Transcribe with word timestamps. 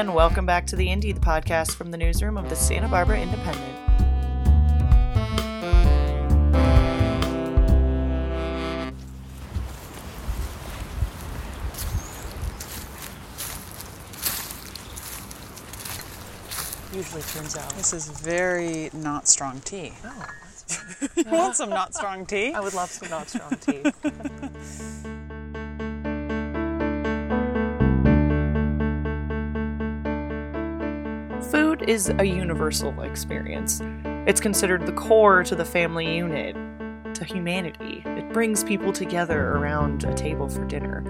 And 0.00 0.14
welcome 0.14 0.46
back 0.46 0.66
to 0.68 0.76
The 0.76 0.88
Indy, 0.88 1.12
the 1.12 1.20
podcast 1.20 1.72
from 1.72 1.90
the 1.90 1.98
newsroom 1.98 2.38
of 2.38 2.48
the 2.48 2.56
Santa 2.56 2.88
Barbara 2.88 3.20
Independent. 3.20 3.76
Usually 16.94 17.20
turns 17.20 17.58
out. 17.58 17.68
This 17.74 17.92
is 17.92 18.08
very 18.08 18.88
not 18.94 19.28
strong 19.28 19.60
tea. 19.60 19.92
Oh, 20.02 20.26
You 21.14 21.24
want 21.26 21.56
some 21.56 21.68
not 21.68 21.94
strong 21.94 22.24
tea? 22.24 22.54
I 22.54 22.60
would 22.60 22.72
love 22.72 22.88
some 22.88 23.10
not 23.10 23.28
strong 23.28 23.54
tea. 23.58 23.82
Is 31.86 32.12
a 32.18 32.24
universal 32.24 33.00
experience. 33.00 33.80
It's 34.26 34.40
considered 34.40 34.84
the 34.84 34.92
core 34.92 35.42
to 35.42 35.56
the 35.56 35.64
family 35.64 36.14
unit, 36.14 36.54
to 37.14 37.24
humanity. 37.24 38.02
It 38.04 38.32
brings 38.32 38.62
people 38.62 38.92
together 38.92 39.52
around 39.52 40.04
a 40.04 40.14
table 40.14 40.48
for 40.48 40.64
dinner. 40.66 41.02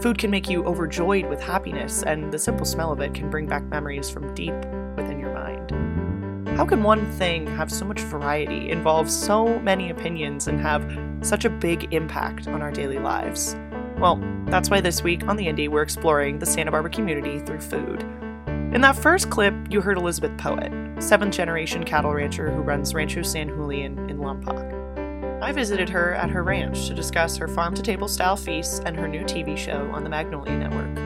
Food 0.00 0.18
can 0.18 0.30
make 0.30 0.48
you 0.48 0.64
overjoyed 0.64 1.28
with 1.28 1.42
happiness, 1.42 2.04
and 2.04 2.32
the 2.32 2.38
simple 2.38 2.64
smell 2.64 2.92
of 2.92 3.00
it 3.00 3.14
can 3.14 3.30
bring 3.30 3.46
back 3.46 3.64
memories 3.64 4.10
from 4.10 4.32
deep 4.32 4.54
within 4.96 5.18
your 5.18 5.34
mind. 5.34 6.48
How 6.56 6.64
can 6.66 6.84
one 6.84 7.04
thing 7.12 7.46
have 7.48 7.70
so 7.70 7.84
much 7.84 8.00
variety, 8.00 8.70
involve 8.70 9.10
so 9.10 9.58
many 9.58 9.90
opinions, 9.90 10.46
and 10.46 10.60
have 10.60 10.88
such 11.20 11.44
a 11.44 11.50
big 11.50 11.92
impact 11.92 12.46
on 12.46 12.62
our 12.62 12.70
daily 12.70 12.98
lives? 13.00 13.56
Well, 13.98 14.22
that's 14.46 14.70
why 14.70 14.80
this 14.80 15.02
week 15.02 15.26
on 15.26 15.36
The 15.36 15.48
Indy, 15.48 15.66
we're 15.66 15.82
exploring 15.82 16.38
the 16.38 16.46
Santa 16.46 16.70
Barbara 16.70 16.90
community 16.90 17.40
through 17.40 17.60
food. 17.60 18.04
In 18.72 18.80
that 18.80 18.96
first 18.96 19.28
clip, 19.28 19.54
you 19.68 19.82
heard 19.82 19.98
Elizabeth 19.98 20.34
Poett, 20.38 21.02
seventh 21.02 21.34
generation 21.34 21.84
cattle 21.84 22.14
rancher 22.14 22.50
who 22.50 22.62
runs 22.62 22.94
Rancho 22.94 23.20
San 23.20 23.48
Julian 23.48 24.08
in 24.08 24.16
Lompoc. 24.16 25.42
I 25.42 25.52
visited 25.52 25.90
her 25.90 26.14
at 26.14 26.30
her 26.30 26.42
ranch 26.42 26.86
to 26.86 26.94
discuss 26.94 27.36
her 27.36 27.48
farm 27.48 27.74
to 27.74 27.82
table 27.82 28.08
style 28.08 28.34
feasts 28.34 28.80
and 28.86 28.96
her 28.96 29.06
new 29.06 29.24
TV 29.24 29.58
show 29.58 29.90
on 29.92 30.04
the 30.04 30.08
Magnolia 30.08 30.56
Network. 30.56 31.01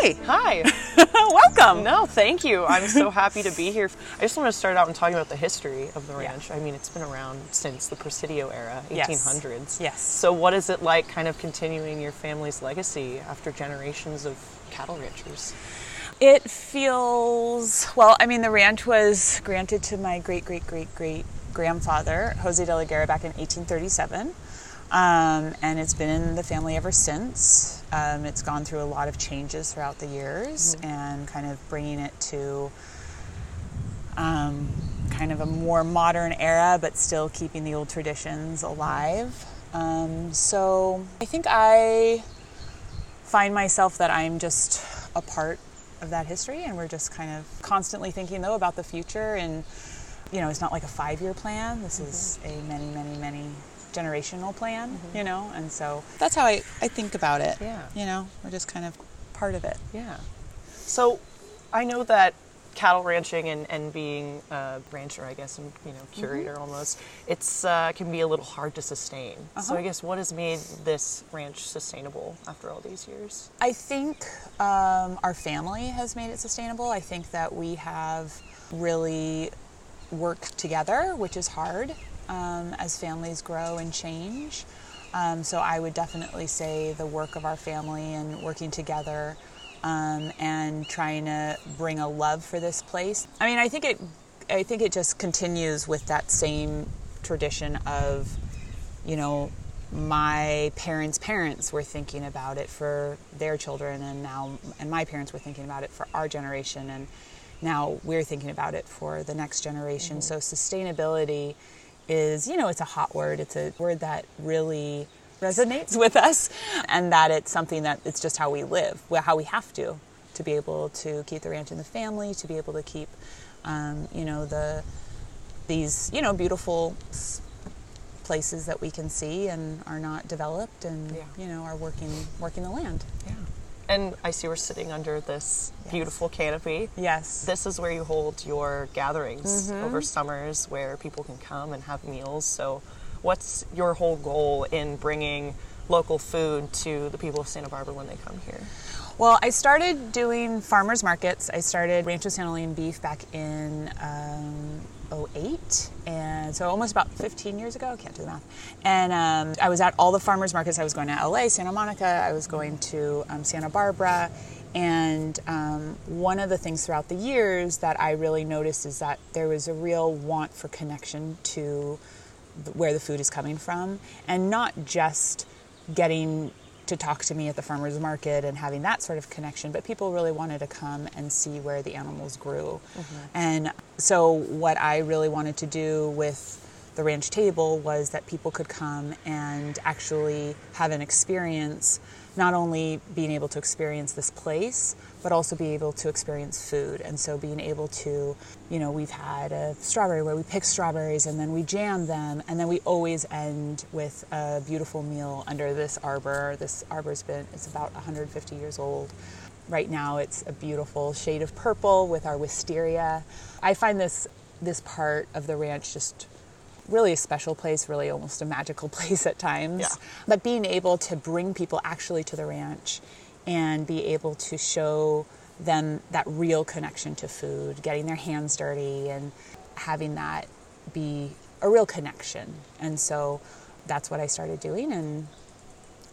Hi, 0.00 0.14
Hi! 0.26 0.62
welcome. 1.32 1.82
No, 1.82 2.06
thank 2.06 2.44
you. 2.44 2.64
I'm 2.64 2.86
so 2.86 3.10
happy 3.10 3.42
to 3.42 3.50
be 3.50 3.72
here. 3.72 3.90
I 4.18 4.20
just 4.20 4.36
want 4.36 4.46
to 4.46 4.56
start 4.56 4.76
out 4.76 4.86
and 4.86 4.94
talking 4.94 5.16
about 5.16 5.28
the 5.28 5.34
history 5.34 5.88
of 5.96 6.06
the 6.06 6.14
ranch. 6.14 6.52
I 6.52 6.60
mean, 6.60 6.74
it's 6.74 6.88
been 6.88 7.02
around 7.02 7.40
since 7.50 7.88
the 7.88 7.96
Presidio 7.96 8.48
era, 8.50 8.84
1800s. 8.90 8.96
Yes. 8.96 9.42
1800s. 9.44 9.80
Yes. 9.80 10.00
So, 10.00 10.32
what 10.32 10.54
is 10.54 10.70
it 10.70 10.84
like 10.84 11.08
kind 11.08 11.26
of 11.26 11.36
continuing 11.38 12.00
your 12.00 12.12
family's 12.12 12.62
legacy 12.62 13.18
after 13.18 13.50
generations 13.50 14.24
of 14.24 14.38
cattle 14.70 14.96
ranchers? 14.98 15.52
It 16.20 16.48
feels 16.48 17.88
well. 17.96 18.16
I 18.20 18.26
mean, 18.26 18.42
the 18.42 18.52
ranch 18.52 18.86
was 18.86 19.40
granted 19.42 19.82
to 19.84 19.96
my 19.96 20.20
great 20.20 20.44
great 20.44 20.64
great 20.64 20.94
great 20.94 21.24
grandfather 21.52 22.36
Jose 22.38 22.64
de 22.64 22.72
la 22.72 22.84
Guerra 22.84 23.08
back 23.08 23.22
in 23.22 23.32
1837, 23.32 24.32
um, 24.90 25.54
and 25.62 25.78
it's 25.78 25.94
been 25.94 26.08
in 26.08 26.34
the 26.34 26.42
family 26.42 26.76
ever 26.76 26.92
since. 26.92 27.82
Um, 27.92 28.24
it's 28.24 28.42
gone 28.42 28.64
through 28.64 28.82
a 28.82 28.90
lot 28.90 29.08
of 29.08 29.18
changes 29.18 29.72
throughout 29.72 29.98
the 29.98 30.06
years, 30.06 30.76
and 30.82 31.26
kind 31.28 31.46
of 31.46 31.58
bringing 31.68 31.98
it 31.98 32.18
to 32.20 32.70
um, 34.16 34.68
kind 35.10 35.32
of 35.32 35.40
a 35.40 35.46
more 35.46 35.84
modern 35.84 36.32
era, 36.32 36.78
but 36.80 36.96
still 36.96 37.28
keeping 37.28 37.64
the 37.64 37.74
old 37.74 37.88
traditions 37.88 38.62
alive. 38.62 39.44
Um, 39.74 40.32
so 40.32 41.04
I 41.20 41.24
think 41.24 41.46
I 41.48 42.22
find 43.24 43.54
myself 43.54 43.98
that 43.98 44.10
I'm 44.10 44.38
just 44.38 44.82
a 45.14 45.20
part 45.20 45.58
of 46.00 46.10
that 46.10 46.26
history, 46.26 46.64
and 46.64 46.76
we're 46.76 46.88
just 46.88 47.12
kind 47.12 47.30
of 47.30 47.62
constantly 47.62 48.10
thinking 48.10 48.40
though 48.40 48.54
about 48.54 48.76
the 48.76 48.84
future. 48.84 49.34
And 49.34 49.64
you 50.32 50.40
know, 50.40 50.48
it's 50.48 50.60
not 50.60 50.72
like 50.72 50.82
a 50.82 50.88
five-year 50.88 51.34
plan. 51.34 51.82
This 51.82 52.00
is 52.00 52.38
a 52.44 52.60
many, 52.68 52.86
many, 52.86 53.16
many 53.18 53.50
generational 53.98 54.54
plan. 54.54 54.98
You 55.14 55.24
know, 55.24 55.50
and 55.54 55.70
so 55.70 56.02
that's 56.18 56.34
how 56.34 56.44
I, 56.44 56.62
I 56.80 56.88
think 56.88 57.14
about 57.14 57.40
it. 57.40 57.56
Yeah. 57.60 57.82
You 57.94 58.06
know, 58.06 58.28
we're 58.42 58.50
just 58.50 58.68
kind 58.68 58.86
of 58.86 58.96
part 59.32 59.54
of 59.54 59.64
it. 59.64 59.76
Yeah. 59.92 60.18
So, 60.72 61.20
I 61.72 61.84
know 61.84 62.02
that 62.04 62.34
cattle 62.74 63.02
ranching 63.02 63.48
and, 63.48 63.68
and 63.70 63.92
being 63.92 64.40
a 64.50 64.80
rancher, 64.92 65.24
I 65.24 65.34
guess, 65.34 65.58
and 65.58 65.72
you 65.84 65.92
know, 65.92 65.98
curator 66.12 66.58
almost, 66.58 67.00
it's 67.26 67.64
uh, 67.64 67.92
can 67.94 68.10
be 68.10 68.20
a 68.20 68.26
little 68.26 68.44
hard 68.44 68.74
to 68.76 68.82
sustain. 68.82 69.36
So, 69.62 69.76
I 69.76 69.82
guess 69.82 70.02
what 70.02 70.18
has 70.18 70.32
made 70.32 70.60
this 70.84 71.24
ranch 71.32 71.58
sustainable 71.66 72.36
after 72.46 72.70
all 72.70 72.80
these 72.80 73.08
years? 73.08 73.50
I 73.60 73.72
think 73.72 74.24
um, 74.60 75.18
our 75.22 75.34
family 75.34 75.86
has 75.88 76.16
made 76.16 76.30
it 76.30 76.38
sustainable. 76.38 76.88
I 76.88 77.00
think 77.00 77.30
that 77.32 77.52
we 77.54 77.74
have 77.74 78.40
really 78.72 79.50
worked 80.10 80.56
together, 80.56 81.14
which 81.16 81.36
is 81.36 81.48
hard 81.48 81.94
um, 82.28 82.74
as 82.78 82.98
families 82.98 83.42
grow 83.42 83.78
and 83.78 83.92
change. 83.92 84.64
Um, 85.14 85.42
so 85.42 85.58
I 85.58 85.80
would 85.80 85.94
definitely 85.94 86.46
say 86.46 86.92
the 86.92 87.06
work 87.06 87.36
of 87.36 87.44
our 87.44 87.56
family 87.56 88.14
and 88.14 88.42
working 88.42 88.70
together 88.70 89.36
um, 89.82 90.32
and 90.38 90.86
trying 90.86 91.24
to 91.26 91.56
bring 91.78 91.98
a 91.98 92.08
love 92.08 92.44
for 92.44 92.60
this 92.60 92.82
place. 92.82 93.26
I 93.40 93.46
mean, 93.46 93.58
I 93.58 93.68
think 93.68 93.84
it. 93.84 94.00
I 94.50 94.62
think 94.62 94.80
it 94.80 94.92
just 94.92 95.18
continues 95.18 95.86
with 95.86 96.06
that 96.06 96.30
same 96.30 96.88
tradition 97.22 97.76
of 97.86 98.34
you 99.08 99.16
know, 99.16 99.50
my 99.90 100.70
parents' 100.76 101.18
parents 101.18 101.72
were 101.72 101.82
thinking 101.82 102.24
about 102.26 102.58
it 102.58 102.68
for 102.68 103.16
their 103.38 103.56
children, 103.56 104.02
and 104.02 104.22
now, 104.22 104.58
and 104.78 104.90
my 104.90 105.06
parents 105.06 105.32
were 105.32 105.38
thinking 105.38 105.64
about 105.64 105.82
it 105.82 105.90
for 105.90 106.06
our 106.12 106.28
generation, 106.28 106.90
and 106.90 107.06
now 107.62 107.98
we're 108.04 108.22
thinking 108.22 108.50
about 108.50 108.74
it 108.74 108.86
for 108.86 109.22
the 109.22 109.34
next 109.34 109.62
generation. 109.62 110.20
So, 110.20 110.36
sustainability 110.36 111.54
is, 112.08 112.48
you 112.48 112.56
know, 112.56 112.68
it's 112.68 112.80
a 112.80 112.84
hot 112.86 113.14
word, 113.14 113.40
it's 113.40 113.56
a 113.56 113.72
word 113.78 114.00
that 114.00 114.24
really 114.38 115.06
resonates 115.40 115.98
with 115.98 116.16
us, 116.16 116.50
and 116.88 117.12
that 117.12 117.30
it's 117.30 117.50
something 117.50 117.84
that 117.84 118.00
it's 118.04 118.20
just 118.20 118.38
how 118.38 118.50
we 118.50 118.64
live, 118.64 119.00
how 119.24 119.36
we 119.36 119.44
have 119.44 119.72
to, 119.74 119.96
to 120.34 120.42
be 120.42 120.52
able 120.54 120.90
to 120.90 121.24
keep 121.26 121.42
the 121.42 121.50
ranch 121.50 121.72
in 121.72 121.78
the 121.78 121.84
family, 121.84 122.34
to 122.34 122.46
be 122.48 122.56
able 122.56 122.72
to 122.74 122.82
keep, 122.82 123.08
um, 123.64 124.08
you 124.14 124.24
know, 124.24 124.46
the 124.46 124.82
these, 125.68 126.10
you 126.14 126.22
know, 126.22 126.32
beautiful 126.34 126.96
places 128.24 128.66
that 128.66 128.80
we 128.80 128.90
can 128.90 129.08
see 129.10 129.48
and 129.48 129.82
are 129.86 130.00
not 130.00 130.28
developed 130.28 130.84
and 130.84 131.12
Yeah. 131.14 131.24
you 131.38 131.46
know 131.48 131.62
are 131.64 131.76
working 131.76 132.26
working 132.40 132.62
the 132.62 132.70
land. 132.70 133.04
Yeah. 133.26 133.34
And 133.88 134.14
I 134.22 134.32
see 134.32 134.48
we're 134.48 134.56
sitting 134.56 134.92
under 134.92 135.20
this 135.20 135.72
beautiful 135.90 136.28
canopy. 136.28 136.90
Yes. 136.96 137.46
This 137.46 137.64
is 137.64 137.80
where 137.80 137.90
you 137.90 138.04
hold 138.04 138.44
your 138.44 138.88
gatherings 138.92 139.70
over 139.70 140.02
summers 140.02 140.66
where 140.70 140.96
people 140.98 141.24
can 141.24 141.38
come 141.38 141.72
and 141.72 141.82
have 141.84 142.04
meals. 142.04 142.44
So, 142.44 142.82
what's 143.22 143.64
your 143.74 143.94
whole 143.94 144.16
goal 144.16 144.64
in 144.64 144.96
bringing 144.96 145.54
local 145.88 146.18
food 146.18 146.70
to 146.72 147.08
the 147.08 147.18
people 147.18 147.40
of 147.40 147.48
Santa 147.48 147.70
Barbara 147.70 147.94
when 147.94 148.06
they 148.06 148.16
come 148.24 148.38
here? 148.44 148.60
Well, 149.16 149.38
I 149.42 149.50
started 149.50 150.12
doing 150.12 150.60
farmers 150.60 151.02
markets. 151.02 151.50
I 151.50 151.60
started 151.60 152.06
Rancho 152.06 152.28
San 152.28 152.46
Julian 152.46 152.74
Beef 152.74 153.00
back 153.02 153.22
in 153.32 153.90
um, 154.00 154.80
08, 155.12 155.90
and 156.06 156.54
so 156.54 156.68
almost 156.68 156.92
about 156.92 157.10
15 157.12 157.58
years 157.58 157.76
ago. 157.76 157.96
Can't 157.98 158.14
do 158.14 158.22
the 158.22 158.28
math. 158.28 158.76
And 158.84 159.12
um, 159.12 159.54
I 159.60 159.68
was 159.68 159.80
at 159.80 159.94
all 159.98 160.12
the 160.12 160.20
farmers 160.20 160.54
markets. 160.54 160.78
I 160.78 160.84
was 160.84 160.94
going 160.94 161.08
to 161.08 161.28
LA, 161.28 161.48
Santa 161.48 161.72
Monica. 161.72 162.04
I 162.04 162.32
was 162.32 162.46
going 162.46 162.78
to 162.78 163.24
um, 163.28 163.44
Santa 163.44 163.70
Barbara. 163.70 164.30
And 164.74 165.38
um, 165.46 165.96
one 166.06 166.38
of 166.38 166.50
the 166.50 166.58
things 166.58 166.84
throughout 166.84 167.08
the 167.08 167.14
years 167.14 167.78
that 167.78 168.00
I 168.00 168.12
really 168.12 168.44
noticed 168.44 168.84
is 168.84 168.98
that 168.98 169.18
there 169.32 169.48
was 169.48 169.66
a 169.66 169.74
real 169.74 170.12
want 170.12 170.52
for 170.52 170.68
connection 170.68 171.38
to 171.44 171.98
where 172.74 172.92
the 172.92 173.00
food 173.00 173.20
is 173.20 173.30
coming 173.30 173.56
from, 173.56 174.00
and 174.26 174.50
not 174.50 174.74
just 174.84 175.46
getting 175.94 176.50
to 176.88 176.96
talk 176.96 177.24
to 177.24 177.34
me 177.34 177.48
at 177.48 177.56
the 177.56 177.62
farmers 177.62 177.98
market 177.98 178.44
and 178.44 178.58
having 178.58 178.82
that 178.82 179.02
sort 179.02 179.18
of 179.18 179.30
connection, 179.30 179.72
but 179.72 179.84
people 179.84 180.12
really 180.12 180.32
wanted 180.32 180.58
to 180.58 180.66
come 180.66 181.08
and 181.16 181.32
see 181.32 181.60
where 181.60 181.82
the 181.82 181.94
animals 181.94 182.36
grew. 182.36 182.80
Mm-hmm. 182.96 183.16
And 183.34 183.72
so, 183.96 184.32
what 184.32 184.78
I 184.80 184.98
really 184.98 185.28
wanted 185.28 185.56
to 185.58 185.66
do 185.66 186.10
with 186.10 186.64
the 186.98 187.04
ranch 187.04 187.30
table 187.30 187.78
was 187.78 188.10
that 188.10 188.26
people 188.26 188.50
could 188.50 188.68
come 188.68 189.14
and 189.24 189.78
actually 189.84 190.56
have 190.72 190.90
an 190.90 191.00
experience, 191.00 192.00
not 192.36 192.54
only 192.54 193.00
being 193.14 193.30
able 193.30 193.46
to 193.46 193.56
experience 193.56 194.14
this 194.14 194.30
place, 194.30 194.96
but 195.22 195.30
also 195.30 195.54
be 195.54 195.74
able 195.74 195.92
to 195.92 196.08
experience 196.08 196.68
food. 196.68 197.00
And 197.00 197.18
so 197.18 197.38
being 197.38 197.60
able 197.60 197.86
to, 197.86 198.34
you 198.68 198.80
know, 198.80 198.90
we've 198.90 199.10
had 199.10 199.52
a 199.52 199.76
strawberry 199.76 200.24
where 200.24 200.34
we 200.34 200.42
pick 200.42 200.64
strawberries 200.64 201.26
and 201.26 201.38
then 201.38 201.52
we 201.52 201.62
jam 201.62 202.08
them, 202.08 202.42
and 202.48 202.58
then 202.58 202.66
we 202.66 202.80
always 202.80 203.24
end 203.30 203.84
with 203.92 204.24
a 204.32 204.60
beautiful 204.66 205.04
meal 205.04 205.44
under 205.46 205.72
this 205.72 205.98
arbor. 205.98 206.56
This 206.58 206.84
arbor's 206.90 207.22
been, 207.22 207.46
it's 207.52 207.68
about 207.68 207.94
150 207.94 208.56
years 208.56 208.80
old. 208.80 209.12
Right 209.68 209.88
now 209.88 210.16
it's 210.16 210.42
a 210.48 210.52
beautiful 210.52 211.12
shade 211.12 211.42
of 211.42 211.54
purple 211.54 212.08
with 212.08 212.26
our 212.26 212.36
wisteria. 212.36 213.22
I 213.62 213.74
find 213.74 214.00
this 214.00 214.26
this 214.60 214.80
part 214.80 215.28
of 215.34 215.46
the 215.46 215.56
ranch 215.56 215.92
just 215.92 216.26
really 216.88 217.12
a 217.12 217.16
special 217.16 217.54
place, 217.54 217.88
really 217.88 218.10
almost 218.10 218.42
a 218.42 218.44
magical 218.44 218.88
place 218.98 219.26
at 219.26 219.38
times. 219.38 219.82
Yeah. 219.82 220.06
But 220.26 220.42
being 220.42 220.64
able 220.64 220.98
to 220.98 221.16
bring 221.16 221.54
people 221.54 221.80
actually 221.84 222.24
to 222.24 222.36
the 222.36 222.46
ranch 222.46 223.00
and 223.46 223.86
be 223.86 224.04
able 224.06 224.34
to 224.34 224.58
show 224.58 225.26
them 225.60 226.00
that 226.10 226.24
real 226.26 226.64
connection 226.64 227.14
to 227.16 227.28
food, 227.28 227.82
getting 227.82 228.06
their 228.06 228.16
hands 228.16 228.56
dirty 228.56 229.08
and 229.08 229.32
having 229.74 230.14
that 230.16 230.46
be 230.92 231.30
a 231.62 231.68
real 231.68 231.86
connection. 231.86 232.54
And 232.80 232.98
so 232.98 233.40
that's 233.86 234.10
what 234.10 234.20
I 234.20 234.26
started 234.26 234.60
doing 234.60 234.92
and 234.92 235.26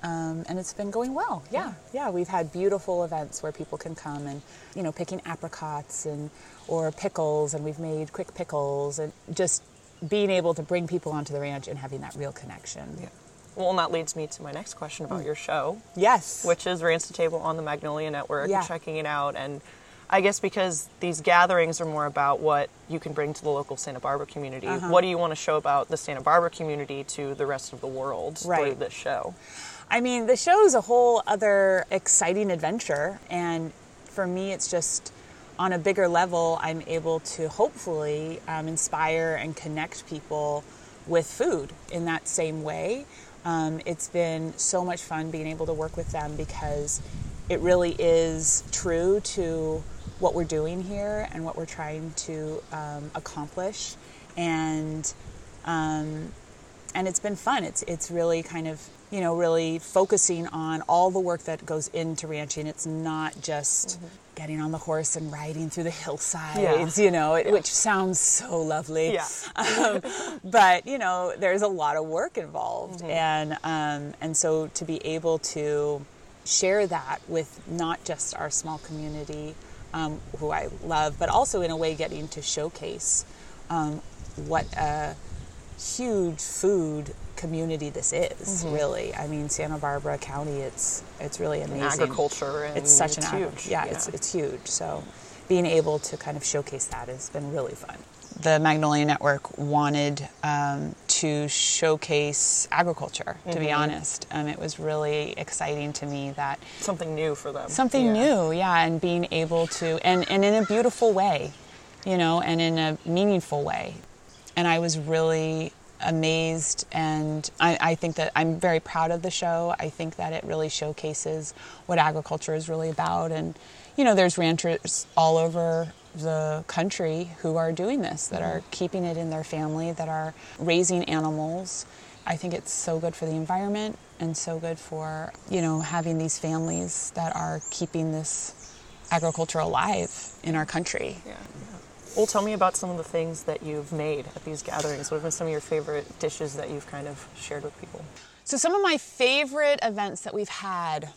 um, 0.04 0.45
and 0.48 0.60
it's 0.60 0.74
been 0.74 0.92
going 0.92 1.16
well. 1.16 1.44
Yeah, 1.51 1.74
yeah. 1.92 2.12
We've 2.12 2.27
had 2.27 2.54
beautiful 2.54 3.04
events 3.04 3.42
where 3.42 3.51
people 3.51 3.80
can 3.80 3.95
come 3.95 4.27
and, 4.27 4.44
you 4.75 4.83
know, 4.83 4.92
picking 4.92 5.19
apricots 5.25 6.06
and 6.06 6.30
or 6.68 6.92
pickles, 6.92 7.56
and 7.56 7.66
we've 7.66 7.80
made 7.80 8.13
quick 8.13 8.36
pickles, 8.36 9.00
and 9.00 9.12
just 9.33 9.63
being 10.07 10.30
able 10.30 10.53
to 10.53 10.62
bring 10.62 10.88
people 10.88 11.12
onto 11.12 11.33
the 11.33 11.39
ranch 11.39 11.68
and 11.68 11.77
having 11.80 12.01
that 12.01 12.15
real 12.15 12.31
connection. 12.31 12.97
Yeah. 13.01 13.09
Well, 13.56 13.69
and 13.69 13.80
that 13.80 13.92
leads 13.92 14.15
me 14.15 14.27
to 14.27 14.44
my 14.44 14.51
next 14.51 14.74
question 14.74 15.06
about 15.06 15.24
your 15.24 15.36
show, 15.36 15.81
Yes. 15.95 16.44
which 16.44 16.68
is 16.68 16.83
Ranch 16.83 17.06
to 17.07 17.13
Table 17.13 17.39
on 17.39 17.56
the 17.56 17.63
Magnolia 17.63 18.12
Network. 18.12 18.50
Yeah. 18.50 18.62
Checking 18.63 18.97
it 18.97 19.06
out, 19.06 19.36
and 19.38 19.62
I 20.09 20.19
guess 20.21 20.39
because 20.42 20.89
these 21.00 21.21
gatherings 21.21 21.80
are 21.80 21.86
more 21.86 22.06
about 22.06 22.42
what 22.42 22.69
you 22.89 23.00
can 23.00 23.13
bring 23.13 23.33
to 23.33 23.42
the 23.42 23.50
local 23.50 23.77
Santa 23.77 24.00
Barbara 24.01 24.27
community. 24.27 24.68
Uh-huh. 24.68 24.89
What 24.89 25.01
do 25.01 25.07
you 25.07 25.18
want 25.18 25.31
to 25.31 25.36
show 25.36 25.56
about 25.56 25.88
the 25.88 25.98
Santa 25.98 26.21
Barbara 26.21 26.50
community 26.50 27.03
to 27.06 27.33
the 27.33 27.45
rest 27.45 27.71
of 27.74 27.80
the 27.81 27.88
world 27.88 28.38
through 28.38 28.75
this 28.75 28.94
show? 28.94 29.33
I 29.89 30.01
mean, 30.01 30.27
the 30.27 30.36
show 30.36 30.65
is 30.65 30.75
a 30.75 30.81
whole 30.81 31.24
other 31.25 31.86
exciting 31.91 32.51
adventure, 32.51 33.19
and 33.30 33.71
for 34.03 34.27
me, 34.27 34.51
it's 34.51 34.69
just 34.69 35.12
on 35.57 35.73
a 35.73 35.79
bigger 35.79 36.07
level. 36.07 36.59
I'm 36.61 36.81
able 36.87 37.19
to 37.21 37.49
hopefully 37.49 38.39
um, 38.47 38.67
inspire 38.67 39.35
and 39.41 39.55
connect 39.55 40.07
people 40.07 40.63
with 41.07 41.25
food 41.25 41.71
in 41.91 42.05
that 42.05 42.27
same 42.27 42.63
way. 42.63 43.05
Um, 43.45 43.79
it's 43.85 44.07
been 44.07 44.57
so 44.57 44.83
much 44.83 45.01
fun 45.01 45.29
being 45.29 45.47
able 45.47 45.67
to 45.67 45.73
work 45.73 45.95
with 45.95 46.11
them 46.11 46.35
because 46.35 47.01
it 47.47 47.59
really 47.59 47.95
is 47.99 48.63
true 48.71 49.19
to 49.21 49.83
what 50.19 50.33
we're 50.33 50.43
doing 50.43 50.81
here 50.81 51.27
and 51.31 51.45
what 51.45 51.55
we're 51.55 51.65
trying 51.65 52.11
to 52.15 52.63
um, 52.71 53.11
accomplish, 53.13 53.95
and 54.35 55.13
um, 55.65 56.31
and 56.95 57.07
it's 57.07 57.19
been 57.19 57.35
fun. 57.35 57.63
It's 57.63 57.83
it's 57.83 58.09
really 58.09 58.41
kind 58.41 58.67
of 58.67 58.81
you 59.11 59.21
know 59.21 59.35
really 59.35 59.77
focusing 59.77 60.47
on 60.47 60.81
all 60.83 61.11
the 61.11 61.19
work 61.19 61.43
that 61.43 61.65
goes 61.65 61.89
into 61.89 62.27
ranching. 62.27 62.65
It's 62.65 62.87
not 62.87 63.39
just 63.41 63.99
getting 64.35 64.61
on 64.61 64.71
the 64.71 64.77
horse 64.77 65.15
and 65.15 65.31
riding 65.31 65.69
through 65.69 65.85
the 65.85 65.89
hillsides, 65.89 66.99
you 66.99 67.11
know, 67.11 67.35
it, 67.35 67.51
which 67.51 67.65
sounds 67.65 68.19
so 68.19 68.61
lovely. 68.61 69.13
Yeah. 69.13 69.27
um, 69.55 70.01
but 70.43 70.85
you 70.85 70.97
know, 70.97 71.33
there's 71.37 71.61
a 71.61 71.67
lot 71.67 71.95
of 71.95 72.05
work 72.05 72.37
involved, 72.37 73.01
and 73.03 73.53
um, 73.63 74.13
and 74.21 74.35
so 74.35 74.67
to 74.67 74.85
be 74.85 75.03
able 75.05 75.39
to 75.39 76.05
share 76.45 76.85
that 76.87 77.19
with 77.27 77.61
not 77.67 78.03
just 78.03 78.35
our 78.35 78.49
small 78.49 78.77
community, 78.79 79.55
um, 79.93 80.19
who 80.38 80.51
I 80.51 80.69
love, 80.83 81.17
but 81.17 81.29
also 81.29 81.61
in 81.61 81.71
a 81.71 81.77
way 81.77 81.95
getting 81.95 82.27
to 82.29 82.41
showcase 82.41 83.25
um, 83.69 84.01
what 84.35 84.65
a 84.77 85.15
huge 85.79 86.41
food 86.41 87.13
community 87.35 87.89
this 87.89 88.13
is. 88.13 88.65
Really, 88.67 89.13
I 89.15 89.27
mean, 89.27 89.49
Santa 89.49 89.77
Barbara 89.77 90.17
County, 90.17 90.57
it's 90.59 91.03
it's 91.19 91.39
really 91.39 91.61
amazing. 91.61 91.83
Agriculture 92.03 92.63
and 92.65 92.77
it's 92.77 92.91
such 92.91 93.17
it's 93.17 93.27
an 93.29 93.35
agri- 93.35 93.49
huge. 93.49 93.67
Yeah, 93.67 93.85
it's 93.85 94.07
it's 94.09 94.31
huge. 94.33 94.65
So 94.67 95.03
being 95.47 95.65
able 95.65 95.99
to 95.99 96.17
kind 96.17 96.35
of 96.37 96.43
showcase 96.43 96.85
that 96.85 97.07
has 97.07 97.29
been 97.29 97.51
really 97.53 97.73
fun. 97.73 97.97
The 98.41 98.59
Magnolia 98.59 99.05
Network 99.05 99.57
wanted 99.57 100.27
um, 100.43 100.93
to 101.07 101.47
showcase 101.47 102.67
agriculture. 102.71 103.38
To 103.51 103.59
be 103.59 103.71
honest, 103.71 104.27
um, 104.31 104.47
it 104.47 104.59
was 104.59 104.77
really 104.79 105.33
exciting 105.38 105.93
to 105.93 106.05
me 106.05 106.31
that 106.31 106.59
something 106.79 107.15
new 107.15 107.35
for 107.35 107.51
them. 107.53 107.69
something 107.69 108.07
Yeah. 108.07 108.13
new 108.13 108.51
yeah 108.51 108.83
and 108.85 108.99
being 108.99 109.27
able 109.31 109.67
to 109.67 110.05
and, 110.05 110.29
and 110.29 110.43
in 110.43 110.53
a 110.61 110.65
beautiful 110.65 111.13
way 111.13 111.53
you 112.05 112.17
know 112.17 112.41
and 112.41 112.59
in 112.59 112.77
a 112.77 112.97
meaningful 113.05 113.63
way 113.63 113.95
and 114.57 114.67
i 114.67 114.77
was 114.79 114.97
really 114.99 115.71
amazed 116.05 116.85
and 116.91 117.49
I, 117.59 117.77
I 117.81 117.95
think 117.95 118.15
that 118.15 118.31
i'm 118.35 118.59
very 118.59 118.79
proud 118.79 119.11
of 119.11 119.21
the 119.21 119.31
show. 119.31 119.75
I 119.79 119.89
think 119.89 120.15
that 120.17 120.33
it 120.33 120.43
really 120.43 120.69
showcases 120.69 121.53
what 121.85 121.97
agriculture 121.97 122.53
is 122.53 122.69
really 122.69 122.89
about 122.89 123.31
and 123.31 123.57
you 123.97 124.03
know 124.03 124.15
there's 124.15 124.37
ranchers 124.37 125.07
all 125.17 125.37
over 125.37 125.93
the 126.15 126.63
country 126.67 127.31
who 127.41 127.57
are 127.57 127.71
doing 127.71 128.01
this 128.01 128.27
that 128.29 128.41
are 128.41 128.63
keeping 128.71 129.03
it 129.03 129.17
in 129.17 129.29
their 129.29 129.43
family 129.43 129.91
that 129.91 130.07
are 130.07 130.33
raising 130.59 131.03
animals. 131.05 131.85
I 132.25 132.37
think 132.37 132.53
it's 132.53 132.71
so 132.71 132.99
good 132.99 133.15
for 133.15 133.25
the 133.25 133.33
environment 133.33 133.99
and 134.19 134.35
so 134.35 134.59
good 134.59 134.79
for 134.79 135.33
you 135.49 135.61
know 135.61 135.81
having 135.81 136.17
these 136.17 136.39
families 136.39 137.11
that 137.15 137.35
are 137.35 137.61
keeping 137.69 138.11
this 138.11 138.53
agriculture 139.11 139.59
alive 139.59 140.29
in 140.43 140.55
our 140.55 140.65
country. 140.65 141.17
Yeah. 141.25 141.35
Well, 142.15 142.25
tell 142.25 142.41
me 142.41 142.53
about 142.53 142.77
some 142.77 142.89
of 142.89 142.95
the 142.95 143.03
things 143.03 143.44
that 143.44 143.62
you've 143.62 143.91
made 143.91 144.25
at 144.38 144.45
these 144.45 144.63
gatherings. 144.63 145.12
What 145.12 145.17
have 145.17 145.23
been 145.23 145.31
some 145.31 145.47
of 145.47 145.51
your 145.51 145.59
favorite 145.59 146.17
dishes 146.19 146.56
that 146.56 146.69
you've 146.69 146.88
kind 146.88 147.09
of 147.09 147.27
shared 147.35 147.63
with 147.63 147.77
people? 147.77 148.06
So, 148.45 148.56
some 148.56 148.73
of 148.73 148.81
my 148.81 148.97
favorite 148.97 149.79
events 149.83 150.21
that 150.21 150.33
we've 150.33 150.47
had, 150.47 151.09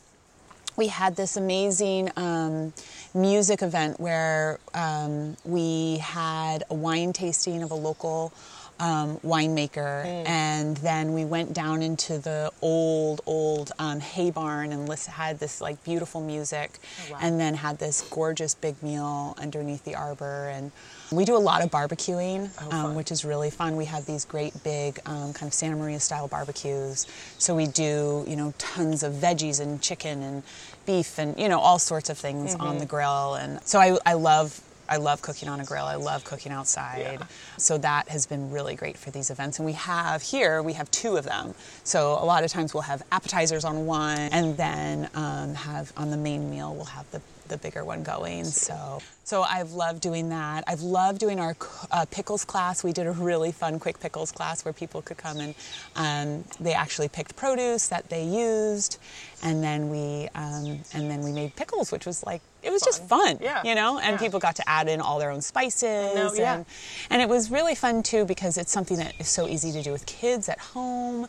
we 0.77 0.89
had 0.89 1.15
this 1.15 1.37
amazing 1.37 2.11
um, 2.17 2.73
music 3.15 3.63
event 3.63 4.01
where 4.01 4.59
um, 4.75 5.37
we 5.45 5.99
had 5.99 6.65
a 6.69 6.75
wine 6.75 7.13
tasting 7.13 7.63
of 7.63 7.71
a 7.71 7.77
local 7.77 8.33
um, 8.81 9.19
winemaker, 9.19 10.05
and 10.27 10.77
then 10.79 11.13
we 11.13 11.25
went 11.25 11.53
down 11.53 11.83
into 11.83 12.19
the 12.19 12.53
old, 12.63 13.21
old 13.27 13.73
um, 13.79 14.01
hay 14.01 14.31
barn 14.31 14.73
and 14.73 14.89
lis- 14.89 15.07
had 15.07 15.39
this 15.39 15.61
like 15.61 15.83
beautiful 15.85 16.21
music, 16.21 16.79
wow. 17.11 17.19
and 17.21 17.41
then 17.41 17.55
had 17.55 17.79
this 17.79 18.03
gorgeous 18.03 18.55
big 18.55 18.81
meal 18.83 19.35
underneath 19.39 19.85
the 19.85 19.95
arbor. 19.95 20.49
And 20.49 20.71
we 21.11 21.25
do 21.25 21.37
a 21.37 21.39
lot 21.39 21.63
of 21.63 21.71
barbecuing, 21.71 22.49
fun. 22.51 22.73
um, 22.73 22.95
which 22.95 23.11
is 23.11 23.25
really 23.25 23.51
fun. 23.51 23.77
We 23.77 23.87
have 23.87 24.07
these 24.07 24.25
great 24.25 24.53
big 24.63 25.01
um, 25.07 25.33
kind 25.33 25.49
of 25.49 25.55
Santa 25.55 25.77
Maria 25.77 26.01
style 26.01 26.29
barbecues. 26.29 27.07
So 27.39 27.57
we 27.57 27.67
do, 27.67 28.25
you 28.29 28.37
know, 28.37 28.53
tons 28.59 29.03
of 29.03 29.15
veggies 29.15 29.61
and 29.61 29.81
chicken 29.81 30.23
and 30.23 30.43
beef 30.87 31.19
and, 31.19 31.39
you 31.39 31.49
know, 31.49 31.61
all 31.61 31.79
sorts 31.79 32.11
of 32.11 32.19
things 32.19 32.55
on 32.55 32.79
the 32.79 32.87
grill. 32.87 33.35
And 33.35 33.61
so 33.65 33.79
I, 33.79 33.99
I 34.07 34.15
love. 34.15 34.61
I 34.89 34.97
love 34.97 35.23
cooking 35.23 35.49
on 35.49 35.61
a 35.61 35.65
grill. 35.65 35.85
I 35.85 35.97
love 35.97 36.25
cooking 36.25 36.53
outside. 36.53 37.19
Yeah. 37.21 37.27
So 37.57 37.79
that 37.79 38.09
has 38.09 38.27
been 38.27 38.51
really 38.51 38.75
great 38.75 38.97
for 38.97 39.11
these 39.11 39.31
events. 39.31 39.59
And 39.59 39.67
we 39.67 39.73
have 39.75 40.23
here, 40.23 40.63
we 40.63 40.73
have 40.75 40.91
two 40.91 41.17
of 41.17 41.25
them. 41.25 41.55
So 41.85 42.13
a 42.13 42.25
lot 42.25 42.45
of 42.45 42.51
times 42.51 42.75
we'll 42.75 42.83
have 42.85 43.03
appetizers 43.13 43.65
on 43.65 43.87
one 43.87 44.19
and 44.19 44.57
then 44.57 45.09
um, 45.15 45.55
have 45.55 45.93
on 45.97 46.11
the 46.11 46.17
main 46.17 46.51
meal, 46.51 46.75
we'll 46.75 46.85
have 46.85 47.11
the, 47.11 47.21
the 47.49 47.59
bigger 47.59 47.85
one 47.85 48.03
going. 48.03 48.45
So, 48.45 49.01
so 49.25 49.43
I've 49.43 49.73
loved 49.73 50.01
doing 50.01 50.31
that. 50.31 50.65
I've 50.67 50.83
loved 50.83 51.19
doing 51.19 51.39
our 51.39 51.57
uh, 51.91 52.07
pickles 52.11 52.45
class. 52.45 52.83
We 52.83 52.93
did 52.93 53.07
a 53.07 53.13
really 53.13 53.53
fun 53.53 53.79
quick 53.79 54.01
pickles 54.01 54.33
class 54.33 54.65
where 54.65 54.73
people 54.73 55.03
could 55.03 55.19
come 55.19 55.39
and 55.39 55.55
um, 55.97 56.45
they 56.61 56.73
actually 56.73 57.09
picked 57.09 57.37
produce 57.37 57.89
that 57.89 58.09
they 58.09 58.25
used, 58.25 58.99
and 59.43 59.63
then 59.63 59.91
we 59.91 60.29
um, 60.35 60.81
and 60.95 61.11
then 61.11 61.23
we 61.23 61.33
made 61.33 61.55
pickles, 61.57 61.93
which 61.93 62.07
was 62.07 62.25
like 62.25 62.41
it 62.63 62.73
was 62.73 62.83
just 62.83 63.05
fun, 63.05 63.39
Yeah. 63.41 63.63
you 63.65 63.75
know. 63.75 63.99
And 63.99 64.13
Yeah. 64.15 64.19
people 64.19 64.41
got 64.41 64.57
to 64.57 64.69
add 64.69 64.89
in 64.89 65.01
all 65.01 65.19
their 65.19 65.31
own 65.31 65.43
spices, 65.43 66.15
know, 66.15 66.33
yeah. 66.35 66.55
and 66.55 66.67
and 67.11 67.23
it 67.23 67.29
was 67.29 67.51
really 67.51 67.75
fun 67.75 68.03
too 68.03 68.25
because 68.25 68.59
it's 68.59 68.73
something 68.73 68.97
that 68.99 69.15
is 69.19 69.29
so 69.29 69.47
easy 69.47 69.71
to 69.73 69.83
do 69.83 69.93
with 69.93 70.07
kids 70.07 70.49
at 70.49 70.59
home. 70.59 71.29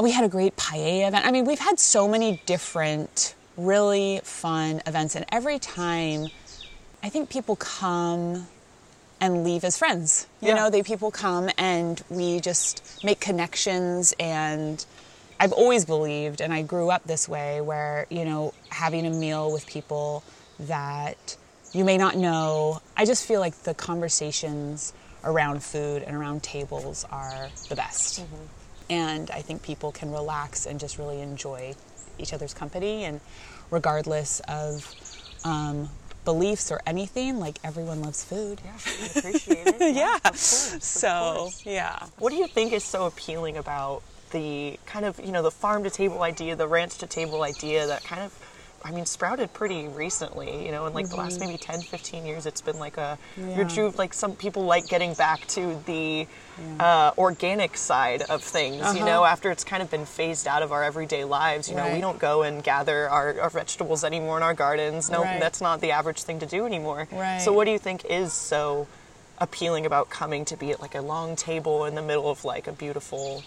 We 0.00 0.12
had 0.12 0.24
a 0.24 0.28
great 0.28 0.56
paella 0.56 1.08
event. 1.08 1.26
I 1.26 1.30
mean, 1.30 1.44
we've 1.44 1.58
had 1.58 1.78
so 1.80 2.06
many 2.08 2.40
different 2.46 3.34
really 3.56 4.20
fun 4.22 4.80
events, 4.86 5.16
and 5.16 5.24
every 5.32 5.58
time 5.58 6.28
I 7.02 7.08
think 7.08 7.28
people 7.30 7.56
come 7.56 8.46
and 9.20 9.42
leave 9.44 9.64
as 9.64 9.76
friends. 9.76 10.26
You 10.40 10.48
Yeah. 10.48 10.54
know, 10.54 10.70
they 10.70 10.82
people 10.84 11.10
come 11.10 11.50
and 11.58 12.00
we 12.08 12.38
just 12.40 12.82
make 13.02 13.18
connections 13.18 14.14
and 14.20 14.84
I've 15.40 15.52
always 15.52 15.84
believed 15.84 16.40
and 16.40 16.52
I 16.52 16.62
grew 16.62 16.90
up 16.90 17.02
this 17.04 17.28
way 17.28 17.60
where, 17.60 18.06
you 18.10 18.24
know, 18.24 18.54
having 18.70 19.06
a 19.06 19.10
meal 19.10 19.50
with 19.52 19.66
people 19.66 20.22
that 20.60 21.36
you 21.72 21.84
may 21.84 21.96
not 21.98 22.16
know. 22.16 22.80
I 22.96 23.04
just 23.04 23.26
feel 23.26 23.40
like 23.40 23.54
the 23.62 23.74
conversations 23.74 24.92
around 25.24 25.62
food 25.62 26.02
and 26.02 26.16
around 26.16 26.42
tables 26.42 27.04
are 27.10 27.48
the 27.68 27.76
best. 27.76 28.22
And 28.90 29.30
I 29.30 29.42
think 29.42 29.62
people 29.62 29.92
can 29.92 30.10
relax 30.12 30.64
and 30.66 30.80
just 30.80 30.98
really 30.98 31.20
enjoy 31.20 31.74
each 32.18 32.32
other's 32.32 32.54
company 32.54 33.04
and 33.04 33.20
regardless 33.70 34.40
of 34.48 34.94
um, 35.44 35.90
beliefs 36.24 36.72
or 36.72 36.80
anything, 36.86 37.38
like 37.38 37.58
everyone 37.62 38.00
loves 38.00 38.24
food. 38.24 38.60
Yeah, 38.64 39.18
appreciate 39.18 39.66
it. 39.66 39.94
Yeah. 39.94 40.16
of 40.16 40.22
course, 40.22 40.74
of 40.74 40.82
So, 40.82 41.34
course. 41.36 41.66
yeah. 41.66 42.06
What 42.18 42.30
do 42.30 42.36
you 42.36 42.46
think 42.46 42.72
is 42.72 42.82
so 42.84 43.06
appealing 43.06 43.56
about 43.56 44.02
the 44.30 44.78
kind 44.86 45.04
of, 45.04 45.18
you 45.20 45.32
know, 45.32 45.42
the 45.42 45.50
farm 45.50 45.84
to 45.84 45.90
table 45.90 46.22
idea, 46.22 46.56
the 46.56 46.68
ranch 46.68 46.98
to 46.98 47.06
table 47.06 47.42
idea 47.42 47.86
that 47.86 48.04
kind 48.04 48.22
of 48.22 48.32
I 48.84 48.92
mean, 48.92 49.06
sprouted 49.06 49.52
pretty 49.52 49.88
recently, 49.88 50.64
you 50.64 50.70
know, 50.70 50.86
in 50.86 50.92
like 50.94 51.08
the 51.08 51.16
last 51.16 51.40
maybe 51.40 51.56
10, 51.58 51.82
15 51.82 52.24
years, 52.24 52.46
it's 52.46 52.60
been 52.60 52.78
like 52.78 52.96
a, 52.96 53.18
Yeah. 53.36 53.64
true, 53.64 53.92
like 53.98 54.14
some 54.14 54.36
people 54.36 54.64
like 54.64 54.88
getting 54.88 55.14
back 55.14 55.46
to 55.48 55.82
the 55.86 56.26
uh, 56.78 57.10
organic 57.18 57.76
side 57.76 58.22
of 58.22 58.42
things, 58.42 58.80
you 58.94 59.00
Uh-huh. 59.00 59.04
know, 59.06 59.24
after 59.24 59.50
it's 59.50 59.64
kind 59.64 59.82
of 59.82 59.90
been 59.90 60.04
phased 60.06 60.46
out 60.46 60.62
of 60.62 60.70
our 60.70 60.84
everyday 60.84 61.24
lives. 61.24 61.68
You 61.68 61.74
know, 61.74 61.92
we 61.92 62.00
don't 62.00 62.18
go 62.20 62.42
and 62.42 62.62
gather 62.62 63.08
our, 63.10 63.38
our 63.40 63.50
vegetables 63.50 64.04
anymore 64.04 64.36
in 64.36 64.42
our 64.44 64.54
gardens. 64.54 65.10
No, 65.10 65.22
Right. 65.22 65.40
that's 65.40 65.60
not 65.60 65.80
the 65.80 65.90
average 65.90 66.22
thing 66.22 66.38
to 66.38 66.46
do 66.46 66.64
anymore. 66.64 67.08
Right. 67.10 67.40
So, 67.40 67.52
what 67.52 67.64
do 67.64 67.72
you 67.72 67.78
think 67.80 68.04
is 68.04 68.32
so 68.32 68.86
appealing 69.38 69.86
about 69.86 70.08
coming 70.08 70.44
to 70.46 70.56
be 70.56 70.70
at 70.70 70.80
like 70.80 70.94
a 70.94 71.00
long 71.02 71.34
table 71.36 71.84
in 71.84 71.94
the 71.96 72.02
middle 72.02 72.30
of 72.30 72.44
like 72.44 72.66
a 72.68 72.72
beautiful, 72.72 73.42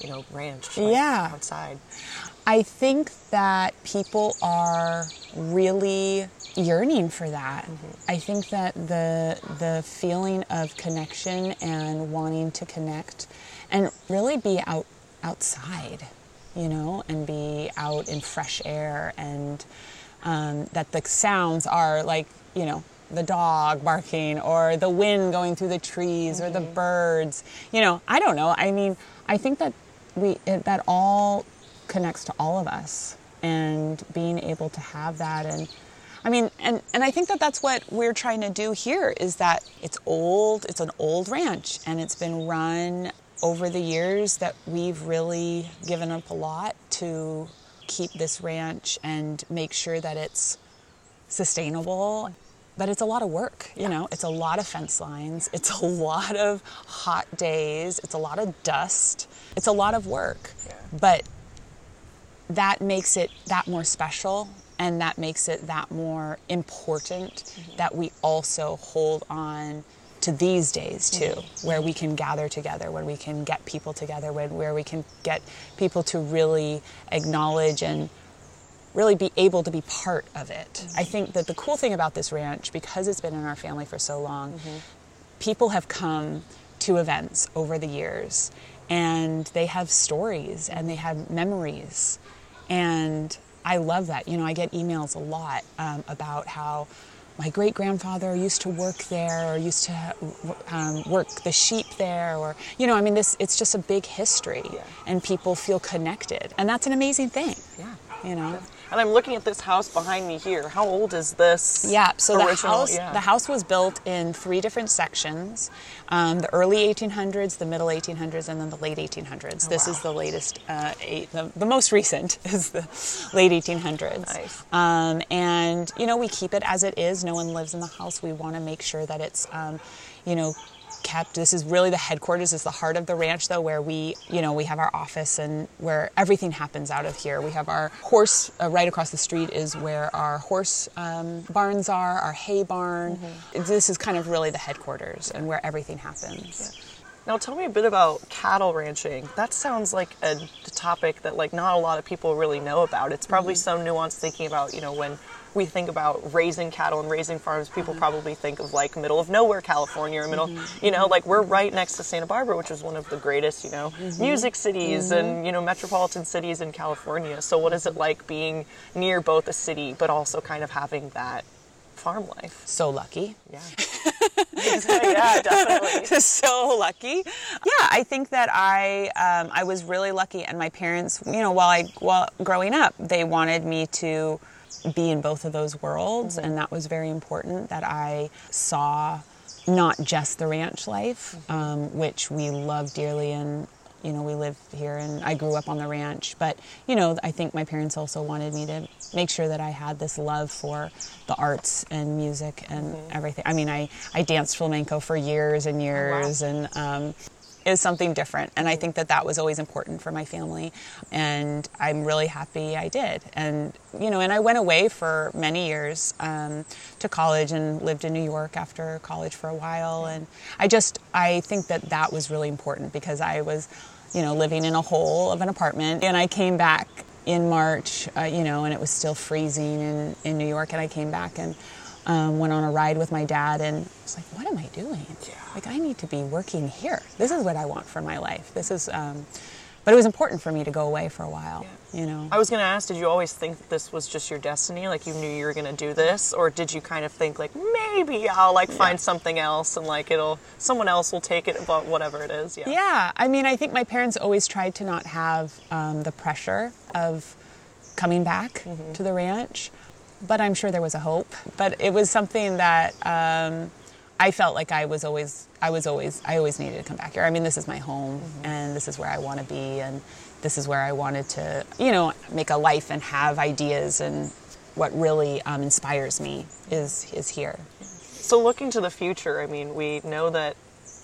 you 0.00 0.08
know, 0.08 0.24
ranch 0.30 0.76
like, 0.76 0.92
Yeah. 0.92 1.30
outside? 1.32 1.78
I 2.46 2.62
think 2.62 3.10
that 3.30 3.74
people 3.82 4.36
are 4.40 5.08
really 5.34 6.28
yearning 6.54 7.08
for 7.08 7.28
that. 7.28 7.68
I 8.08 8.18
think 8.18 8.50
that 8.50 8.74
the 8.74 9.38
the 9.58 9.82
feeling 9.84 10.44
of 10.44 10.76
connection 10.76 11.56
and 11.60 12.12
wanting 12.12 12.52
to 12.52 12.64
connect 12.64 13.26
and 13.70 13.90
really 14.08 14.36
be 14.36 14.62
out 14.64 14.86
outside, 15.24 16.06
you 16.54 16.68
know, 16.68 17.02
and 17.08 17.26
be 17.26 17.70
out 17.76 18.08
in 18.08 18.20
fresh 18.20 18.62
air 18.64 19.12
and 19.16 19.64
um, 20.22 20.66
that 20.66 20.92
the 20.92 21.02
sounds 21.04 21.66
are 21.66 22.04
like, 22.04 22.28
you 22.54 22.64
know, 22.64 22.84
the 23.10 23.24
dog 23.24 23.82
barking 23.84 24.38
or 24.38 24.76
the 24.76 24.88
wind 24.88 25.32
going 25.32 25.56
through 25.56 25.68
the 25.68 25.80
trees 25.80 26.40
or 26.40 26.48
the 26.48 26.60
birds. 26.60 27.42
You 27.72 27.80
know, 27.80 28.02
I 28.06 28.20
don't 28.20 28.36
know. 28.36 28.54
I 28.56 28.70
mean, 28.70 28.96
I 29.26 29.36
think 29.36 29.58
that 29.58 29.72
we 30.14 30.38
that 30.46 30.82
all 30.86 31.44
connects 31.88 32.24
to 32.24 32.34
all 32.38 32.58
of 32.58 32.66
us 32.66 33.16
and 33.42 34.02
being 34.12 34.38
able 34.38 34.68
to 34.70 34.80
have 34.80 35.18
that 35.18 35.46
and 35.46 35.68
I 36.26 36.28
mean, 36.28 36.50
and, 36.58 36.82
and 36.92 37.04
I 37.04 37.12
think 37.12 37.28
that 37.28 37.38
that's 37.38 37.62
what 37.62 37.84
we're 37.88 38.12
trying 38.12 38.40
to 38.40 38.50
do 38.50 38.72
here 38.72 39.14
is 39.20 39.36
that 39.36 39.62
it's 39.80 39.96
old, 40.06 40.64
it's 40.68 40.80
an 40.80 40.90
old 40.98 41.28
ranch, 41.28 41.78
and 41.86 42.00
it's 42.00 42.16
been 42.16 42.48
run 42.48 43.12
over 43.44 43.70
the 43.70 43.78
years 43.78 44.38
that 44.38 44.56
we've 44.66 45.00
really 45.02 45.68
given 45.86 46.10
up 46.10 46.28
a 46.30 46.34
lot 46.34 46.74
to 46.90 47.46
keep 47.86 48.10
this 48.14 48.40
ranch 48.40 48.98
and 49.04 49.44
make 49.48 49.72
sure 49.72 50.00
that 50.00 50.16
it's 50.16 50.58
sustainable. 51.28 52.34
But 52.76 52.88
it's 52.88 53.02
a 53.02 53.06
lot 53.06 53.22
of 53.22 53.30
work, 53.30 53.70
you 53.76 53.88
know, 53.88 54.08
it's 54.10 54.24
a 54.24 54.28
lot 54.28 54.58
of 54.58 54.66
fence 54.66 55.00
lines, 55.00 55.48
it's 55.52 55.80
a 55.80 55.86
lot 55.86 56.34
of 56.34 56.60
hot 56.86 57.26
days, 57.36 58.00
it's 58.00 58.14
a 58.14 58.18
lot 58.18 58.40
of 58.40 58.60
dust, 58.64 59.30
it's 59.56 59.68
a 59.68 59.72
lot 59.72 59.94
of 59.94 60.08
work. 60.08 60.50
Yeah. 60.66 60.74
But 61.00 61.22
that 62.48 62.80
makes 62.80 63.16
it 63.16 63.30
that 63.46 63.66
more 63.66 63.84
special 63.84 64.48
and 64.78 65.00
that 65.00 65.18
makes 65.18 65.48
it 65.48 65.66
that 65.66 65.90
more 65.90 66.38
important 66.48 67.34
mm-hmm. 67.34 67.76
that 67.76 67.94
we 67.94 68.12
also 68.22 68.76
hold 68.76 69.24
on 69.30 69.84
to 70.20 70.32
these 70.32 70.72
days 70.72 71.10
too 71.10 71.24
mm-hmm. 71.24 71.66
where 71.66 71.80
we 71.82 71.92
can 71.92 72.14
gather 72.14 72.48
together 72.48 72.90
where 72.90 73.04
we 73.04 73.16
can 73.16 73.44
get 73.44 73.64
people 73.64 73.92
together 73.92 74.32
where, 74.32 74.48
where 74.48 74.74
we 74.74 74.82
can 74.82 75.04
get 75.22 75.42
people 75.76 76.02
to 76.02 76.18
really 76.18 76.82
acknowledge 77.12 77.82
and 77.82 78.08
really 78.94 79.14
be 79.14 79.30
able 79.36 79.62
to 79.62 79.70
be 79.70 79.82
part 79.82 80.24
of 80.34 80.50
it. 80.50 80.86
I 80.96 81.02
mm-hmm. 81.02 81.10
think 81.10 81.32
that 81.34 81.46
the 81.46 81.54
cool 81.54 81.76
thing 81.76 81.92
about 81.92 82.14
this 82.14 82.32
ranch 82.32 82.72
because 82.72 83.08
it's 83.08 83.20
been 83.20 83.34
in 83.34 83.44
our 83.44 83.56
family 83.56 83.84
for 83.84 83.98
so 83.98 84.20
long 84.20 84.58
people 85.38 85.70
have 85.70 85.86
come 85.88 86.42
to 86.78 86.96
events 86.96 87.48
over 87.54 87.78
the 87.78 87.86
years 87.86 88.50
and 88.88 89.46
they 89.48 89.66
have 89.66 89.90
stories 89.90 90.68
and 90.68 90.88
they 90.88 90.94
have 90.94 91.30
memories 91.30 92.18
and 92.68 93.38
i 93.64 93.76
love 93.76 94.06
that 94.06 94.26
you 94.28 94.36
know 94.36 94.44
i 94.44 94.52
get 94.52 94.70
emails 94.72 95.14
a 95.16 95.18
lot 95.18 95.62
um, 95.78 96.02
about 96.08 96.46
how 96.46 96.86
my 97.38 97.50
great 97.50 97.74
grandfather 97.74 98.34
used 98.34 98.62
to 98.62 98.68
work 98.70 98.96
there 99.04 99.52
or 99.52 99.58
used 99.58 99.84
to 99.84 100.14
um, 100.70 101.02
work 101.04 101.28
the 101.42 101.52
sheep 101.52 101.86
there 101.98 102.36
or 102.36 102.56
you 102.78 102.86
know 102.86 102.94
i 102.94 103.00
mean 103.00 103.14
this 103.14 103.36
it's 103.38 103.58
just 103.58 103.74
a 103.74 103.78
big 103.78 104.06
history 104.06 104.62
Yeah. 104.72 104.82
and 105.06 105.22
people 105.22 105.54
feel 105.54 105.78
connected 105.80 106.54
and 106.58 106.68
that's 106.68 106.86
an 106.86 106.92
amazing 106.92 107.30
thing 107.30 107.54
Yeah. 107.78 107.94
you 108.24 108.34
know 108.36 108.58
And 108.90 109.00
I'm 109.00 109.08
looking 109.08 109.34
at 109.34 109.44
this 109.44 109.60
house 109.60 109.88
behind 109.88 110.28
me 110.28 110.38
here. 110.38 110.68
How 110.68 110.86
old 110.86 111.12
is 111.12 111.32
this? 111.32 111.86
Yeah, 111.88 112.12
so 112.16 112.36
the 112.36 112.54
house 112.54 112.94
yeah. 112.94 113.12
the 113.12 113.20
house 113.20 113.48
was 113.48 113.64
built 113.64 114.00
in 114.06 114.32
three 114.32 114.60
different 114.60 114.90
sections: 114.90 115.70
um, 116.08 116.38
the 116.38 116.52
early 116.52 116.92
1800s, 116.92 117.58
the 117.58 117.66
middle 117.66 117.88
1800s, 117.88 118.48
and 118.48 118.60
then 118.60 118.70
the 118.70 118.76
late 118.76 118.98
1800s. 118.98 119.68
this 119.68 119.86
wow. 119.86 119.92
is 119.92 120.00
the 120.02 120.12
latest, 120.12 120.60
uh, 120.68 120.92
eight, 121.00 121.30
the, 121.32 121.50
the 121.56 121.66
most 121.66 121.90
recent 121.90 122.38
is 122.44 122.70
the 122.70 122.86
late 123.34 123.50
1800s. 123.52 124.26
Nice. 124.26 124.64
Um, 124.72 125.22
and 125.30 125.90
you 125.98 126.06
know, 126.06 126.16
we 126.16 126.28
keep 126.28 126.54
it 126.54 126.62
as 126.64 126.84
it 126.84 126.98
is. 126.98 127.24
No 127.24 127.34
one 127.34 127.48
lives 127.48 127.74
in 127.74 127.80
the 127.80 127.86
house. 127.86 128.22
We 128.22 128.32
want 128.32 128.54
to 128.54 128.60
make 128.60 128.82
sure 128.82 129.04
that 129.06 129.20
it's, 129.20 129.46
um, 129.52 129.80
you 130.24 130.36
know. 130.36 130.54
Kept. 131.06 131.34
This 131.34 131.52
is 131.52 131.64
really 131.64 131.90
the 131.90 131.96
headquarters. 131.96 132.52
Is 132.52 132.64
the 132.64 132.70
heart 132.72 132.96
of 132.96 133.06
the 133.06 133.14
ranch, 133.14 133.46
though, 133.46 133.60
where 133.60 133.80
we, 133.80 134.16
you 134.28 134.42
know, 134.42 134.52
we 134.52 134.64
have 134.64 134.80
our 134.80 134.90
office 134.92 135.38
and 135.38 135.68
where 135.78 136.10
everything 136.16 136.50
happens 136.50 136.90
out 136.90 137.06
of 137.06 137.16
here. 137.16 137.40
We 137.40 137.52
have 137.52 137.68
our 137.68 137.90
horse 138.02 138.50
uh, 138.60 138.68
right 138.68 138.88
across 138.88 139.10
the 139.10 139.16
street 139.16 139.50
is 139.50 139.76
where 139.76 140.14
our 140.14 140.38
horse 140.38 140.88
um, 140.96 141.42
barns 141.48 141.88
are, 141.88 142.18
our 142.18 142.32
hay 142.32 142.64
barn. 142.64 143.18
This 143.54 143.88
is 143.88 143.96
kind 143.96 144.16
of 144.18 144.26
really 144.28 144.50
the 144.50 144.58
headquarters 144.58 145.30
and 145.30 145.46
where 145.46 145.64
everything 145.64 145.98
happens. 145.98 146.76
Now 147.26 147.38
tell 147.38 147.54
me 147.56 147.64
a 147.64 147.70
bit 147.70 147.84
about 147.84 148.28
cattle 148.28 148.72
ranching. 148.74 149.28
That 149.36 149.52
sounds 149.52 149.92
like 149.92 150.10
a 150.22 150.36
topic 150.66 151.22
that 151.22 151.36
like 151.36 151.52
not 151.52 151.76
a 151.76 151.80
lot 151.80 151.98
of 151.98 152.04
people 152.04 152.34
really 152.36 152.60
know 152.60 152.82
about. 152.82 153.12
It's 153.12 153.26
probably 153.26 153.54
Mm-hmm. 153.54 153.78
some 153.78 153.84
nuance 153.84 154.16
thinking 154.16 154.46
about, 154.46 154.74
you 154.74 154.80
know, 154.80 154.92
when 154.92 155.18
we 155.56 155.64
think 155.64 155.88
about 155.88 156.34
raising 156.34 156.70
cattle 156.70 157.00
and 157.00 157.10
raising 157.10 157.38
farms, 157.38 157.68
people 157.70 157.94
Mm-hmm. 157.94 157.98
probably 157.98 158.34
think 158.34 158.60
of 158.60 158.74
like 158.74 158.94
middle 158.96 159.18
of 159.18 159.30
nowhere 159.30 159.60
California 159.62 160.20
or 160.20 160.28
middle, 160.28 160.50
you 160.82 160.90
know, 160.90 161.06
like 161.06 161.24
we're 161.26 161.42
right 161.42 161.72
next 161.72 161.96
to 161.96 162.02
Santa 162.04 162.26
Barbara, 162.26 162.56
which 162.56 162.70
is 162.70 162.82
one 162.82 162.94
of 162.94 163.08
the 163.08 163.16
greatest, 163.16 163.64
you 163.64 163.70
know, 163.70 163.92
Mm-hmm. 163.98 164.20
music 164.22 164.54
cities 164.54 165.10
and, 165.10 165.46
you 165.46 165.52
know, 165.52 165.62
metropolitan 165.62 166.24
cities 166.26 166.60
in 166.60 166.72
California. 166.72 167.40
So 167.40 167.56
what 167.58 167.72
is 167.72 167.86
it 167.86 167.96
like 167.96 168.26
being 168.26 168.66
near 168.94 169.20
both 169.22 169.48
a 169.48 169.52
city 169.54 169.94
but 169.98 170.10
also 170.10 170.40
kind 170.42 170.62
of 170.62 170.70
having 170.70 171.08
that 171.10 171.44
farm 171.94 172.28
life? 172.28 172.62
So 172.66 172.90
lucky. 172.90 173.34
Yeah. 173.50 173.60
yeah, 174.56 175.40
definitely. 175.40 176.04
so 176.20 176.76
lucky. 176.78 177.22
Yeah, 177.24 177.86
I 177.90 178.02
think 178.06 178.28
that 178.30 178.48
I 178.52 179.06
um, 179.16 179.50
I 179.54 179.64
was 179.64 179.84
really 179.84 180.12
lucky, 180.12 180.42
and 180.44 180.58
my 180.58 180.68
parents, 180.68 181.22
you 181.24 181.32
know, 181.40 181.52
while 181.52 181.68
I 181.68 181.84
while 182.00 182.28
growing 182.42 182.74
up, 182.74 182.94
they 182.98 183.24
wanted 183.24 183.64
me 183.64 183.86
to 184.02 184.38
be 184.94 185.10
in 185.10 185.20
both 185.20 185.44
of 185.44 185.52
those 185.52 185.80
worlds, 185.82 186.38
and 186.38 186.56
that 186.58 186.70
was 186.70 186.86
very 186.86 187.10
important. 187.10 187.68
That 187.70 187.84
I 187.84 188.30
saw 188.50 189.20
not 189.66 189.96
just 190.00 190.38
the 190.38 190.46
ranch 190.46 190.86
life, 190.86 191.36
um, 191.50 191.96
which 191.96 192.30
we 192.30 192.50
love 192.50 192.94
dearly, 192.94 193.32
and 193.32 193.66
you 194.02 194.12
know, 194.12 194.22
we 194.22 194.34
live 194.34 194.56
here, 194.74 194.96
and 194.96 195.24
I 195.24 195.34
grew 195.34 195.56
up 195.56 195.68
on 195.68 195.78
the 195.78 195.88
ranch. 195.88 196.36
But 196.38 196.58
you 196.86 196.94
know, 196.94 197.18
I 197.22 197.30
think 197.32 197.54
my 197.54 197.64
parents 197.64 197.96
also 197.96 198.22
wanted 198.22 198.54
me 198.54 198.66
to 198.66 198.86
make 199.14 199.30
sure 199.30 199.48
that 199.48 199.60
I 199.60 199.70
had 199.70 199.98
this 199.98 200.18
love 200.18 200.50
for 200.50 200.90
the 201.26 201.34
arts 201.34 201.84
and 201.90 202.16
music 202.16 202.64
and 202.70 202.94
everything. 203.10 203.44
I 203.46 203.52
mean, 203.52 203.68
I 203.68 203.88
I 204.14 204.22
danced 204.22 204.56
flamenco 204.56 205.00
for 205.00 205.16
years 205.16 205.66
and 205.66 205.82
years, 205.82 206.42
and 206.42 206.68
um, 206.76 207.14
was 207.70 207.80
something 207.80 208.14
different. 208.14 208.52
And 208.56 208.68
I 208.68 208.76
think 208.76 208.94
that 208.96 209.08
that 209.08 209.24
was 209.26 209.38
always 209.38 209.58
important 209.58 210.02
for 210.02 210.12
my 210.12 210.24
family, 210.24 210.72
and 211.10 211.68
I'm 211.78 212.04
really 212.04 212.26
happy 212.26 212.76
I 212.76 212.88
did. 212.88 213.22
And 213.32 213.72
you 213.98 214.10
know, 214.10 214.20
and 214.20 214.32
I 214.32 214.40
went 214.40 214.58
away 214.58 214.88
for 214.88 215.30
many 215.34 215.68
years 215.68 216.14
um, 216.20 216.64
to 216.98 217.08
college 217.08 217.52
and 217.52 217.80
lived 217.82 218.04
in 218.04 218.12
New 218.12 218.24
York 218.24 218.56
after 218.56 219.00
college 219.02 219.34
for 219.34 219.48
a 219.48 219.54
while. 219.54 220.06
And 220.06 220.26
I 220.58 220.68
just 220.68 220.98
I 221.14 221.40
think 221.40 221.68
that 221.68 221.82
that 221.90 222.12
was 222.12 222.30
really 222.30 222.48
important 222.48 222.92
because 222.92 223.20
I 223.20 223.40
was, 223.40 223.68
you 224.14 224.22
know, 224.22 224.34
living 224.34 224.64
in 224.64 224.74
a 224.74 224.82
hole 224.82 225.32
of 225.32 225.40
an 225.40 225.48
apartment, 225.48 226.04
and 226.04 226.16
I 226.16 226.26
came 226.26 226.56
back 226.56 226.88
in 227.26 227.48
March, 227.50 228.08
uh, 228.16 228.22
you 228.22 228.44
know, 228.44 228.64
and 228.64 228.72
it 228.72 228.80
was 228.80 228.90
still 228.90 229.14
freezing 229.14 229.80
in, 229.80 230.16
in 230.22 230.38
New 230.38 230.46
York, 230.46 230.72
and 230.72 230.80
I 230.80 230.86
came 230.86 231.10
back 231.10 231.38
and 231.38 231.56
um, 232.06 232.38
went 232.38 232.52
on 232.52 232.64
a 232.64 232.70
ride 232.70 232.98
with 232.98 233.12
my 233.12 233.24
dad, 233.24 233.60
and 233.60 233.78
I 233.78 234.02
was 234.04 234.16
like, 234.16 234.26
what 234.36 234.46
am 234.46 234.58
I 234.58 234.66
doing? 234.72 235.06
Like, 235.54 235.66
I 235.66 235.78
need 235.78 235.98
to 235.98 236.06
be 236.06 236.22
working 236.22 236.68
here. 236.68 237.02
This 237.18 237.30
is 237.30 237.44
what 237.44 237.56
I 237.56 237.66
want 237.66 237.86
for 237.86 238.00
my 238.00 238.18
life. 238.18 238.52
This 238.54 238.70
is, 238.70 238.88
um, 238.88 239.26
but 239.84 239.92
it 239.92 239.96
was 239.96 240.06
important 240.06 240.42
for 240.42 240.50
me 240.50 240.64
to 240.64 240.70
go 240.70 240.86
away 240.86 241.08
for 241.08 241.22
a 241.22 241.30
while, 241.30 241.64
you 241.92 242.06
know. 242.06 242.28
I 242.32 242.38
was 242.38 242.50
going 242.50 242.58
to 242.60 242.64
ask, 242.64 242.88
did 242.88 242.96
you 242.96 243.08
always 243.08 243.32
think 243.32 243.68
this 243.68 243.92
was 243.92 244.08
just 244.08 244.30
your 244.30 244.38
destiny? 244.38 244.88
Like 244.88 245.06
you 245.06 245.14
knew 245.14 245.30
you 245.30 245.44
were 245.44 245.54
going 245.54 245.66
to 245.66 245.86
do 245.86 245.94
this? 245.94 246.32
Or 246.32 246.50
did 246.50 246.72
you 246.72 246.80
kind 246.80 247.04
of 247.04 247.12
think, 247.12 247.38
like, 247.38 247.52
maybe 247.54 248.28
I'll 248.28 248.52
like 248.54 248.70
find 248.70 249.00
something 249.00 249.38
else 249.38 249.76
and 249.76 249.86
like 249.86 250.10
it'll, 250.10 250.38
someone 250.58 250.88
else 250.88 251.12
will 251.12 251.20
take 251.20 251.46
it 251.46 251.60
about 251.60 251.86
whatever 251.86 252.22
it 252.22 252.30
is? 252.30 252.56
Yeah. 252.56 252.68
Yeah, 252.68 253.12
I 253.16 253.28
mean, 253.28 253.46
I 253.46 253.56
think 253.56 253.72
my 253.72 253.84
parents 253.84 254.16
always 254.16 254.46
tried 254.48 254.74
to 254.76 254.84
not 254.84 255.06
have 255.06 255.60
um, 255.70 256.02
the 256.02 256.12
pressure 256.12 256.72
of 256.94 257.36
coming 257.94 258.24
back 258.24 258.64
to 258.94 259.02
the 259.02 259.12
ranch, 259.12 259.70
but 260.26 260.40
I'm 260.40 260.54
sure 260.54 260.70
there 260.70 260.82
was 260.82 260.94
a 260.94 261.00
hope. 261.00 261.32
But 261.56 261.80
it 261.80 261.92
was 261.92 262.10
something 262.10 262.58
that 262.58 262.94
um, 263.06 263.70
I 264.18 264.30
felt 264.30 264.54
like 264.54 264.72
I 264.72 264.86
was 264.86 265.04
always, 265.04 265.48
I 265.60 265.70
was 265.70 265.86
always, 265.86 266.22
I 266.24 266.38
always 266.38 266.58
needed 266.58 266.78
to 266.78 266.84
come 266.84 266.96
back 266.96 267.14
here. 267.14 267.24
I 267.24 267.30
mean, 267.30 267.42
this 267.42 267.56
is 267.56 267.66
my 267.68 267.78
home, 267.78 268.22
and 268.44 268.74
this 268.74 268.88
is 268.88 268.98
where 268.98 269.10
I 269.10 269.18
want 269.18 269.40
to 269.40 269.46
be, 269.46 269.80
and 269.80 270.00
this 270.42 270.58
is 270.58 270.68
where 270.68 270.80
I 270.80 270.92
wanted 270.92 271.28
to, 271.30 271.66
you 271.78 271.92
know, 271.92 272.12
make 272.30 272.50
a 272.50 272.56
life 272.56 272.90
and 272.90 273.02
have 273.02 273.38
ideas 273.38 274.00
and 274.00 274.30
what 274.74 274.96
really 274.98 275.42
um, 275.42 275.62
inspires 275.62 276.20
me 276.20 276.46
is 276.70 277.12
is 277.12 277.28
here. 277.28 277.58
So 277.80 278.42
looking 278.42 278.70
to 278.72 278.80
the 278.80 278.90
future, 278.90 279.40
I 279.40 279.46
mean, 279.46 279.74
we 279.74 280.00
know 280.04 280.30
that 280.30 280.56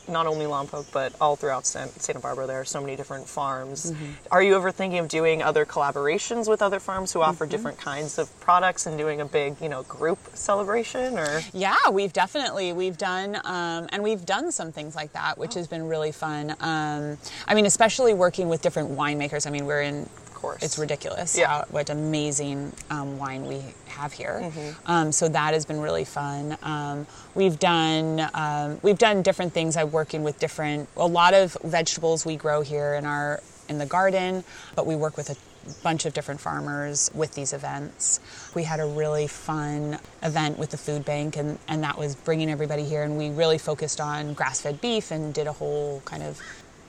not 0.09 0.27
only 0.27 0.47
Lompoc, 0.47 0.87
but 0.93 1.13
all 1.21 1.37
throughout 1.37 1.67
Santa 1.67 2.21
Barbara, 2.21 2.47
there 2.47 2.61
are 2.61 2.65
so 2.65 2.81
many 2.81 2.97
different 2.97 3.29
farms. 3.29 3.91
Mm-hmm. 3.91 4.05
Are 4.31 4.43
you 4.43 4.57
ever 4.57 4.71
thinking 4.71 4.99
of 4.99 5.09
doing 5.09 5.43
other 5.43 5.65
collaborations 5.65 6.49
with 6.49 6.63
other 6.63 6.81
farms 6.81 7.13
who 7.13 7.23
offer 7.23 7.45
mm-hmm. 7.45 7.51
different 7.51 7.79
kinds 7.79 8.19
of 8.19 8.29
products 8.41 8.87
and 8.87 8.99
doing 8.99 9.21
a 9.21 9.25
big, 9.25 9.61
you 9.61 9.69
know, 9.69 9.83
group 9.85 10.19
celebration? 10.35 11.19
Or 11.19 11.41
yeah, 11.53 11.89
we've 11.91 12.13
definitely 12.13 12.73
we've 12.73 12.99
done 12.99 13.37
um, 13.45 13.89
and 13.91 14.03
we've 14.03 14.25
done 14.25 14.53
some 14.53 14.73
things 14.73 14.95
like 14.95 15.13
that, 15.13 15.39
which 15.39 15.57
oh. 15.57 15.61
has 15.61 15.69
been 15.69 15.87
really 15.87 16.13
fun. 16.13 16.55
Um, 16.61 17.19
I 17.47 17.55
mean, 17.55 17.67
especially 17.67 18.15
working 18.15 18.49
with 18.49 18.63
different 18.63 18.91
winemakers. 18.93 19.47
I 19.47 19.51
mean, 19.51 19.67
we're 19.67 19.83
in 19.83 20.09
course. 20.43 20.63
It's 20.63 20.79
ridiculous 20.79 21.39
yeah. 21.39 21.47
how, 21.47 21.65
what 21.71 21.89
amazing 21.89 22.73
um, 22.91 23.19
wine 23.19 23.47
we 23.47 23.63
have 23.87 24.13
here. 24.13 24.41
Mm-hmm. 24.43 24.91
Um, 24.91 25.13
so 25.13 25.29
that 25.29 25.55
has 25.55 25.65
been 25.65 25.81
really 25.81 26.05
fun. 26.05 26.59
Um, 26.63 27.07
we've 27.35 27.59
done 27.59 28.29
um, 28.35 28.79
we've 28.83 28.99
done 28.99 29.23
different 29.23 29.53
things. 29.53 29.77
I'm 29.77 29.93
working 29.93 30.23
with 30.25 30.39
different 30.39 30.89
a 30.97 31.07
lot 31.07 31.33
of 31.33 31.57
vegetables 31.65 32.27
we 32.27 32.37
grow 32.37 32.61
here 32.61 32.95
in 32.95 33.07
our 33.07 33.41
in 33.69 33.79
the 33.79 33.87
garden, 33.87 34.45
but 34.75 34.87
we 34.87 34.97
work 34.97 35.17
with 35.17 35.31
a 35.31 35.37
bunch 35.83 36.05
of 36.07 36.13
different 36.13 36.41
farmers 36.41 37.11
with 37.15 37.35
these 37.35 37.53
events. 37.53 38.21
We 38.55 38.65
had 38.65 38.81
a 38.81 38.87
really 38.87 39.27
fun 39.27 39.99
event 40.23 40.59
with 40.59 40.71
the 40.71 40.77
food 40.77 41.05
bank, 41.05 41.37
and, 41.37 41.59
and 41.69 41.83
that 41.85 41.97
was 41.97 42.17
bringing 42.17 42.51
everybody 42.51 42.85
here. 42.85 43.05
And 43.05 43.17
we 43.17 43.31
really 43.31 43.59
focused 43.59 44.01
on 44.01 44.35
grass 44.35 44.61
fed 44.61 44.81
beef 44.81 45.11
and 45.11 45.33
did 45.33 45.47
a 45.47 45.53
whole 45.53 46.03
kind 46.05 46.23
of 46.23 46.41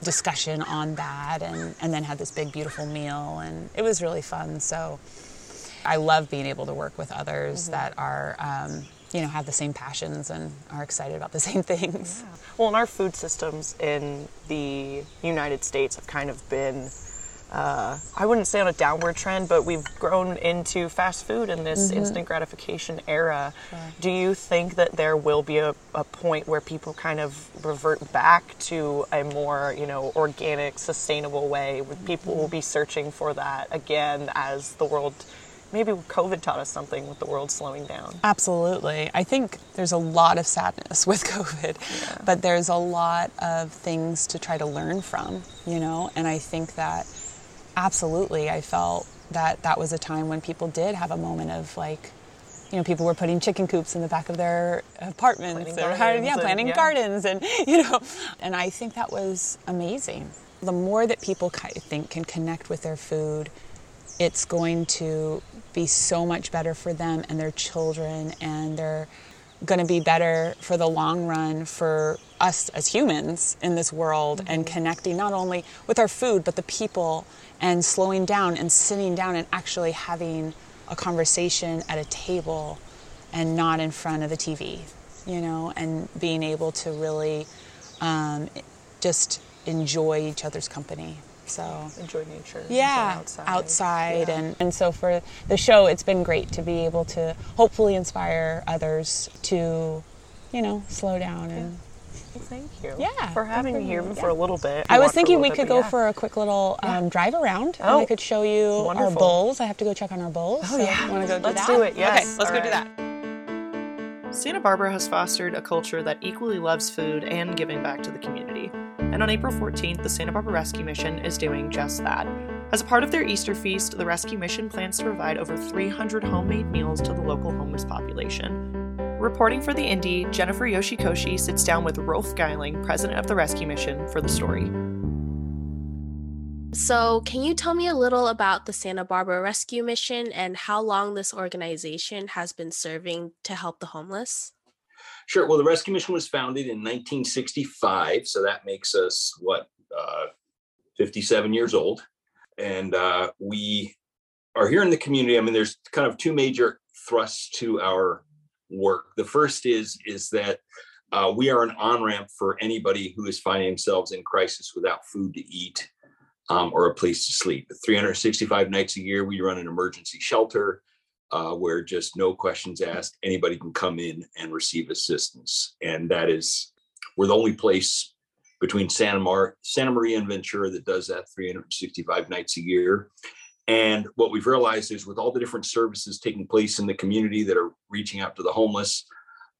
discussion 0.04 0.62
on 0.62 0.94
that 0.94 1.42
and, 1.42 1.74
and 1.80 1.92
then 1.92 2.04
had 2.04 2.18
this 2.18 2.30
big 2.30 2.52
beautiful 2.52 2.86
meal 2.86 3.40
and 3.40 3.68
it 3.74 3.82
was 3.82 4.02
really 4.02 4.22
fun 4.22 4.60
so 4.60 4.98
i 5.84 5.96
love 5.96 6.30
being 6.30 6.46
able 6.46 6.66
to 6.66 6.74
work 6.74 6.96
with 6.96 7.10
others 7.10 7.64
mm-hmm. 7.64 7.72
that 7.72 7.94
are 7.98 8.36
um, 8.38 8.84
you 9.12 9.20
know 9.20 9.28
have 9.28 9.46
the 9.46 9.52
same 9.52 9.72
passions 9.72 10.30
and 10.30 10.52
are 10.70 10.82
excited 10.82 11.16
about 11.16 11.32
the 11.32 11.40
same 11.40 11.62
things 11.74 12.22
yeah. 12.22 12.36
well 12.58 12.68
and 12.68 12.76
our 12.76 12.86
food 12.86 13.14
systems 13.16 13.74
in 13.80 14.28
the 14.48 15.02
united 15.22 15.64
states 15.64 15.96
have 15.96 16.06
kind 16.06 16.30
of 16.30 16.48
been 16.48 16.88
uh, 17.54 17.96
I 18.16 18.26
wouldn't 18.26 18.48
say 18.48 18.60
on 18.60 18.66
a 18.66 18.72
downward 18.72 19.14
trend, 19.14 19.48
but 19.48 19.64
we've 19.64 19.84
grown 20.00 20.36
into 20.38 20.88
fast 20.88 21.24
food 21.24 21.48
in 21.48 21.62
this 21.62 21.88
mm-hmm. 21.88 21.98
instant 21.98 22.26
gratification 22.26 23.00
era. 23.06 23.54
Sure. 23.70 23.78
Do 24.00 24.10
you 24.10 24.34
think 24.34 24.74
that 24.74 24.92
there 24.92 25.16
will 25.16 25.44
be 25.44 25.58
a, 25.58 25.72
a, 25.94 26.02
point 26.02 26.48
where 26.48 26.60
people 26.60 26.94
kind 26.94 27.20
of 27.20 27.48
revert 27.64 28.12
back 28.12 28.58
to 28.58 29.06
a 29.12 29.22
more, 29.22 29.72
you 29.78 29.86
know, 29.86 30.10
organic, 30.16 30.80
sustainable 30.80 31.48
way? 31.48 31.80
Where 31.80 31.96
people 31.96 32.32
mm-hmm. 32.32 32.40
will 32.40 32.48
be 32.48 32.60
searching 32.60 33.12
for 33.12 33.32
that 33.34 33.68
again 33.70 34.30
as 34.34 34.72
the 34.74 34.84
world 34.84 35.14
maybe 35.72 35.92
COVID 35.92 36.40
taught 36.40 36.60
us 36.60 36.70
something 36.70 37.08
with 37.08 37.18
the 37.18 37.26
world 37.26 37.50
slowing 37.50 37.84
down. 37.86 38.14
Absolutely. 38.22 39.10
I 39.12 39.24
think 39.24 39.58
there's 39.74 39.90
a 39.90 39.96
lot 39.96 40.38
of 40.38 40.46
sadness 40.46 41.04
with 41.06 41.24
COVID, 41.24 41.76
yeah. 42.00 42.18
but 42.24 42.42
there's 42.42 42.68
a 42.68 42.76
lot 42.76 43.30
of 43.40 43.72
things 43.72 44.26
to 44.28 44.38
try 44.38 44.56
to 44.56 44.66
learn 44.66 45.02
from, 45.02 45.42
you 45.66 45.80
know, 45.80 46.10
and 46.14 46.26
I 46.26 46.38
think 46.38 46.76
that 46.76 47.06
absolutely, 47.76 48.50
I 48.50 48.60
felt 48.60 49.06
that 49.30 49.62
that 49.62 49.78
was 49.78 49.92
a 49.92 49.98
time 49.98 50.28
when 50.28 50.40
people 50.40 50.68
did 50.68 50.94
have 50.94 51.10
a 51.10 51.16
moment 51.16 51.50
of 51.50 51.76
like, 51.76 52.10
you 52.70 52.78
know, 52.78 52.84
people 52.84 53.06
were 53.06 53.14
putting 53.14 53.40
chicken 53.40 53.66
coops 53.66 53.94
in 53.94 54.02
the 54.02 54.08
back 54.08 54.28
of 54.28 54.36
their 54.36 54.82
apartments, 55.00 55.72
planting 55.72 55.84
or 55.84 55.96
gardens 55.96 56.26
yeah, 56.26 56.36
planting 56.36 56.68
yeah. 56.68 56.74
gardens, 56.74 57.24
and 57.24 57.42
you 57.66 57.82
know, 57.82 58.00
and 58.40 58.56
I 58.56 58.70
think 58.70 58.94
that 58.94 59.12
was 59.12 59.58
amazing. 59.66 60.30
The 60.62 60.72
more 60.72 61.06
that 61.06 61.20
people, 61.20 61.52
I 61.62 61.68
think, 61.68 62.10
can 62.10 62.24
connect 62.24 62.70
with 62.70 62.82
their 62.82 62.96
food, 62.96 63.50
it's 64.18 64.44
going 64.44 64.86
to 64.86 65.42
be 65.72 65.86
so 65.86 66.24
much 66.24 66.50
better 66.50 66.74
for 66.74 66.94
them 66.94 67.24
and 67.28 67.38
their 67.38 67.50
children, 67.50 68.32
and 68.40 68.78
they're 68.78 69.08
going 69.64 69.80
to 69.80 69.86
be 69.86 70.00
better 70.00 70.54
for 70.60 70.76
the 70.76 70.88
long 70.88 71.26
run 71.26 71.64
for 71.64 72.18
us 72.40 72.68
as 72.70 72.86
humans 72.88 73.56
in 73.62 73.74
this 73.74 73.92
world 73.92 74.40
mm-hmm. 74.40 74.52
and 74.52 74.66
connecting 74.66 75.16
not 75.16 75.32
only 75.32 75.64
with 75.86 75.98
our 75.98 76.08
food 76.08 76.44
but 76.44 76.56
the 76.56 76.62
people 76.64 77.26
and 77.64 77.82
slowing 77.82 78.26
down 78.26 78.58
and 78.58 78.70
sitting 78.70 79.14
down 79.14 79.34
and 79.36 79.46
actually 79.50 79.92
having 79.92 80.52
a 80.88 80.94
conversation 80.94 81.82
at 81.88 81.96
a 81.96 82.04
table 82.10 82.78
and 83.32 83.56
not 83.56 83.80
in 83.80 83.90
front 83.90 84.22
of 84.22 84.30
a 84.30 84.36
TV, 84.36 84.80
you 85.26 85.40
know, 85.40 85.72
and 85.74 86.06
being 86.20 86.42
able 86.42 86.70
to 86.70 86.90
really 86.90 87.46
um, 88.02 88.50
just 89.00 89.40
enjoy 89.64 90.20
each 90.20 90.44
other's 90.44 90.68
company. 90.68 91.16
So 91.46 91.90
enjoy 91.98 92.24
nature. 92.24 92.62
Yeah, 92.68 93.14
outside, 93.16 93.44
outside 93.46 94.28
yeah. 94.28 94.38
and 94.38 94.56
and 94.60 94.74
so 94.74 94.92
for 94.92 95.22
the 95.48 95.56
show, 95.56 95.86
it's 95.86 96.02
been 96.02 96.22
great 96.22 96.52
to 96.52 96.62
be 96.62 96.84
able 96.84 97.06
to 97.16 97.34
hopefully 97.56 97.94
inspire 97.94 98.62
others 98.66 99.30
to, 99.44 100.02
you 100.52 100.62
know, 100.62 100.82
slow 100.88 101.18
down 101.18 101.50
and 101.50 101.78
thank 102.40 102.70
you. 102.82 102.94
Yeah. 102.98 103.32
For 103.32 103.44
having 103.44 103.78
me 103.78 103.84
here 103.84 104.02
yeah. 104.02 104.14
for 104.14 104.28
a 104.28 104.34
little 104.34 104.58
bit. 104.58 104.86
I 104.88 104.98
was 104.98 105.12
thinking 105.12 105.40
we 105.40 105.50
could 105.50 105.68
go 105.68 105.78
yeah. 105.78 105.88
for 105.88 106.08
a 106.08 106.14
quick 106.14 106.36
little 106.36 106.78
um, 106.82 107.08
drive 107.08 107.34
around. 107.34 107.78
Oh. 107.80 107.98
And 107.98 108.02
I 108.02 108.04
could 108.06 108.20
show 108.20 108.42
you 108.42 108.84
Wonderful. 108.84 109.12
our 109.12 109.14
bowls. 109.14 109.60
I 109.60 109.66
have 109.66 109.76
to 109.78 109.84
go 109.84 109.94
check 109.94 110.12
on 110.12 110.20
our 110.20 110.30
bowls. 110.30 110.64
Oh, 110.64 110.76
so 110.76 110.78
yeah. 110.78 111.10
Want 111.10 111.22
to 111.22 111.28
go 111.28 111.38
do 111.38 111.44
let's 111.44 111.66
that? 111.66 111.76
do 111.76 111.82
it, 111.82 111.96
yes. 111.96 112.18
Okay, 112.18 112.38
let's 112.38 112.38
All 112.38 112.46
go 112.46 112.52
right. 112.52 112.64
do 112.64 112.70
that. 112.70 114.34
Santa 114.34 114.58
Barbara 114.58 114.90
has 114.90 115.06
fostered 115.06 115.54
a 115.54 115.62
culture 115.62 116.02
that 116.02 116.18
equally 116.20 116.58
loves 116.58 116.90
food 116.90 117.22
and 117.22 117.56
giving 117.56 117.82
back 117.82 118.02
to 118.02 118.10
the 118.10 118.18
community. 118.18 118.70
And 118.98 119.22
on 119.22 119.30
April 119.30 119.52
14th, 119.52 120.02
the 120.02 120.08
Santa 120.08 120.32
Barbara 120.32 120.52
Rescue 120.52 120.84
Mission 120.84 121.20
is 121.20 121.38
doing 121.38 121.70
just 121.70 122.02
that. 122.02 122.26
As 122.72 122.80
a 122.80 122.84
part 122.84 123.04
of 123.04 123.12
their 123.12 123.22
Easter 123.22 123.54
feast, 123.54 123.96
the 123.96 124.04
Rescue 124.04 124.36
Mission 124.36 124.68
plans 124.68 124.98
to 124.98 125.04
provide 125.04 125.38
over 125.38 125.56
300 125.56 126.24
homemade 126.24 126.66
meals 126.66 127.00
to 127.02 127.12
the 127.12 127.20
local 127.20 127.52
homeless 127.52 127.84
population. 127.84 128.83
Reporting 129.24 129.62
for 129.62 129.72
the 129.72 129.82
Indy, 129.82 130.26
Jennifer 130.26 130.66
Yoshikoshi 130.66 131.40
sits 131.40 131.64
down 131.64 131.82
with 131.82 131.96
Rolf 131.96 132.34
Geyling, 132.36 132.84
president 132.84 133.18
of 133.18 133.26
the 133.26 133.34
rescue 133.34 133.66
mission, 133.66 134.06
for 134.08 134.20
the 134.20 134.28
story. 134.28 134.66
So, 136.74 137.22
can 137.22 137.42
you 137.42 137.54
tell 137.54 137.72
me 137.72 137.88
a 137.88 137.94
little 137.94 138.28
about 138.28 138.66
the 138.66 138.74
Santa 138.74 139.02
Barbara 139.02 139.40
Rescue 139.40 139.82
Mission 139.82 140.30
and 140.32 140.58
how 140.58 140.82
long 140.82 141.14
this 141.14 141.32
organization 141.32 142.28
has 142.28 142.52
been 142.52 142.70
serving 142.70 143.32
to 143.44 143.54
help 143.54 143.80
the 143.80 143.86
homeless? 143.86 144.52
Sure. 145.24 145.48
Well, 145.48 145.56
the 145.56 145.64
Rescue 145.64 145.94
Mission 145.94 146.12
was 146.12 146.28
founded 146.28 146.66
in 146.66 146.80
1965, 146.80 148.28
so 148.28 148.42
that 148.42 148.66
makes 148.66 148.94
us 148.94 149.32
what 149.40 149.70
uh, 149.98 150.26
57 150.98 151.54
years 151.54 151.72
old, 151.72 152.04
and 152.58 152.94
uh, 152.94 153.30
we 153.38 153.96
are 154.54 154.68
here 154.68 154.82
in 154.82 154.90
the 154.90 154.98
community. 154.98 155.38
I 155.38 155.40
mean, 155.40 155.54
there's 155.54 155.78
kind 155.92 156.06
of 156.06 156.18
two 156.18 156.34
major 156.34 156.80
thrusts 157.08 157.48
to 157.60 157.80
our 157.80 158.22
work. 158.70 159.06
The 159.16 159.24
first 159.24 159.66
is 159.66 159.98
is 160.06 160.30
that 160.30 160.60
uh, 161.12 161.32
we 161.36 161.50
are 161.50 161.62
an 161.62 161.74
on 161.78 162.02
ramp 162.02 162.28
for 162.36 162.56
anybody 162.60 163.14
who 163.16 163.26
is 163.26 163.38
finding 163.38 163.68
themselves 163.68 164.12
in 164.12 164.22
crisis 164.24 164.72
without 164.74 165.06
food 165.06 165.34
to 165.34 165.46
eat 165.46 165.88
um, 166.50 166.72
or 166.74 166.86
a 166.86 166.94
place 166.94 167.26
to 167.26 167.32
sleep. 167.32 167.70
365 167.84 168.70
nights 168.70 168.96
a 168.96 169.00
year, 169.00 169.24
we 169.24 169.40
run 169.40 169.58
an 169.58 169.66
emergency 169.66 170.18
shelter 170.18 170.82
uh, 171.32 171.52
where 171.52 171.82
just 171.82 172.16
no 172.16 172.34
questions 172.34 172.80
asked, 172.80 173.16
anybody 173.22 173.56
can 173.56 173.72
come 173.72 173.98
in 173.98 174.24
and 174.38 174.52
receive 174.52 174.90
assistance. 174.90 175.76
And 175.82 176.10
that 176.10 176.30
is, 176.30 176.72
we're 177.16 177.26
the 177.26 177.34
only 177.34 177.54
place 177.54 178.14
between 178.60 178.88
Santa, 178.88 179.20
Mar- 179.20 179.56
Santa 179.62 179.90
Maria 179.90 180.18
and 180.18 180.28
Ventura 180.28 180.70
that 180.70 180.84
does 180.84 181.06
that 181.08 181.24
365 181.34 182.28
nights 182.28 182.56
a 182.56 182.62
year. 182.62 183.08
And 183.66 184.06
what 184.16 184.30
we've 184.30 184.46
realized 184.46 184.92
is 184.92 185.06
with 185.06 185.18
all 185.18 185.32
the 185.32 185.40
different 185.40 185.66
services 185.66 186.18
taking 186.18 186.46
place 186.46 186.78
in 186.78 186.86
the 186.86 186.94
community 186.94 187.44
that 187.44 187.56
are 187.56 187.70
reaching 187.88 188.20
out 188.20 188.36
to 188.36 188.42
the 188.42 188.52
homeless, 188.52 189.06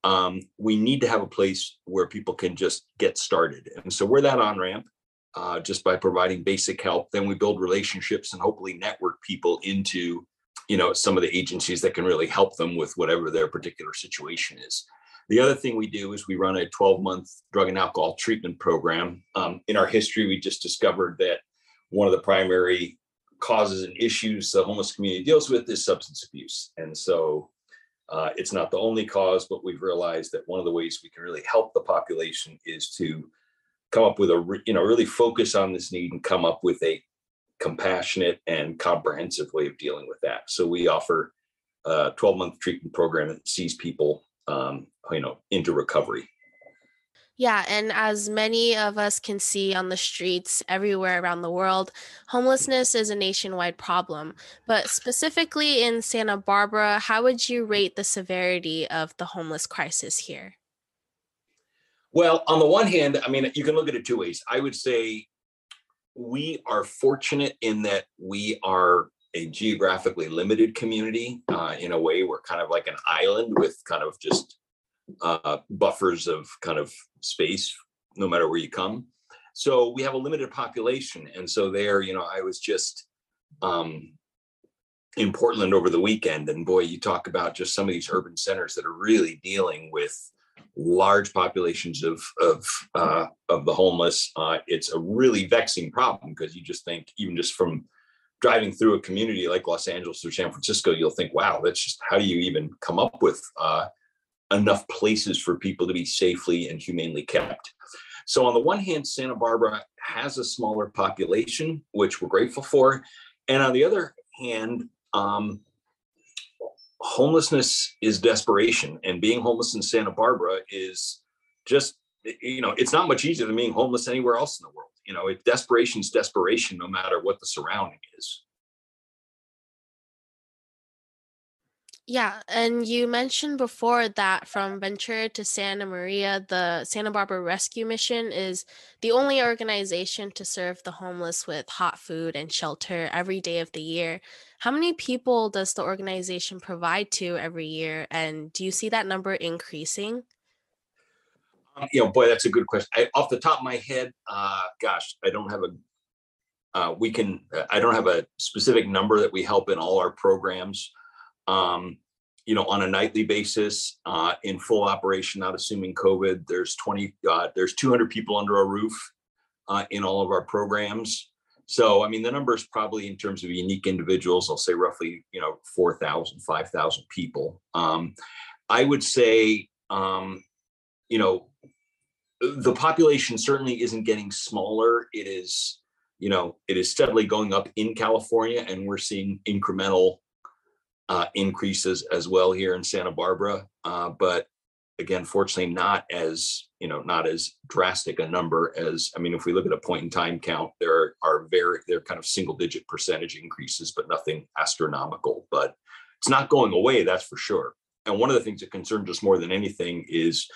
um, 0.04 0.40
we 0.58 0.76
need 0.76 1.00
to 1.00 1.08
have 1.08 1.22
a 1.22 1.26
place 1.26 1.78
where 1.84 2.06
people 2.06 2.34
can 2.34 2.54
just 2.54 2.86
get 2.98 3.16
started. 3.16 3.70
And 3.82 3.92
so 3.92 4.04
we're 4.04 4.20
that 4.20 4.38
on 4.38 4.58
ramp 4.58 4.86
uh, 5.34 5.60
just 5.60 5.82
by 5.82 5.96
providing 5.96 6.42
basic 6.42 6.82
help. 6.82 7.10
Then 7.10 7.26
we 7.26 7.34
build 7.34 7.60
relationships 7.60 8.32
and 8.32 8.42
hopefully 8.42 8.74
network 8.74 9.20
people 9.22 9.58
into, 9.62 10.26
you 10.68 10.76
know, 10.76 10.92
some 10.92 11.16
of 11.16 11.22
the 11.22 11.36
agencies 11.36 11.80
that 11.80 11.94
can 11.94 12.04
really 12.04 12.26
help 12.26 12.56
them 12.56 12.76
with 12.76 12.92
whatever 12.96 13.30
their 13.30 13.48
particular 13.48 13.94
situation 13.94 14.58
is. 14.58 14.84
The 15.30 15.40
other 15.40 15.54
thing 15.54 15.76
we 15.76 15.86
do 15.86 16.12
is 16.12 16.28
we 16.28 16.36
run 16.36 16.58
a 16.58 16.68
12 16.68 17.02
month 17.02 17.30
drug 17.52 17.68
and 17.68 17.78
alcohol 17.78 18.14
treatment 18.16 18.58
program. 18.58 19.22
Um, 19.34 19.62
in 19.68 19.76
our 19.76 19.86
history, 19.86 20.26
we 20.26 20.38
just 20.38 20.62
discovered 20.62 21.16
that 21.20 21.38
one 21.88 22.06
of 22.06 22.12
the 22.12 22.20
primary 22.20 22.98
causes 23.44 23.82
and 23.82 23.94
issues 24.00 24.50
the 24.50 24.64
homeless 24.64 24.92
community 24.92 25.22
deals 25.22 25.50
with 25.50 25.68
is 25.68 25.84
substance 25.84 26.24
abuse. 26.24 26.72
And 26.78 26.96
so 26.96 27.50
uh, 28.08 28.30
it's 28.36 28.54
not 28.54 28.70
the 28.70 28.78
only 28.78 29.04
cause, 29.04 29.46
but 29.48 29.62
we've 29.62 29.82
realized 29.82 30.32
that 30.32 30.48
one 30.48 30.58
of 30.58 30.64
the 30.64 30.72
ways 30.72 31.00
we 31.02 31.10
can 31.10 31.22
really 31.22 31.42
help 31.50 31.74
the 31.74 31.80
population 31.80 32.58
is 32.64 32.90
to 32.96 33.28
come 33.92 34.04
up 34.04 34.18
with 34.18 34.30
a, 34.30 34.62
you 34.64 34.72
know, 34.72 34.82
really 34.82 35.04
focus 35.04 35.54
on 35.54 35.74
this 35.74 35.92
need 35.92 36.12
and 36.12 36.24
come 36.24 36.46
up 36.46 36.60
with 36.62 36.82
a 36.82 37.02
compassionate 37.60 38.40
and 38.46 38.78
comprehensive 38.78 39.52
way 39.52 39.66
of 39.66 39.76
dealing 39.76 40.08
with 40.08 40.20
that. 40.22 40.48
So 40.48 40.66
we 40.66 40.88
offer 40.88 41.34
a 41.84 42.12
12 42.16 42.38
month 42.38 42.58
treatment 42.60 42.94
program 42.94 43.28
that 43.28 43.46
sees 43.46 43.74
people, 43.74 44.24
um, 44.48 44.86
you 45.10 45.20
know, 45.20 45.36
into 45.50 45.74
recovery. 45.74 46.28
Yeah, 47.36 47.64
and 47.68 47.90
as 47.92 48.28
many 48.28 48.76
of 48.76 48.96
us 48.96 49.18
can 49.18 49.40
see 49.40 49.74
on 49.74 49.88
the 49.88 49.96
streets 49.96 50.62
everywhere 50.68 51.20
around 51.20 51.42
the 51.42 51.50
world, 51.50 51.90
homelessness 52.28 52.94
is 52.94 53.10
a 53.10 53.16
nationwide 53.16 53.76
problem. 53.76 54.34
But 54.68 54.88
specifically 54.88 55.82
in 55.82 56.00
Santa 56.00 56.36
Barbara, 56.36 57.00
how 57.00 57.24
would 57.24 57.48
you 57.48 57.64
rate 57.64 57.96
the 57.96 58.04
severity 58.04 58.88
of 58.88 59.16
the 59.16 59.24
homeless 59.24 59.66
crisis 59.66 60.18
here? 60.18 60.56
Well, 62.12 62.44
on 62.46 62.60
the 62.60 62.66
one 62.66 62.86
hand, 62.86 63.20
I 63.26 63.28
mean, 63.28 63.50
you 63.56 63.64
can 63.64 63.74
look 63.74 63.88
at 63.88 63.96
it 63.96 64.06
two 64.06 64.18
ways. 64.18 64.44
I 64.48 64.60
would 64.60 64.76
say 64.76 65.26
we 66.14 66.62
are 66.66 66.84
fortunate 66.84 67.56
in 67.60 67.82
that 67.82 68.04
we 68.16 68.60
are 68.62 69.08
a 69.34 69.48
geographically 69.48 70.28
limited 70.28 70.76
community. 70.76 71.40
Uh, 71.48 71.74
in 71.80 71.90
a 71.90 71.98
way, 71.98 72.22
we're 72.22 72.42
kind 72.42 72.60
of 72.60 72.70
like 72.70 72.86
an 72.86 72.94
island 73.04 73.58
with 73.58 73.82
kind 73.84 74.04
of 74.04 74.16
just 74.20 74.58
uh, 75.22 75.58
buffers 75.70 76.28
of 76.28 76.48
kind 76.62 76.78
of 76.78 76.94
space, 77.24 77.74
no 78.16 78.28
matter 78.28 78.48
where 78.48 78.58
you 78.58 78.70
come. 78.70 79.06
So 79.54 79.90
we 79.90 80.02
have 80.02 80.14
a 80.14 80.18
limited 80.18 80.50
population, 80.50 81.28
and 81.36 81.48
so 81.48 81.70
there, 81.70 82.00
you 82.00 82.12
know, 82.12 82.26
I 82.30 82.40
was 82.40 82.58
just 82.58 83.06
um, 83.62 84.14
in 85.16 85.32
Portland 85.32 85.72
over 85.72 85.90
the 85.90 86.00
weekend, 86.00 86.48
and 86.48 86.66
boy, 86.66 86.80
you 86.80 86.98
talk 86.98 87.28
about 87.28 87.54
just 87.54 87.74
some 87.74 87.88
of 87.88 87.92
these 87.92 88.10
urban 88.10 88.36
centers 88.36 88.74
that 88.74 88.84
are 88.84 88.92
really 88.92 89.40
dealing 89.44 89.90
with 89.92 90.14
large 90.76 91.32
populations 91.32 92.02
of 92.02 92.22
of 92.40 92.66
uh, 92.94 93.26
of 93.48 93.64
the 93.64 93.74
homeless. 93.74 94.32
Uh, 94.36 94.58
it's 94.66 94.92
a 94.92 94.98
really 94.98 95.46
vexing 95.46 95.92
problem 95.92 96.34
because 96.34 96.56
you 96.56 96.62
just 96.62 96.84
think, 96.84 97.06
even 97.18 97.36
just 97.36 97.54
from 97.54 97.84
driving 98.40 98.72
through 98.72 98.94
a 98.94 99.00
community 99.00 99.48
like 99.48 99.66
Los 99.66 99.88
Angeles 99.88 100.24
or 100.24 100.30
San 100.30 100.50
Francisco, 100.50 100.90
you'll 100.90 101.10
think, 101.10 101.32
wow, 101.32 101.60
that's 101.64 101.82
just 101.82 101.98
how 102.08 102.18
do 102.18 102.24
you 102.24 102.38
even 102.40 102.68
come 102.80 102.98
up 102.98 103.22
with 103.22 103.42
uh, 103.58 103.86
enough 104.50 104.86
places 104.88 105.38
for 105.38 105.56
people 105.56 105.86
to 105.86 105.94
be 105.94 106.04
safely 106.04 106.68
and 106.68 106.80
humanely 106.80 107.22
kept. 107.22 107.74
So, 108.26 108.46
on 108.46 108.54
the 108.54 108.60
one 108.60 108.78
hand, 108.78 109.06
Santa 109.06 109.34
Barbara 109.34 109.82
has 110.00 110.38
a 110.38 110.44
smaller 110.44 110.86
population, 110.86 111.82
which 111.92 112.20
we're 112.20 112.28
grateful 112.28 112.62
for. 112.62 113.04
And 113.48 113.62
on 113.62 113.72
the 113.72 113.84
other 113.84 114.14
hand, 114.38 114.88
um, 115.12 115.60
homelessness 117.00 117.94
is 118.00 118.18
desperation. 118.20 118.98
And 119.04 119.20
being 119.20 119.42
homeless 119.42 119.74
in 119.74 119.82
Santa 119.82 120.10
Barbara 120.10 120.60
is 120.70 121.20
just, 121.66 121.98
you 122.40 122.62
know, 122.62 122.74
it's 122.78 122.92
not 122.92 123.08
much 123.08 123.24
easier 123.26 123.46
than 123.46 123.56
being 123.56 123.72
homeless 123.72 124.08
anywhere 124.08 124.36
else 124.36 124.58
in 124.58 124.64
the 124.64 124.74
world. 124.74 124.90
You 125.06 125.12
know, 125.12 125.28
it, 125.28 125.44
desperation 125.44 126.00
is 126.00 126.10
desperation 126.10 126.78
no 126.78 126.88
matter 126.88 127.20
what 127.20 127.40
the 127.40 127.46
surrounding 127.46 127.98
is. 128.16 128.44
Yeah, 132.06 132.42
and 132.48 132.86
you 132.86 133.06
mentioned 133.06 133.56
before 133.56 134.10
that 134.10 134.46
from 134.46 134.78
Ventura 134.78 135.30
to 135.30 135.44
Santa 135.44 135.86
Maria, 135.86 136.44
the 136.46 136.84
Santa 136.84 137.10
Barbara 137.10 137.40
Rescue 137.40 137.86
Mission 137.86 138.30
is 138.30 138.66
the 139.00 139.10
only 139.12 139.40
organization 139.40 140.30
to 140.32 140.44
serve 140.44 140.82
the 140.82 140.90
homeless 140.90 141.46
with 141.46 141.66
hot 141.70 141.98
food 141.98 142.36
and 142.36 142.52
shelter 142.52 143.08
every 143.10 143.40
day 143.40 143.60
of 143.60 143.72
the 143.72 143.80
year. 143.80 144.20
How 144.58 144.70
many 144.70 144.92
people 144.92 145.48
does 145.48 145.72
the 145.72 145.82
organization 145.82 146.60
provide 146.60 147.10
to 147.12 147.38
every 147.38 147.66
year, 147.66 148.06
and 148.10 148.52
do 148.52 148.66
you 148.66 148.70
see 148.70 148.90
that 148.90 149.06
number 149.06 149.32
increasing? 149.32 150.24
Um, 151.74 151.88
you 151.90 152.04
know, 152.04 152.10
boy, 152.10 152.28
that's 152.28 152.44
a 152.44 152.50
good 152.50 152.66
question. 152.66 152.90
I, 152.94 153.08
off 153.14 153.30
the 153.30 153.40
top 153.40 153.60
of 153.60 153.64
my 153.64 153.76
head, 153.76 154.12
uh, 154.28 154.62
gosh, 154.78 155.16
I 155.24 155.30
don't 155.30 155.50
have 155.50 155.62
a. 155.62 156.78
Uh, 156.78 156.94
we 156.98 157.10
can. 157.10 157.40
I 157.70 157.80
don't 157.80 157.94
have 157.94 158.08
a 158.08 158.26
specific 158.36 158.86
number 158.86 159.20
that 159.20 159.32
we 159.32 159.42
help 159.42 159.70
in 159.70 159.78
all 159.78 159.98
our 159.98 160.10
programs 160.10 160.92
um, 161.46 161.98
you 162.46 162.54
know, 162.54 162.64
on 162.64 162.82
a 162.82 162.86
nightly 162.86 163.24
basis 163.24 163.98
uh, 164.04 164.34
in 164.42 164.58
full 164.58 164.84
operation, 164.84 165.40
not 165.40 165.54
assuming 165.54 165.94
COVID. 165.94 166.46
There's 166.46 166.76
20, 166.76 167.14
uh, 167.30 167.48
there's 167.56 167.74
200 167.74 168.10
people 168.10 168.36
under 168.36 168.60
a 168.60 168.66
roof 168.66 168.92
uh, 169.68 169.84
in 169.90 170.04
all 170.04 170.20
of 170.20 170.30
our 170.30 170.42
programs. 170.42 171.30
So, 171.66 172.04
I 172.04 172.08
mean, 172.08 172.22
the 172.22 172.30
number 172.30 172.54
is 172.54 172.66
probably 172.66 173.06
in 173.06 173.16
terms 173.16 173.42
of 173.42 173.50
unique 173.50 173.86
individuals, 173.86 174.50
I'll 174.50 174.58
say 174.58 174.74
roughly, 174.74 175.24
you 175.32 175.40
know, 175.40 175.58
4,000, 175.74 176.40
5,000 176.40 177.04
people. 177.08 177.62
Um, 177.72 178.14
I 178.68 178.84
would 178.84 179.02
say, 179.02 179.68
um, 179.88 180.44
you 181.08 181.18
know, 181.18 181.48
the 182.40 182.74
population 182.74 183.38
certainly 183.38 183.80
isn't 183.82 184.04
getting 184.04 184.30
smaller. 184.30 185.06
It 185.12 185.26
is, 185.26 185.80
you 186.18 186.28
know, 186.28 186.56
it 186.68 186.76
is 186.76 186.90
steadily 186.90 187.24
going 187.24 187.54
up 187.54 187.68
in 187.76 187.94
California, 187.94 188.64
and 188.68 188.86
we're 188.86 188.98
seeing 188.98 189.40
incremental 189.48 190.18
uh, 191.08 191.26
increases 191.34 192.06
as 192.12 192.28
well 192.28 192.52
here 192.52 192.74
in 192.74 192.84
Santa 192.84 193.10
Barbara. 193.10 193.66
Uh, 193.84 194.10
but 194.10 194.46
again, 194.98 195.24
fortunately, 195.24 195.72
not 195.72 196.04
as 196.10 196.68
you 196.80 196.88
know, 196.88 197.02
not 197.02 197.26
as 197.26 197.52
drastic 197.68 198.20
a 198.20 198.28
number 198.28 198.74
as 198.76 199.10
I 199.16 199.20
mean, 199.20 199.34
if 199.34 199.44
we 199.44 199.52
look 199.52 199.66
at 199.66 199.72
a 199.72 199.78
point 199.78 200.04
in 200.04 200.10
time 200.10 200.38
count, 200.38 200.70
there 200.80 201.14
are 201.22 201.46
very 201.50 201.80
they're 201.86 202.00
kind 202.00 202.18
of 202.18 202.26
single 202.26 202.56
digit 202.56 202.86
percentage 202.88 203.36
increases, 203.36 203.92
but 203.96 204.08
nothing 204.08 204.46
astronomical. 204.58 205.46
But 205.50 205.74
it's 206.18 206.28
not 206.28 206.48
going 206.48 206.72
away, 206.72 207.04
that's 207.04 207.24
for 207.24 207.36
sure. 207.36 207.74
And 208.06 208.18
one 208.18 208.30
of 208.30 208.34
the 208.34 208.42
things 208.42 208.60
that 208.60 208.70
concerns 208.70 209.08
us 209.08 209.22
more 209.22 209.38
than 209.38 209.50
anything 209.50 210.04
is 210.08 210.46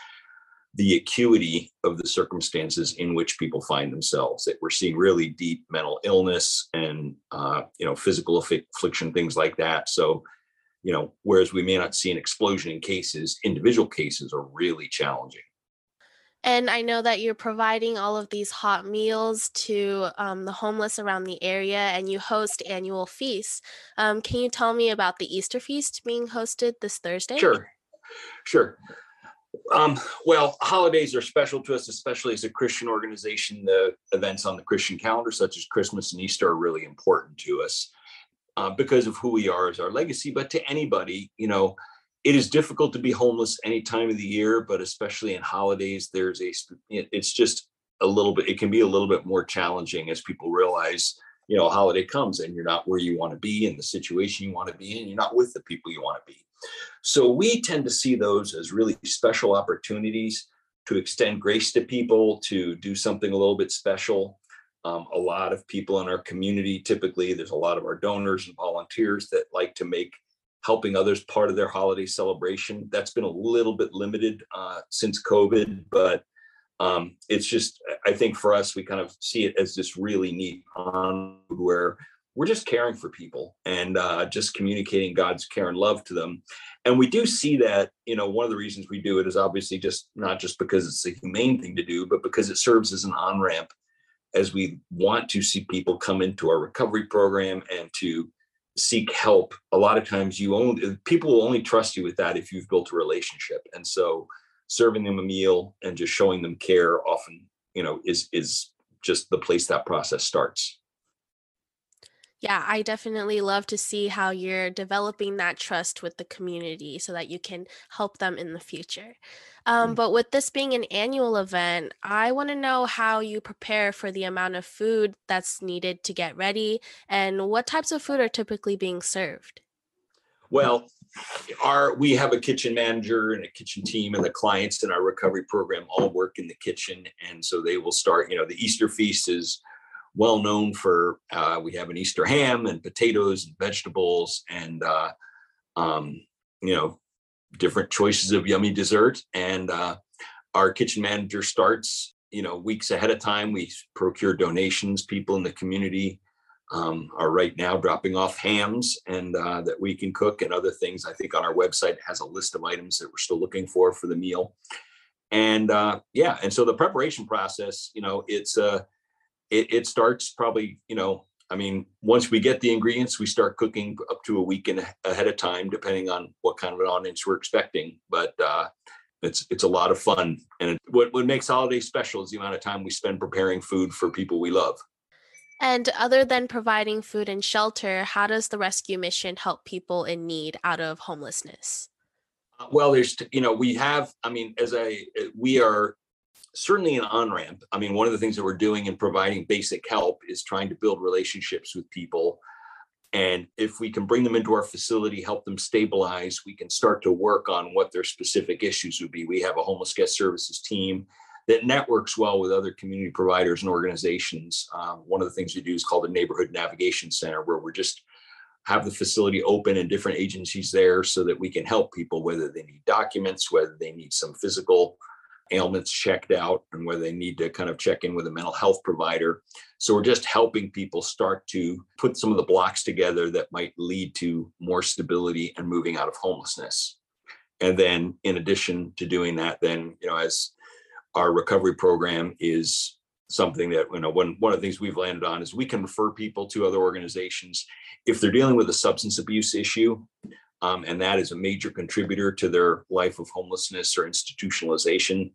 the 0.74 0.96
acuity 0.96 1.72
of 1.82 1.96
the 1.96 2.06
circumstances 2.06 2.94
in 2.94 3.14
which 3.14 3.38
people 3.38 3.61
find 3.62 3.92
themselves 3.92 4.44
that 4.44 4.58
we're 4.61 4.70
seeing 4.70 4.96
really 4.96 5.30
deep 5.30 5.64
mental 5.70 5.98
illness 6.04 6.68
and 6.74 7.16
uh, 7.32 7.62
you 7.78 7.87
know 7.87 7.96
physical 7.96 8.38
affliction 8.38 9.12
things 9.12 9.37
like 9.37 9.56
that 9.56 9.88
so 9.88 10.22
you 10.82 10.92
know, 10.92 11.12
whereas 11.22 11.52
we 11.52 11.62
may 11.62 11.76
not 11.76 11.94
see 11.94 12.10
an 12.10 12.18
explosion 12.18 12.72
in 12.72 12.80
cases, 12.80 13.38
individual 13.44 13.88
cases 13.88 14.32
are 14.32 14.42
really 14.52 14.88
challenging. 14.88 15.42
And 16.44 16.70
I 16.70 16.82
know 16.82 17.02
that 17.02 17.20
you're 17.20 17.34
providing 17.34 17.98
all 17.98 18.16
of 18.16 18.30
these 18.30 18.50
hot 18.50 18.86
meals 18.86 19.50
to 19.50 20.08
um, 20.18 20.44
the 20.44 20.52
homeless 20.52 20.98
around 20.98 21.24
the 21.24 21.42
area 21.42 21.78
and 21.78 22.08
you 22.08 22.20
host 22.20 22.62
annual 22.68 23.06
feasts. 23.06 23.60
Um, 23.96 24.22
can 24.22 24.38
you 24.38 24.48
tell 24.48 24.72
me 24.72 24.90
about 24.90 25.18
the 25.18 25.26
Easter 25.36 25.58
feast 25.58 26.02
being 26.04 26.28
hosted 26.28 26.74
this 26.80 26.98
Thursday? 26.98 27.38
Sure. 27.38 27.66
Sure. 28.44 28.78
Um, 29.74 29.98
well, 30.26 30.56
holidays 30.60 31.14
are 31.14 31.22
special 31.22 31.60
to 31.64 31.74
us, 31.74 31.88
especially 31.88 32.34
as 32.34 32.44
a 32.44 32.50
Christian 32.50 32.88
organization. 32.88 33.64
The 33.64 33.94
events 34.12 34.46
on 34.46 34.56
the 34.56 34.62
Christian 34.62 34.98
calendar, 34.98 35.32
such 35.32 35.56
as 35.56 35.66
Christmas 35.66 36.12
and 36.12 36.22
Easter, 36.22 36.48
are 36.48 36.56
really 36.56 36.84
important 36.84 37.36
to 37.38 37.62
us 37.62 37.90
uh, 38.59 38.71
because 38.71 39.07
of 39.07 39.16
who 39.16 39.31
we 39.31 39.49
are 39.49 39.68
as 39.68 39.79
our 39.79 39.90
legacy. 39.90 40.33
But 40.33 40.51
to 40.51 40.68
anybody, 40.68 41.31
you 41.37 41.47
know, 41.47 41.77
it 42.25 42.35
is 42.35 42.51
difficult 42.51 42.92
to 42.92 42.99
be 42.99 43.12
homeless 43.12 43.57
any 43.64 43.83
time 43.83 44.11
of 44.11 44.16
the 44.16 44.27
year, 44.27 44.62
but 44.62 44.81
especially 44.81 45.37
in 45.37 45.42
holidays, 45.42 46.11
there's 46.12 46.42
a, 46.42 46.53
it's 46.90 47.33
just 47.33 47.68
a 48.01 48.07
little 48.07 48.35
bit, 48.35 48.49
it 48.49 48.59
can 48.59 48.68
be 48.68 48.81
a 48.81 48.87
little 48.87 49.07
bit 49.07 49.25
more 49.25 49.44
challenging 49.44 50.11
as 50.11 50.23
people 50.23 50.51
realize, 50.51 51.14
you 51.47 51.57
know, 51.57 51.68
a 51.68 51.71
holiday 51.71 52.05
comes 52.05 52.40
and 52.40 52.53
you're 52.53 52.64
not 52.64 52.88
where 52.88 52.99
you 52.99 53.16
want 53.16 53.33
to 53.33 53.38
be 53.38 53.66
in 53.66 53.77
the 53.77 53.83
situation 53.83 54.49
you 54.49 54.53
want 54.53 54.68
to 54.68 54.77
be 54.77 54.99
in, 54.99 55.07
you're 55.07 55.16
not 55.16 55.37
with 55.37 55.53
the 55.53 55.62
people 55.62 55.92
you 55.92 56.03
want 56.03 56.18
to 56.21 56.33
be. 56.33 56.38
So 57.03 57.31
we 57.31 57.62
tend 57.62 57.85
to 57.85 57.90
see 57.90 58.16
those 58.16 58.57
as 58.57 58.73
really 58.73 58.97
special 59.05 59.55
opportunities 59.55 60.49
to 60.87 60.97
extend 60.97 61.40
grace 61.40 61.73
to 61.75 61.83
people, 61.83 62.38
to 62.38 62.75
do 62.75 62.97
something 62.97 63.31
a 63.33 63.37
little 63.37 63.57
bit 63.57 63.71
special. 63.71 64.40
Um, 64.88 65.07
a 65.14 65.18
lot 65.18 65.53
of 65.53 65.66
people 65.68 66.01
in 66.01 66.09
our 66.09 66.22
community, 66.31 66.81
typically, 66.81 67.35
there's 67.35 67.51
a 67.51 67.57
lot 67.57 67.79
of 67.79 67.85
our 67.85 67.96
donors 67.96 68.46
and 68.46 68.57
volunteers 68.57 69.29
that 69.31 69.44
like 69.53 69.74
to 69.74 69.85
make 69.85 70.12
helping 70.64 70.96
others 70.96 71.24
part 71.24 71.51
of 71.51 71.57
their 71.57 71.68
holiday 71.68 72.07
celebration. 72.07 72.88
That's 72.90 73.12
been 73.12 73.24
a 73.24 73.29
little 73.53 73.77
bit 73.77 73.92
limited 73.92 74.42
uh, 74.55 74.81
since 74.88 75.22
COVID, 75.22 75.85
but 75.90 76.24
um, 76.81 77.16
it's 77.29 77.46
just, 77.46 77.81
I 78.07 78.12
think 78.12 78.37
for 78.37 78.55
us, 78.55 78.74
we 78.74 78.83
kind 78.83 79.01
of 79.01 79.14
see 79.20 79.44
it 79.44 79.55
as 79.59 79.74
this 79.74 79.96
really 79.96 80.33
neat 80.33 80.62
on 80.77 81.38
where 81.48 81.98
we're 82.35 82.46
just 82.46 82.66
caring 82.66 82.94
for 82.94 83.11
people 83.11 83.57
and 83.66 83.98
uh, 83.98 84.24
just 84.27 84.55
communicating 84.55 85.12
God's 85.12 85.44
care 85.46 85.68
and 85.68 85.77
love 85.77 86.03
to 86.05 86.14
them. 86.14 86.42
And 86.85 86.98
we 86.98 87.09
do 87.09 87.27
see 87.27 87.57
that, 87.59 87.90
you 88.07 88.16
know, 88.16 88.31
one 88.31 88.44
of 88.44 88.51
the 88.51 88.57
reasons 88.64 88.87
we 88.88 89.03
do 89.03 89.18
it 89.18 89.27
is 89.27 89.37
obviously 89.37 89.79
just 89.79 90.09
not 90.14 90.38
just 90.38 90.59
because 90.59 90.87
it's 90.87 91.05
a 91.05 91.18
humane 91.20 91.61
thing 91.61 91.77
to 91.77 91.83
do, 91.83 92.07
but 92.07 92.22
because 92.22 92.48
it 92.48 92.59
serves 92.59 92.92
as 92.92 93.05
an 93.05 93.12
on 93.12 93.40
ramp 93.40 93.70
as 94.34 94.52
we 94.52 94.78
want 94.90 95.28
to 95.30 95.42
see 95.42 95.66
people 95.70 95.96
come 95.96 96.22
into 96.22 96.48
our 96.48 96.58
recovery 96.58 97.04
program 97.06 97.62
and 97.76 97.90
to 97.98 98.28
seek 98.76 99.12
help 99.12 99.54
a 99.72 99.78
lot 99.78 99.98
of 99.98 100.08
times 100.08 100.38
you 100.38 100.54
only 100.54 100.96
people 101.04 101.32
will 101.32 101.42
only 101.42 101.60
trust 101.60 101.96
you 101.96 102.04
with 102.04 102.16
that 102.16 102.36
if 102.36 102.52
you've 102.52 102.68
built 102.68 102.92
a 102.92 102.96
relationship. 102.96 103.66
And 103.74 103.84
so 103.84 104.28
serving 104.68 105.04
them 105.04 105.18
a 105.18 105.22
meal 105.22 105.74
and 105.82 105.96
just 105.96 106.12
showing 106.12 106.42
them 106.42 106.54
care 106.56 107.06
often 107.06 107.46
you 107.74 107.82
know 107.82 108.00
is 108.04 108.28
is 108.32 108.70
just 109.02 109.30
the 109.30 109.38
place 109.38 109.66
that 109.66 109.86
process 109.86 110.24
starts 110.24 110.78
yeah, 112.40 112.64
I 112.66 112.83
definitely 112.83 113.40
love 113.40 113.66
to 113.66 113.79
see 113.79 114.09
how 114.09 114.31
you're 114.31 114.70
developing 114.70 115.37
that 115.37 115.59
trust 115.59 116.03
with 116.03 116.16
the 116.18 116.24
community 116.24 116.98
so 116.98 117.12
that 117.12 117.29
you 117.29 117.40
can 117.40 117.66
help 117.90 118.18
them 118.18 118.38
in 118.38 118.53
the 118.53 118.61
future. 118.61 119.16
Um, 119.66 119.92
Mm. 119.92 119.94
but 119.96 120.12
with 120.12 120.31
this 120.31 120.48
being 120.48 120.72
an 120.72 120.85
annual 120.85 121.37
event, 121.37 121.94
I 122.03 122.33
want 122.33 122.48
to 122.51 122.55
know 122.55 122.87
how 122.87 123.20
you 123.20 123.40
prepare 123.40 123.92
for 123.92 124.12
the 124.12 124.24
amount 124.24 124.55
of 124.55 124.64
food 124.64 125.14
that's 125.27 125.61
needed 125.61 126.05
to 126.05 126.14
get 126.14 126.37
ready 126.37 126.81
and 127.09 127.48
what 127.48 127.66
types 127.66 127.90
of 127.90 128.03
food 128.03 128.20
are 128.20 128.29
typically 128.29 128.77
being 128.77 129.03
served. 129.03 129.61
Well, 130.51 130.87
our 131.64 131.94
we 131.94 132.12
have 132.12 132.33
a 132.33 132.40
kitchen 132.40 132.74
manager 132.74 133.33
and 133.33 133.44
a 133.44 133.48
kitchen 133.48 133.83
team, 133.83 134.14
and 134.14 134.24
the 134.24 134.31
clients 134.31 134.83
in 134.85 134.92
our 134.92 135.03
recovery 135.03 135.44
program 135.44 135.85
all 135.90 136.11
work 136.11 136.38
in 136.38 136.46
the 136.46 136.55
kitchen, 136.55 137.05
and 137.29 137.44
so 137.44 137.61
they 137.61 137.77
will 137.79 137.92
start. 137.92 138.31
You 138.31 138.37
know, 138.38 138.46
the 138.46 138.55
Easter 138.64 138.88
feast 138.88 139.29
is 139.29 139.61
well 140.14 140.42
known 140.42 140.75
for. 140.75 141.21
Uh, 141.33 141.61
we 141.62 141.73
have 141.75 141.90
an 141.90 141.97
Easter 141.97 142.25
ham 142.25 142.66
and 142.66 142.83
potatoes 142.83 143.47
and 143.47 143.57
vegetables, 143.59 144.44
and 144.49 144.83
uh, 144.83 145.11
um, 145.77 146.21
you 146.62 146.75
know, 146.75 146.99
different 147.59 147.90
choices 147.90 148.33
of 148.33 148.47
yummy 148.47 148.73
dessert. 148.73 149.23
And 149.35 149.71
uh, 149.71 149.97
our 150.55 150.73
kitchen 150.73 151.03
manager 151.03 151.42
starts, 151.42 152.14
you 152.31 152.42
know, 152.42 152.57
weeks 152.57 152.90
ahead 152.90 153.11
of 153.11 153.18
time. 153.18 153.53
We 153.53 153.71
procure 153.94 154.35
donations. 154.35 155.03
People 155.03 155.37
in 155.37 155.42
the 155.42 155.53
community 155.53 156.21
um, 156.73 157.09
are 157.16 157.31
right 157.31 157.57
now 157.57 157.77
dropping 157.77 158.16
off 158.16 158.37
hams 158.37 158.99
and 159.07 159.35
uh, 159.35 159.62
that 159.62 159.81
we 159.81 159.94
can 159.94 160.12
cook 160.12 160.42
and 160.42 160.53
other 160.53 160.71
things. 160.71 161.07
I 161.07 161.12
think 161.14 161.35
on 161.35 161.44
our 161.44 161.55
website 161.55 161.97
has 162.07 162.21
a 162.21 162.27
list 162.27 162.55
of 162.55 162.64
items 162.64 162.99
that 162.99 163.09
we're 163.09 163.18
still 163.18 163.40
looking 163.40 163.66
for 163.66 163.92
for 163.92 164.07
the 164.07 164.16
meal. 164.16 164.55
And 165.31 165.71
uh, 165.71 166.01
yeah, 166.12 166.38
and 166.42 166.53
so 166.53 166.64
the 166.64 166.75
preparation 166.75 167.27
process, 167.27 167.90
you 167.94 168.03
know, 168.03 168.25
it's 168.29 168.57
uh, 168.57 168.81
it, 169.50 169.72
it 169.72 169.87
starts 169.87 170.30
probably, 170.30 170.78
you 170.88 170.96
know, 170.96 171.24
I 171.50 171.56
mean, 171.56 171.87
once 172.02 172.30
we 172.30 172.40
get 172.40 172.61
the 172.61 172.72
ingredients, 172.72 173.18
we 173.18 173.26
start 173.26 173.56
cooking 173.56 173.96
up 174.11 174.22
to 174.24 174.38
a 174.38 174.42
week 174.42 174.68
and 174.68 174.87
ahead 175.04 175.26
of 175.26 175.37
time, 175.37 175.70
depending 175.70 176.11
on 176.11 176.34
what 176.42 176.58
kind 176.58 176.74
of 176.74 176.80
an 176.80 176.87
audience 176.87 177.26
we're 177.26 177.37
expecting. 177.37 177.98
But 178.11 178.34
uh, 178.38 178.68
it's 179.22 179.46
it's 179.50 179.62
a 179.62 179.68
lot 179.68 179.90
of 179.90 179.98
fun, 179.98 180.38
and 180.61 180.70
it, 180.70 180.78
what 180.90 181.12
what 181.12 181.24
makes 181.24 181.48
holiday 181.48 181.80
special 181.80 182.22
is 182.22 182.30
the 182.30 182.37
amount 182.37 182.54
of 182.54 182.61
time 182.61 182.84
we 182.84 182.90
spend 182.90 183.18
preparing 183.18 183.62
food 183.62 183.92
for 183.92 184.11
people 184.11 184.40
we 184.40 184.50
love. 184.50 184.78
And 185.61 185.88
other 185.98 186.24
than 186.24 186.46
providing 186.46 187.02
food 187.02 187.28
and 187.28 187.42
shelter, 187.42 188.04
how 188.04 188.28
does 188.28 188.48
the 188.48 188.58
rescue 188.58 188.98
mission 188.98 189.34
help 189.37 189.64
people 189.64 190.04
in 190.04 190.26
need 190.26 190.56
out 190.62 190.80
of 190.80 191.00
homelessness? 191.00 191.88
Uh, 192.61 192.66
well, 192.70 192.92
there's 192.92 193.16
you 193.32 193.40
know 193.40 193.54
we 193.54 193.74
have. 193.74 194.12
I 194.22 194.28
mean, 194.28 194.54
as 194.58 194.74
I 194.74 195.06
we 195.37 195.61
are 195.62 195.96
certainly 196.59 196.97
an 196.97 197.05
on 197.05 197.33
ramp. 197.33 197.62
I 197.71 197.79
mean, 197.79 197.94
one 197.94 198.07
of 198.07 198.12
the 198.12 198.18
things 198.18 198.35
that 198.37 198.44
we're 198.44 198.57
doing 198.57 198.87
in 198.87 198.97
providing 198.97 199.44
basic 199.44 199.88
help 199.88 200.23
is 200.29 200.42
trying 200.42 200.68
to 200.68 200.75
build 200.75 201.01
relationships 201.01 201.75
with 201.75 201.88
people. 201.90 202.40
And 203.12 203.47
if 203.57 203.81
we 203.81 203.90
can 203.90 204.07
bring 204.07 204.25
them 204.25 204.35
into 204.35 204.53
our 204.53 204.64
facility, 204.64 205.23
help 205.23 205.44
them 205.44 205.57
stabilize, 205.57 206.42
we 206.44 206.55
can 206.55 206.68
start 206.68 207.03
to 207.03 207.12
work 207.12 207.49
on 207.49 207.75
what 207.75 207.92
their 207.92 208.05
specific 208.05 208.62
issues 208.64 209.01
would 209.01 209.12
be. 209.12 209.25
We 209.25 209.40
have 209.42 209.57
a 209.57 209.62
homeless 209.62 209.94
guest 209.94 210.16
services 210.16 210.61
team 210.61 211.07
that 211.47 211.64
networks 211.64 212.18
well 212.18 212.40
with 212.40 212.53
other 212.53 212.73
community 212.73 213.11
providers 213.12 213.62
and 213.62 213.71
organizations. 213.71 214.68
Um, 214.75 215.05
one 215.07 215.23
of 215.23 215.29
the 215.29 215.35
things 215.35 215.55
we 215.55 215.62
do 215.62 215.75
is 215.75 215.85
called 215.85 216.05
the 216.05 216.09
Neighborhood 216.09 216.51
Navigation 216.51 217.11
Center, 217.11 217.42
where 217.42 217.59
we're 217.59 217.73
just 217.73 218.03
have 218.64 218.85
the 218.85 218.90
facility 218.90 219.42
open 219.44 219.79
and 219.79 219.88
different 219.88 220.18
agencies 220.18 220.71
there 220.71 221.03
so 221.03 221.25
that 221.25 221.38
we 221.38 221.49
can 221.49 221.64
help 221.64 221.92
people, 221.94 222.23
whether 222.23 222.51
they 222.51 222.64
need 222.64 222.85
documents, 222.85 223.51
whether 223.51 223.77
they 223.81 223.92
need 223.92 224.12
some 224.12 224.35
physical 224.35 224.99
ailments 225.50 225.90
checked 225.90 226.32
out 226.32 226.64
and 226.72 226.87
where 226.87 226.98
they 226.98 227.12
need 227.12 227.38
to 227.38 227.50
kind 227.50 227.70
of 227.70 227.78
check 227.78 228.04
in 228.04 228.14
with 228.14 228.26
a 228.26 228.30
mental 228.30 228.52
health 228.52 228.82
provider. 228.84 229.42
So 229.78 229.94
we're 229.94 230.02
just 230.02 230.24
helping 230.24 230.70
people 230.70 231.02
start 231.02 231.46
to 231.48 231.84
put 231.98 232.16
some 232.16 232.30
of 232.30 232.37
the 232.37 232.44
blocks 232.44 232.82
together 232.82 233.30
that 233.30 233.52
might 233.52 233.74
lead 233.78 234.14
to 234.16 234.52
more 234.61 234.82
stability 234.82 235.54
and 235.56 235.66
moving 235.66 235.96
out 235.96 236.08
of 236.08 236.16
homelessness. 236.16 236.98
And 237.61 237.78
then 237.78 238.14
in 238.24 238.37
addition 238.37 238.92
to 238.96 239.06
doing 239.06 239.37
that, 239.37 239.61
then, 239.61 239.96
you 240.00 240.08
know, 240.08 240.16
as 240.16 240.52
our 241.14 241.32
recovery 241.32 241.74
program 241.74 242.34
is 242.38 242.98
something 243.28 243.70
that, 243.70 243.87
you 243.92 244.00
know, 244.00 244.11
one, 244.11 244.37
one 244.38 244.52
of 244.52 244.61
the 244.61 244.66
things 244.66 244.80
we've 244.80 244.96
landed 244.96 245.24
on 245.24 245.42
is 245.42 245.54
we 245.54 245.66
can 245.66 245.82
refer 245.82 246.11
people 246.12 246.46
to 246.46 246.66
other 246.66 246.78
organizations 246.78 247.66
if 248.06 248.20
they're 248.20 248.30
dealing 248.30 248.56
with 248.56 248.70
a 248.70 248.72
substance 248.72 249.18
abuse 249.18 249.54
issue 249.54 250.02
um, 250.62 250.85
and 250.87 251.01
that 251.01 251.18
is 251.18 251.33
a 251.33 251.37
major 251.37 251.71
contributor 251.71 252.33
to 252.33 252.49
their 252.49 252.85
life 252.90 253.18
of 253.18 253.29
homelessness 253.31 253.97
or 253.97 254.09
institutionalization. 254.09 255.33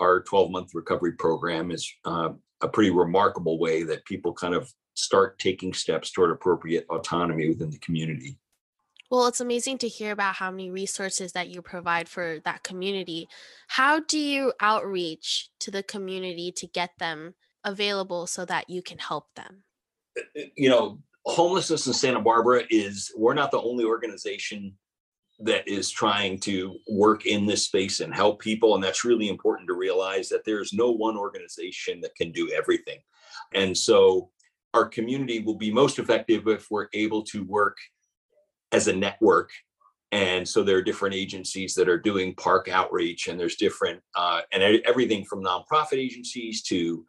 Our 0.00 0.22
12 0.22 0.50
month 0.50 0.74
recovery 0.74 1.12
program 1.12 1.70
is 1.70 1.90
uh, 2.04 2.30
a 2.60 2.68
pretty 2.68 2.90
remarkable 2.90 3.58
way 3.58 3.84
that 3.84 4.04
people 4.04 4.32
kind 4.32 4.54
of 4.54 4.72
start 4.94 5.38
taking 5.38 5.72
steps 5.72 6.10
toward 6.10 6.30
appropriate 6.30 6.86
autonomy 6.90 7.48
within 7.48 7.70
the 7.70 7.78
community. 7.78 8.38
Well, 9.10 9.26
it's 9.28 9.40
amazing 9.40 9.78
to 9.78 9.88
hear 9.88 10.12
about 10.12 10.36
how 10.36 10.50
many 10.50 10.70
resources 10.70 11.32
that 11.32 11.48
you 11.48 11.62
provide 11.62 12.08
for 12.08 12.38
that 12.44 12.62
community. 12.64 13.28
How 13.68 14.00
do 14.00 14.18
you 14.18 14.52
outreach 14.60 15.50
to 15.60 15.70
the 15.70 15.82
community 15.82 16.50
to 16.56 16.66
get 16.66 16.90
them 16.98 17.34
available 17.64 18.26
so 18.26 18.44
that 18.46 18.70
you 18.70 18.82
can 18.82 18.98
help 18.98 19.26
them? 19.36 19.62
You 20.56 20.68
know, 20.68 20.98
homelessness 21.26 21.86
in 21.86 21.92
Santa 21.92 22.20
Barbara 22.20 22.62
is 22.70 23.12
we're 23.16 23.34
not 23.34 23.50
the 23.50 23.60
only 23.60 23.84
organization 23.84 24.74
that 25.40 25.66
is 25.66 25.90
trying 25.90 26.38
to 26.38 26.76
work 26.88 27.26
in 27.26 27.44
this 27.44 27.64
space 27.64 28.00
and 28.00 28.14
help 28.14 28.40
people. 28.40 28.74
And 28.74 28.84
that's 28.84 29.04
really 29.04 29.28
important 29.28 29.66
to 29.68 29.74
realize 29.74 30.28
that 30.28 30.44
there's 30.44 30.72
no 30.72 30.90
one 30.90 31.16
organization 31.16 32.00
that 32.02 32.14
can 32.14 32.30
do 32.30 32.50
everything. 32.50 32.98
And 33.52 33.76
so 33.76 34.30
our 34.74 34.86
community 34.86 35.40
will 35.40 35.56
be 35.56 35.72
most 35.72 35.98
effective 35.98 36.46
if 36.46 36.70
we're 36.70 36.88
able 36.92 37.22
to 37.24 37.44
work 37.44 37.78
as 38.72 38.88
a 38.88 38.94
network. 38.94 39.50
And 40.12 40.46
so 40.48 40.62
there 40.62 40.76
are 40.76 40.82
different 40.82 41.14
agencies 41.14 41.74
that 41.74 41.88
are 41.88 41.98
doing 41.98 42.34
park 42.36 42.68
outreach, 42.68 43.26
and 43.26 43.38
there's 43.38 43.56
different, 43.56 44.00
uh, 44.14 44.42
and 44.52 44.62
everything 44.84 45.24
from 45.24 45.42
nonprofit 45.42 45.98
agencies 45.98 46.62
to 46.62 47.04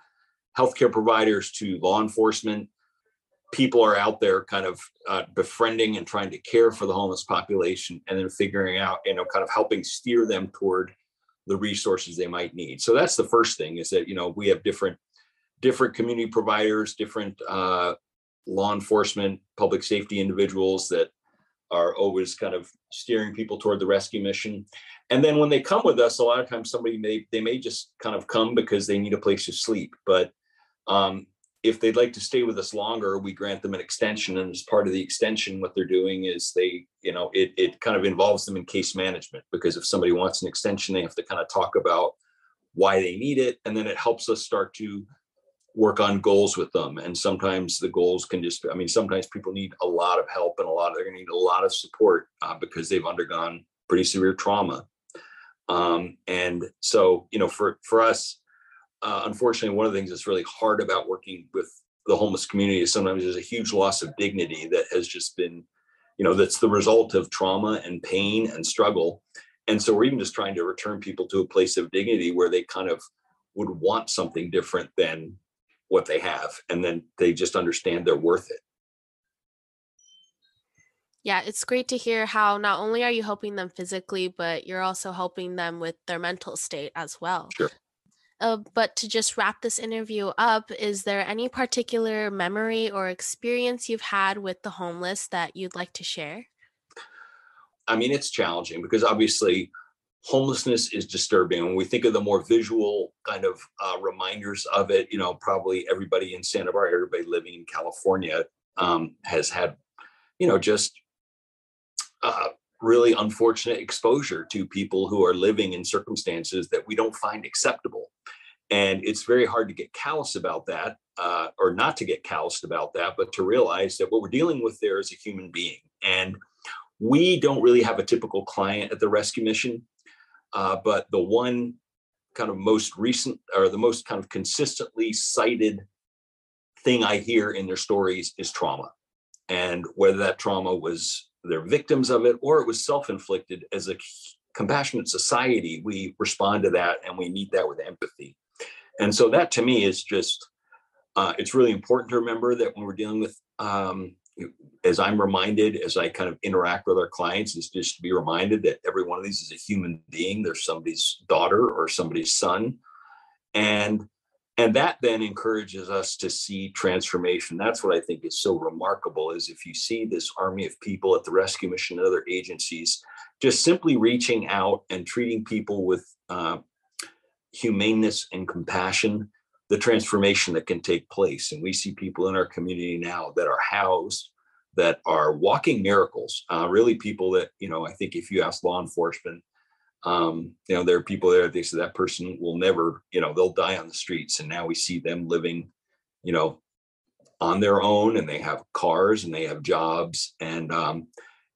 healthcare 0.57 0.91
providers 0.91 1.51
to 1.51 1.77
law 1.79 2.01
enforcement 2.01 2.67
people 3.53 3.83
are 3.83 3.97
out 3.97 4.19
there 4.19 4.43
kind 4.43 4.65
of 4.65 4.79
uh, 5.07 5.23
befriending 5.33 5.97
and 5.97 6.07
trying 6.07 6.29
to 6.29 6.37
care 6.39 6.71
for 6.71 6.85
the 6.85 6.93
homeless 6.93 7.23
population 7.23 8.01
and 8.07 8.17
then 8.17 8.29
figuring 8.29 8.77
out 8.77 8.99
you 9.05 9.13
know 9.13 9.25
kind 9.25 9.43
of 9.43 9.49
helping 9.49 9.83
steer 9.83 10.25
them 10.25 10.47
toward 10.47 10.93
the 11.47 11.57
resources 11.57 12.17
they 12.17 12.27
might 12.27 12.55
need. 12.55 12.81
So 12.81 12.93
that's 12.93 13.15
the 13.15 13.23
first 13.23 13.57
thing 13.57 13.77
is 13.77 13.89
that 13.91 14.07
you 14.07 14.15
know 14.15 14.29
we 14.29 14.47
have 14.49 14.63
different 14.63 14.97
different 15.61 15.93
community 15.93 16.27
providers 16.27 16.95
different 16.95 17.39
uh, 17.47 17.93
law 18.47 18.73
enforcement 18.73 19.39
public 19.57 19.83
safety 19.83 20.19
individuals 20.19 20.87
that 20.89 21.09
are 21.71 21.95
always 21.95 22.35
kind 22.35 22.53
of 22.53 22.71
steering 22.91 23.33
people 23.33 23.57
toward 23.57 23.79
the 23.79 23.85
rescue 23.85 24.21
mission. 24.21 24.65
And 25.09 25.23
then 25.23 25.37
when 25.37 25.49
they 25.49 25.61
come 25.61 25.81
with 25.83 25.99
us 25.99 26.19
a 26.19 26.23
lot 26.23 26.39
of 26.39 26.49
times 26.49 26.71
somebody 26.71 26.97
may 26.97 27.25
they 27.31 27.41
may 27.41 27.57
just 27.57 27.91
kind 27.99 28.15
of 28.15 28.27
come 28.27 28.55
because 28.55 28.87
they 28.87 28.99
need 28.99 29.13
a 29.13 29.19
place 29.19 29.45
to 29.45 29.51
sleep. 29.51 29.95
But 30.05 30.31
um, 30.87 31.27
if 31.65 31.79
they'd 31.79 31.95
like 31.95 32.13
to 32.13 32.19
stay 32.19 32.43
with 32.43 32.59
us 32.59 32.73
longer, 32.73 33.17
we 33.17 33.33
grant 33.33 33.61
them 33.61 33.73
an 33.73 33.79
extension. 33.79 34.37
And 34.37 34.51
as 34.51 34.61
part 34.63 34.85
of 34.85 34.93
the 34.93 35.01
extension, 35.01 35.59
what 35.59 35.73
they're 35.73 35.85
doing 35.85 36.25
is 36.25 36.53
they, 36.55 36.85
you 37.01 37.11
know, 37.11 37.31
it, 37.33 37.53
it 37.57 37.81
kind 37.81 37.97
of 37.97 38.05
involves 38.05 38.45
them 38.45 38.55
in 38.55 38.65
case 38.65 38.95
management 38.95 39.43
because 39.51 39.75
if 39.75 39.85
somebody 39.85 40.11
wants 40.11 40.43
an 40.43 40.47
extension, 40.47 40.93
they 40.93 41.01
have 41.01 41.15
to 41.15 41.23
kind 41.23 41.41
of 41.41 41.47
talk 41.49 41.75
about 41.75 42.11
why 42.75 43.01
they 43.01 43.17
need 43.17 43.39
it. 43.39 43.57
And 43.65 43.75
then 43.75 43.87
it 43.87 43.97
helps 43.97 44.29
us 44.29 44.45
start 44.45 44.73
to 44.75 45.05
work 45.73 45.99
on 45.99 46.21
goals 46.21 46.55
with 46.55 46.71
them. 46.71 46.99
And 46.99 47.17
sometimes 47.17 47.79
the 47.79 47.89
goals 47.89 48.25
can 48.25 48.43
just, 48.43 48.65
I 48.71 48.75
mean, 48.75 48.87
sometimes 48.87 49.27
people 49.27 49.51
need 49.51 49.73
a 49.81 49.87
lot 49.87 50.19
of 50.19 50.29
help 50.29 50.55
and 50.59 50.67
a 50.67 50.71
lot 50.71 50.91
of, 50.91 50.95
they're 50.95 51.03
going 51.03 51.15
to 51.15 51.19
need 51.19 51.29
a 51.29 51.35
lot 51.35 51.65
of 51.65 51.73
support 51.73 52.27
uh, 52.43 52.55
because 52.59 52.87
they've 52.87 53.05
undergone 53.05 53.65
pretty 53.89 54.03
severe 54.03 54.33
trauma. 54.33 54.85
Um, 55.67 56.17
and 56.27 56.63
so, 56.79 57.27
you 57.31 57.39
know, 57.39 57.47
for, 57.47 57.79
for 57.83 58.01
us, 58.01 58.39
uh, 59.05 59.21
unfortunately, 59.25 59.77
one 59.77 59.85
of 59.85 59.93
the 59.93 59.99
things 59.99 60.09
that's 60.09 60.25
really 60.25 60.43
hard 60.47 60.81
about 60.81 61.07
working 61.07 61.47
with 61.53 61.71
the 62.07 62.15
homeless 62.15 62.47
community 62.47 62.81
is 62.81 62.91
sometimes 62.91 63.23
there's 63.23 63.37
a 63.37 63.41
huge 63.41 63.71
loss 63.71 64.01
of 64.01 64.15
dignity 64.17 64.67
that 64.71 64.85
has 64.91 65.07
just 65.07 65.37
been, 65.37 65.63
you 66.17 66.23
know, 66.23 66.33
that's 66.33 66.57
the 66.57 66.67
result 66.67 67.13
of 67.13 67.29
trauma 67.29 67.81
and 67.85 68.01
pain 68.01 68.49
and 68.49 68.65
struggle. 68.65 69.21
And 69.67 69.81
so 69.81 69.93
we're 69.93 70.05
even 70.05 70.17
just 70.17 70.33
trying 70.33 70.55
to 70.55 70.63
return 70.63 70.99
people 70.99 71.27
to 71.27 71.41
a 71.41 71.47
place 71.47 71.77
of 71.77 71.91
dignity 71.91 72.31
where 72.31 72.49
they 72.49 72.63
kind 72.63 72.89
of 72.89 72.99
would 73.53 73.69
want 73.69 74.09
something 74.09 74.49
different 74.49 74.89
than 74.97 75.35
what 75.89 76.07
they 76.07 76.17
have. 76.19 76.59
And 76.69 76.83
then 76.83 77.03
they 77.19 77.31
just 77.31 77.55
understand 77.55 78.07
they're 78.07 78.15
worth 78.15 78.49
it. 78.49 78.59
Yeah, 81.23 81.41
it's 81.45 81.63
great 81.63 81.87
to 81.89 81.97
hear 81.97 82.25
how 82.25 82.57
not 82.57 82.79
only 82.79 83.03
are 83.03 83.11
you 83.11 83.21
helping 83.21 83.55
them 83.55 83.69
physically, 83.69 84.29
but 84.29 84.65
you're 84.65 84.81
also 84.81 85.11
helping 85.11 85.57
them 85.57 85.79
with 85.79 85.95
their 86.07 86.19
mental 86.19 86.57
state 86.57 86.91
as 86.95 87.21
well. 87.21 87.49
Sure. 87.55 87.69
Uh, 88.41 88.57
but 88.73 88.95
to 88.97 89.07
just 89.07 89.37
wrap 89.37 89.61
this 89.61 89.79
interview 89.79 90.31
up, 90.37 90.69
is 90.71 91.03
there 91.03 91.25
any 91.25 91.47
particular 91.47 92.29
memory 92.29 92.91
or 92.91 93.07
experience 93.07 93.87
you've 93.87 94.01
had 94.01 94.37
with 94.37 94.61
the 94.61 94.71
homeless 94.71 95.27
that 95.27 95.55
you'd 95.55 95.75
like 95.75 95.93
to 95.93 96.03
share? 96.03 96.45
I 97.87 97.95
mean, 97.95 98.11
it's 98.11 98.29
challenging 98.29 98.81
because 98.81 99.03
obviously 99.03 99.71
homelessness 100.23 100.91
is 100.91 101.05
disturbing. 101.05 101.63
When 101.63 101.75
we 101.75 101.85
think 101.85 102.03
of 102.03 102.13
the 102.13 102.21
more 102.21 102.43
visual 102.43 103.13
kind 103.27 103.45
of 103.45 103.61
uh, 103.79 103.97
reminders 104.01 104.65
of 104.65 104.89
it, 104.89 105.07
you 105.11 105.19
know, 105.19 105.35
probably 105.35 105.87
everybody 105.89 106.33
in 106.33 106.43
Santa 106.43 106.71
Barbara, 106.71 106.93
everybody 106.93 107.23
living 107.25 107.53
in 107.53 107.65
California 107.65 108.43
um, 108.77 109.15
has 109.23 109.49
had, 109.49 109.75
you 110.39 110.47
know, 110.47 110.57
just 110.57 110.93
uh, 112.23 112.47
really 112.85 113.13
unfortunate 113.13 113.79
exposure 113.79 114.45
to 114.51 114.67
people 114.67 115.07
who 115.07 115.25
are 115.25 115.33
living 115.33 115.73
in 115.73 115.83
circumstances 115.83 116.69
that 116.69 116.85
we 116.87 116.95
don't 116.95 117.15
find 117.15 117.45
acceptable. 117.45 118.11
And 118.69 119.01
it's 119.03 119.23
very 119.23 119.45
hard 119.45 119.67
to 119.69 119.75
get 119.75 119.93
callous 119.93 120.35
about 120.35 120.65
that, 120.67 120.97
uh, 121.17 121.47
or 121.59 121.73
not 121.73 121.97
to 121.97 122.05
get 122.05 122.23
calloused 122.23 122.63
about 122.63 122.93
that, 122.93 123.13
but 123.17 123.31
to 123.33 123.43
realize 123.43 123.97
that 123.97 124.11
what 124.11 124.21
we're 124.21 124.29
dealing 124.29 124.63
with 124.63 124.79
there 124.79 124.99
is 124.99 125.11
a 125.11 125.15
human 125.15 125.49
being. 125.51 125.79
And 126.03 126.35
we 126.99 127.39
don't 127.39 127.61
really 127.61 127.83
have 127.83 127.99
a 127.99 128.05
typical 128.05 128.45
client 128.45 128.91
at 128.91 128.99
the 128.99 129.09
rescue 129.09 129.43
mission, 129.43 129.83
uh, 130.53 130.77
but 130.83 131.07
the 131.11 131.21
one 131.21 131.75
kind 132.35 132.49
of 132.49 132.57
most 132.57 132.97
recent 132.97 133.39
or 133.55 133.69
the 133.69 133.77
most 133.77 134.05
kind 134.05 134.19
of 134.19 134.29
consistently 134.29 135.13
cited 135.13 135.81
thing 136.83 137.03
I 137.03 137.17
hear 137.17 137.51
in 137.51 137.65
their 137.67 137.77
stories 137.77 138.33
is 138.37 138.51
trauma. 138.51 138.91
And 139.49 139.85
whether 139.95 140.17
that 140.17 140.39
trauma 140.39 140.75
was 140.75 141.29
they're 141.49 141.65
victims 141.65 142.09
of 142.09 142.25
it 142.25 142.35
or 142.41 142.61
it 142.61 142.67
was 142.67 142.85
self-inflicted 142.85 143.65
as 143.71 143.87
a 143.87 143.95
compassionate 144.55 145.07
society, 145.07 145.81
we 145.83 146.15
respond 146.19 146.63
to 146.63 146.69
that 146.71 146.97
and 147.05 147.17
we 147.17 147.29
meet 147.29 147.51
that 147.51 147.67
with 147.67 147.79
empathy. 147.85 148.35
And 148.99 149.13
so 149.13 149.29
that 149.29 149.51
to 149.51 149.61
me 149.61 149.83
is 149.83 150.03
just 150.03 150.47
uh, 151.15 151.33
it's 151.37 151.53
really 151.53 151.71
important 151.71 152.09
to 152.09 152.19
remember 152.19 152.55
that 152.55 152.75
when 152.75 152.85
we're 152.85 152.93
dealing 152.93 153.19
with 153.21 153.39
um, 153.59 154.15
as 154.83 154.99
I'm 154.99 155.19
reminded 155.19 155.77
as 155.77 155.97
I 155.97 156.09
kind 156.09 156.29
of 156.29 156.37
interact 156.43 156.87
with 156.87 156.97
our 156.97 157.07
clients, 157.07 157.55
is 157.55 157.69
just 157.69 157.95
to 157.95 158.01
be 158.01 158.11
reminded 158.11 158.63
that 158.63 158.79
every 158.87 159.03
one 159.03 159.17
of 159.17 159.23
these 159.23 159.41
is 159.41 159.51
a 159.51 159.55
human 159.55 160.01
being. 160.09 160.43
There's 160.43 160.65
somebody's 160.65 161.23
daughter 161.27 161.69
or 161.69 161.87
somebody's 161.87 162.35
son. 162.35 162.77
And 163.53 164.07
and 164.57 164.73
that 164.73 164.97
then 165.01 165.21
encourages 165.21 165.89
us 165.89 166.15
to 166.15 166.29
see 166.29 166.69
transformation 166.69 167.57
that's 167.57 167.83
what 167.83 167.95
i 167.95 167.99
think 167.99 168.23
is 168.23 168.41
so 168.41 168.57
remarkable 168.57 169.31
is 169.31 169.49
if 169.49 169.65
you 169.65 169.73
see 169.73 170.05
this 170.05 170.31
army 170.37 170.65
of 170.65 170.79
people 170.81 171.15
at 171.15 171.23
the 171.23 171.31
rescue 171.31 171.69
mission 171.69 171.97
and 171.97 172.07
other 172.07 172.23
agencies 172.29 173.01
just 173.41 173.63
simply 173.63 173.97
reaching 173.97 174.47
out 174.47 174.83
and 174.89 175.05
treating 175.05 175.43
people 175.43 175.85
with 175.85 176.05
uh, 176.29 176.57
humaneness 177.53 178.27
and 178.33 178.47
compassion 178.47 179.29
the 179.69 179.77
transformation 179.77 180.53
that 180.53 180.67
can 180.67 180.79
take 180.79 181.09
place 181.09 181.51
and 181.51 181.61
we 181.61 181.73
see 181.73 181.93
people 181.93 182.27
in 182.27 182.35
our 182.35 182.45
community 182.45 182.97
now 182.97 183.33
that 183.35 183.47
are 183.47 183.59
housed 183.59 184.29
that 184.75 184.99
are 185.05 185.33
walking 185.33 185.81
miracles. 185.81 186.45
Uh, 186.51 186.67
really, 186.69 186.95
people 186.95 187.31
that 187.31 187.49
you 187.59 187.69
know. 187.69 187.85
I 187.85 187.93
think 187.93 188.15
if 188.15 188.31
you 188.31 188.41
ask 188.41 188.63
law 188.63 188.81
enforcement, 188.81 189.43
um, 190.05 190.53
you 190.67 190.75
know, 190.75 190.83
there 190.83 190.97
are 190.97 191.03
people 191.03 191.31
there. 191.31 191.47
They 191.47 191.63
say 191.63 191.77
that 191.77 191.95
person 191.95 192.37
will 192.39 192.57
never, 192.57 193.01
you 193.11 193.19
know, 193.19 193.33
they'll 193.33 193.53
die 193.53 193.77
on 193.77 193.87
the 193.87 193.93
streets, 193.93 194.39
and 194.39 194.47
now 194.47 194.65
we 194.65 194.75
see 194.75 194.99
them 194.99 195.27
living, 195.27 195.69
you 196.23 196.31
know, 196.31 196.61
on 197.41 197.59
their 197.59 197.81
own, 197.81 198.17
and 198.17 198.29
they 198.29 198.39
have 198.39 198.63
cars 198.73 199.23
and 199.23 199.33
they 199.33 199.45
have 199.47 199.63
jobs, 199.63 200.35
and 200.39 200.71
um, 200.71 201.07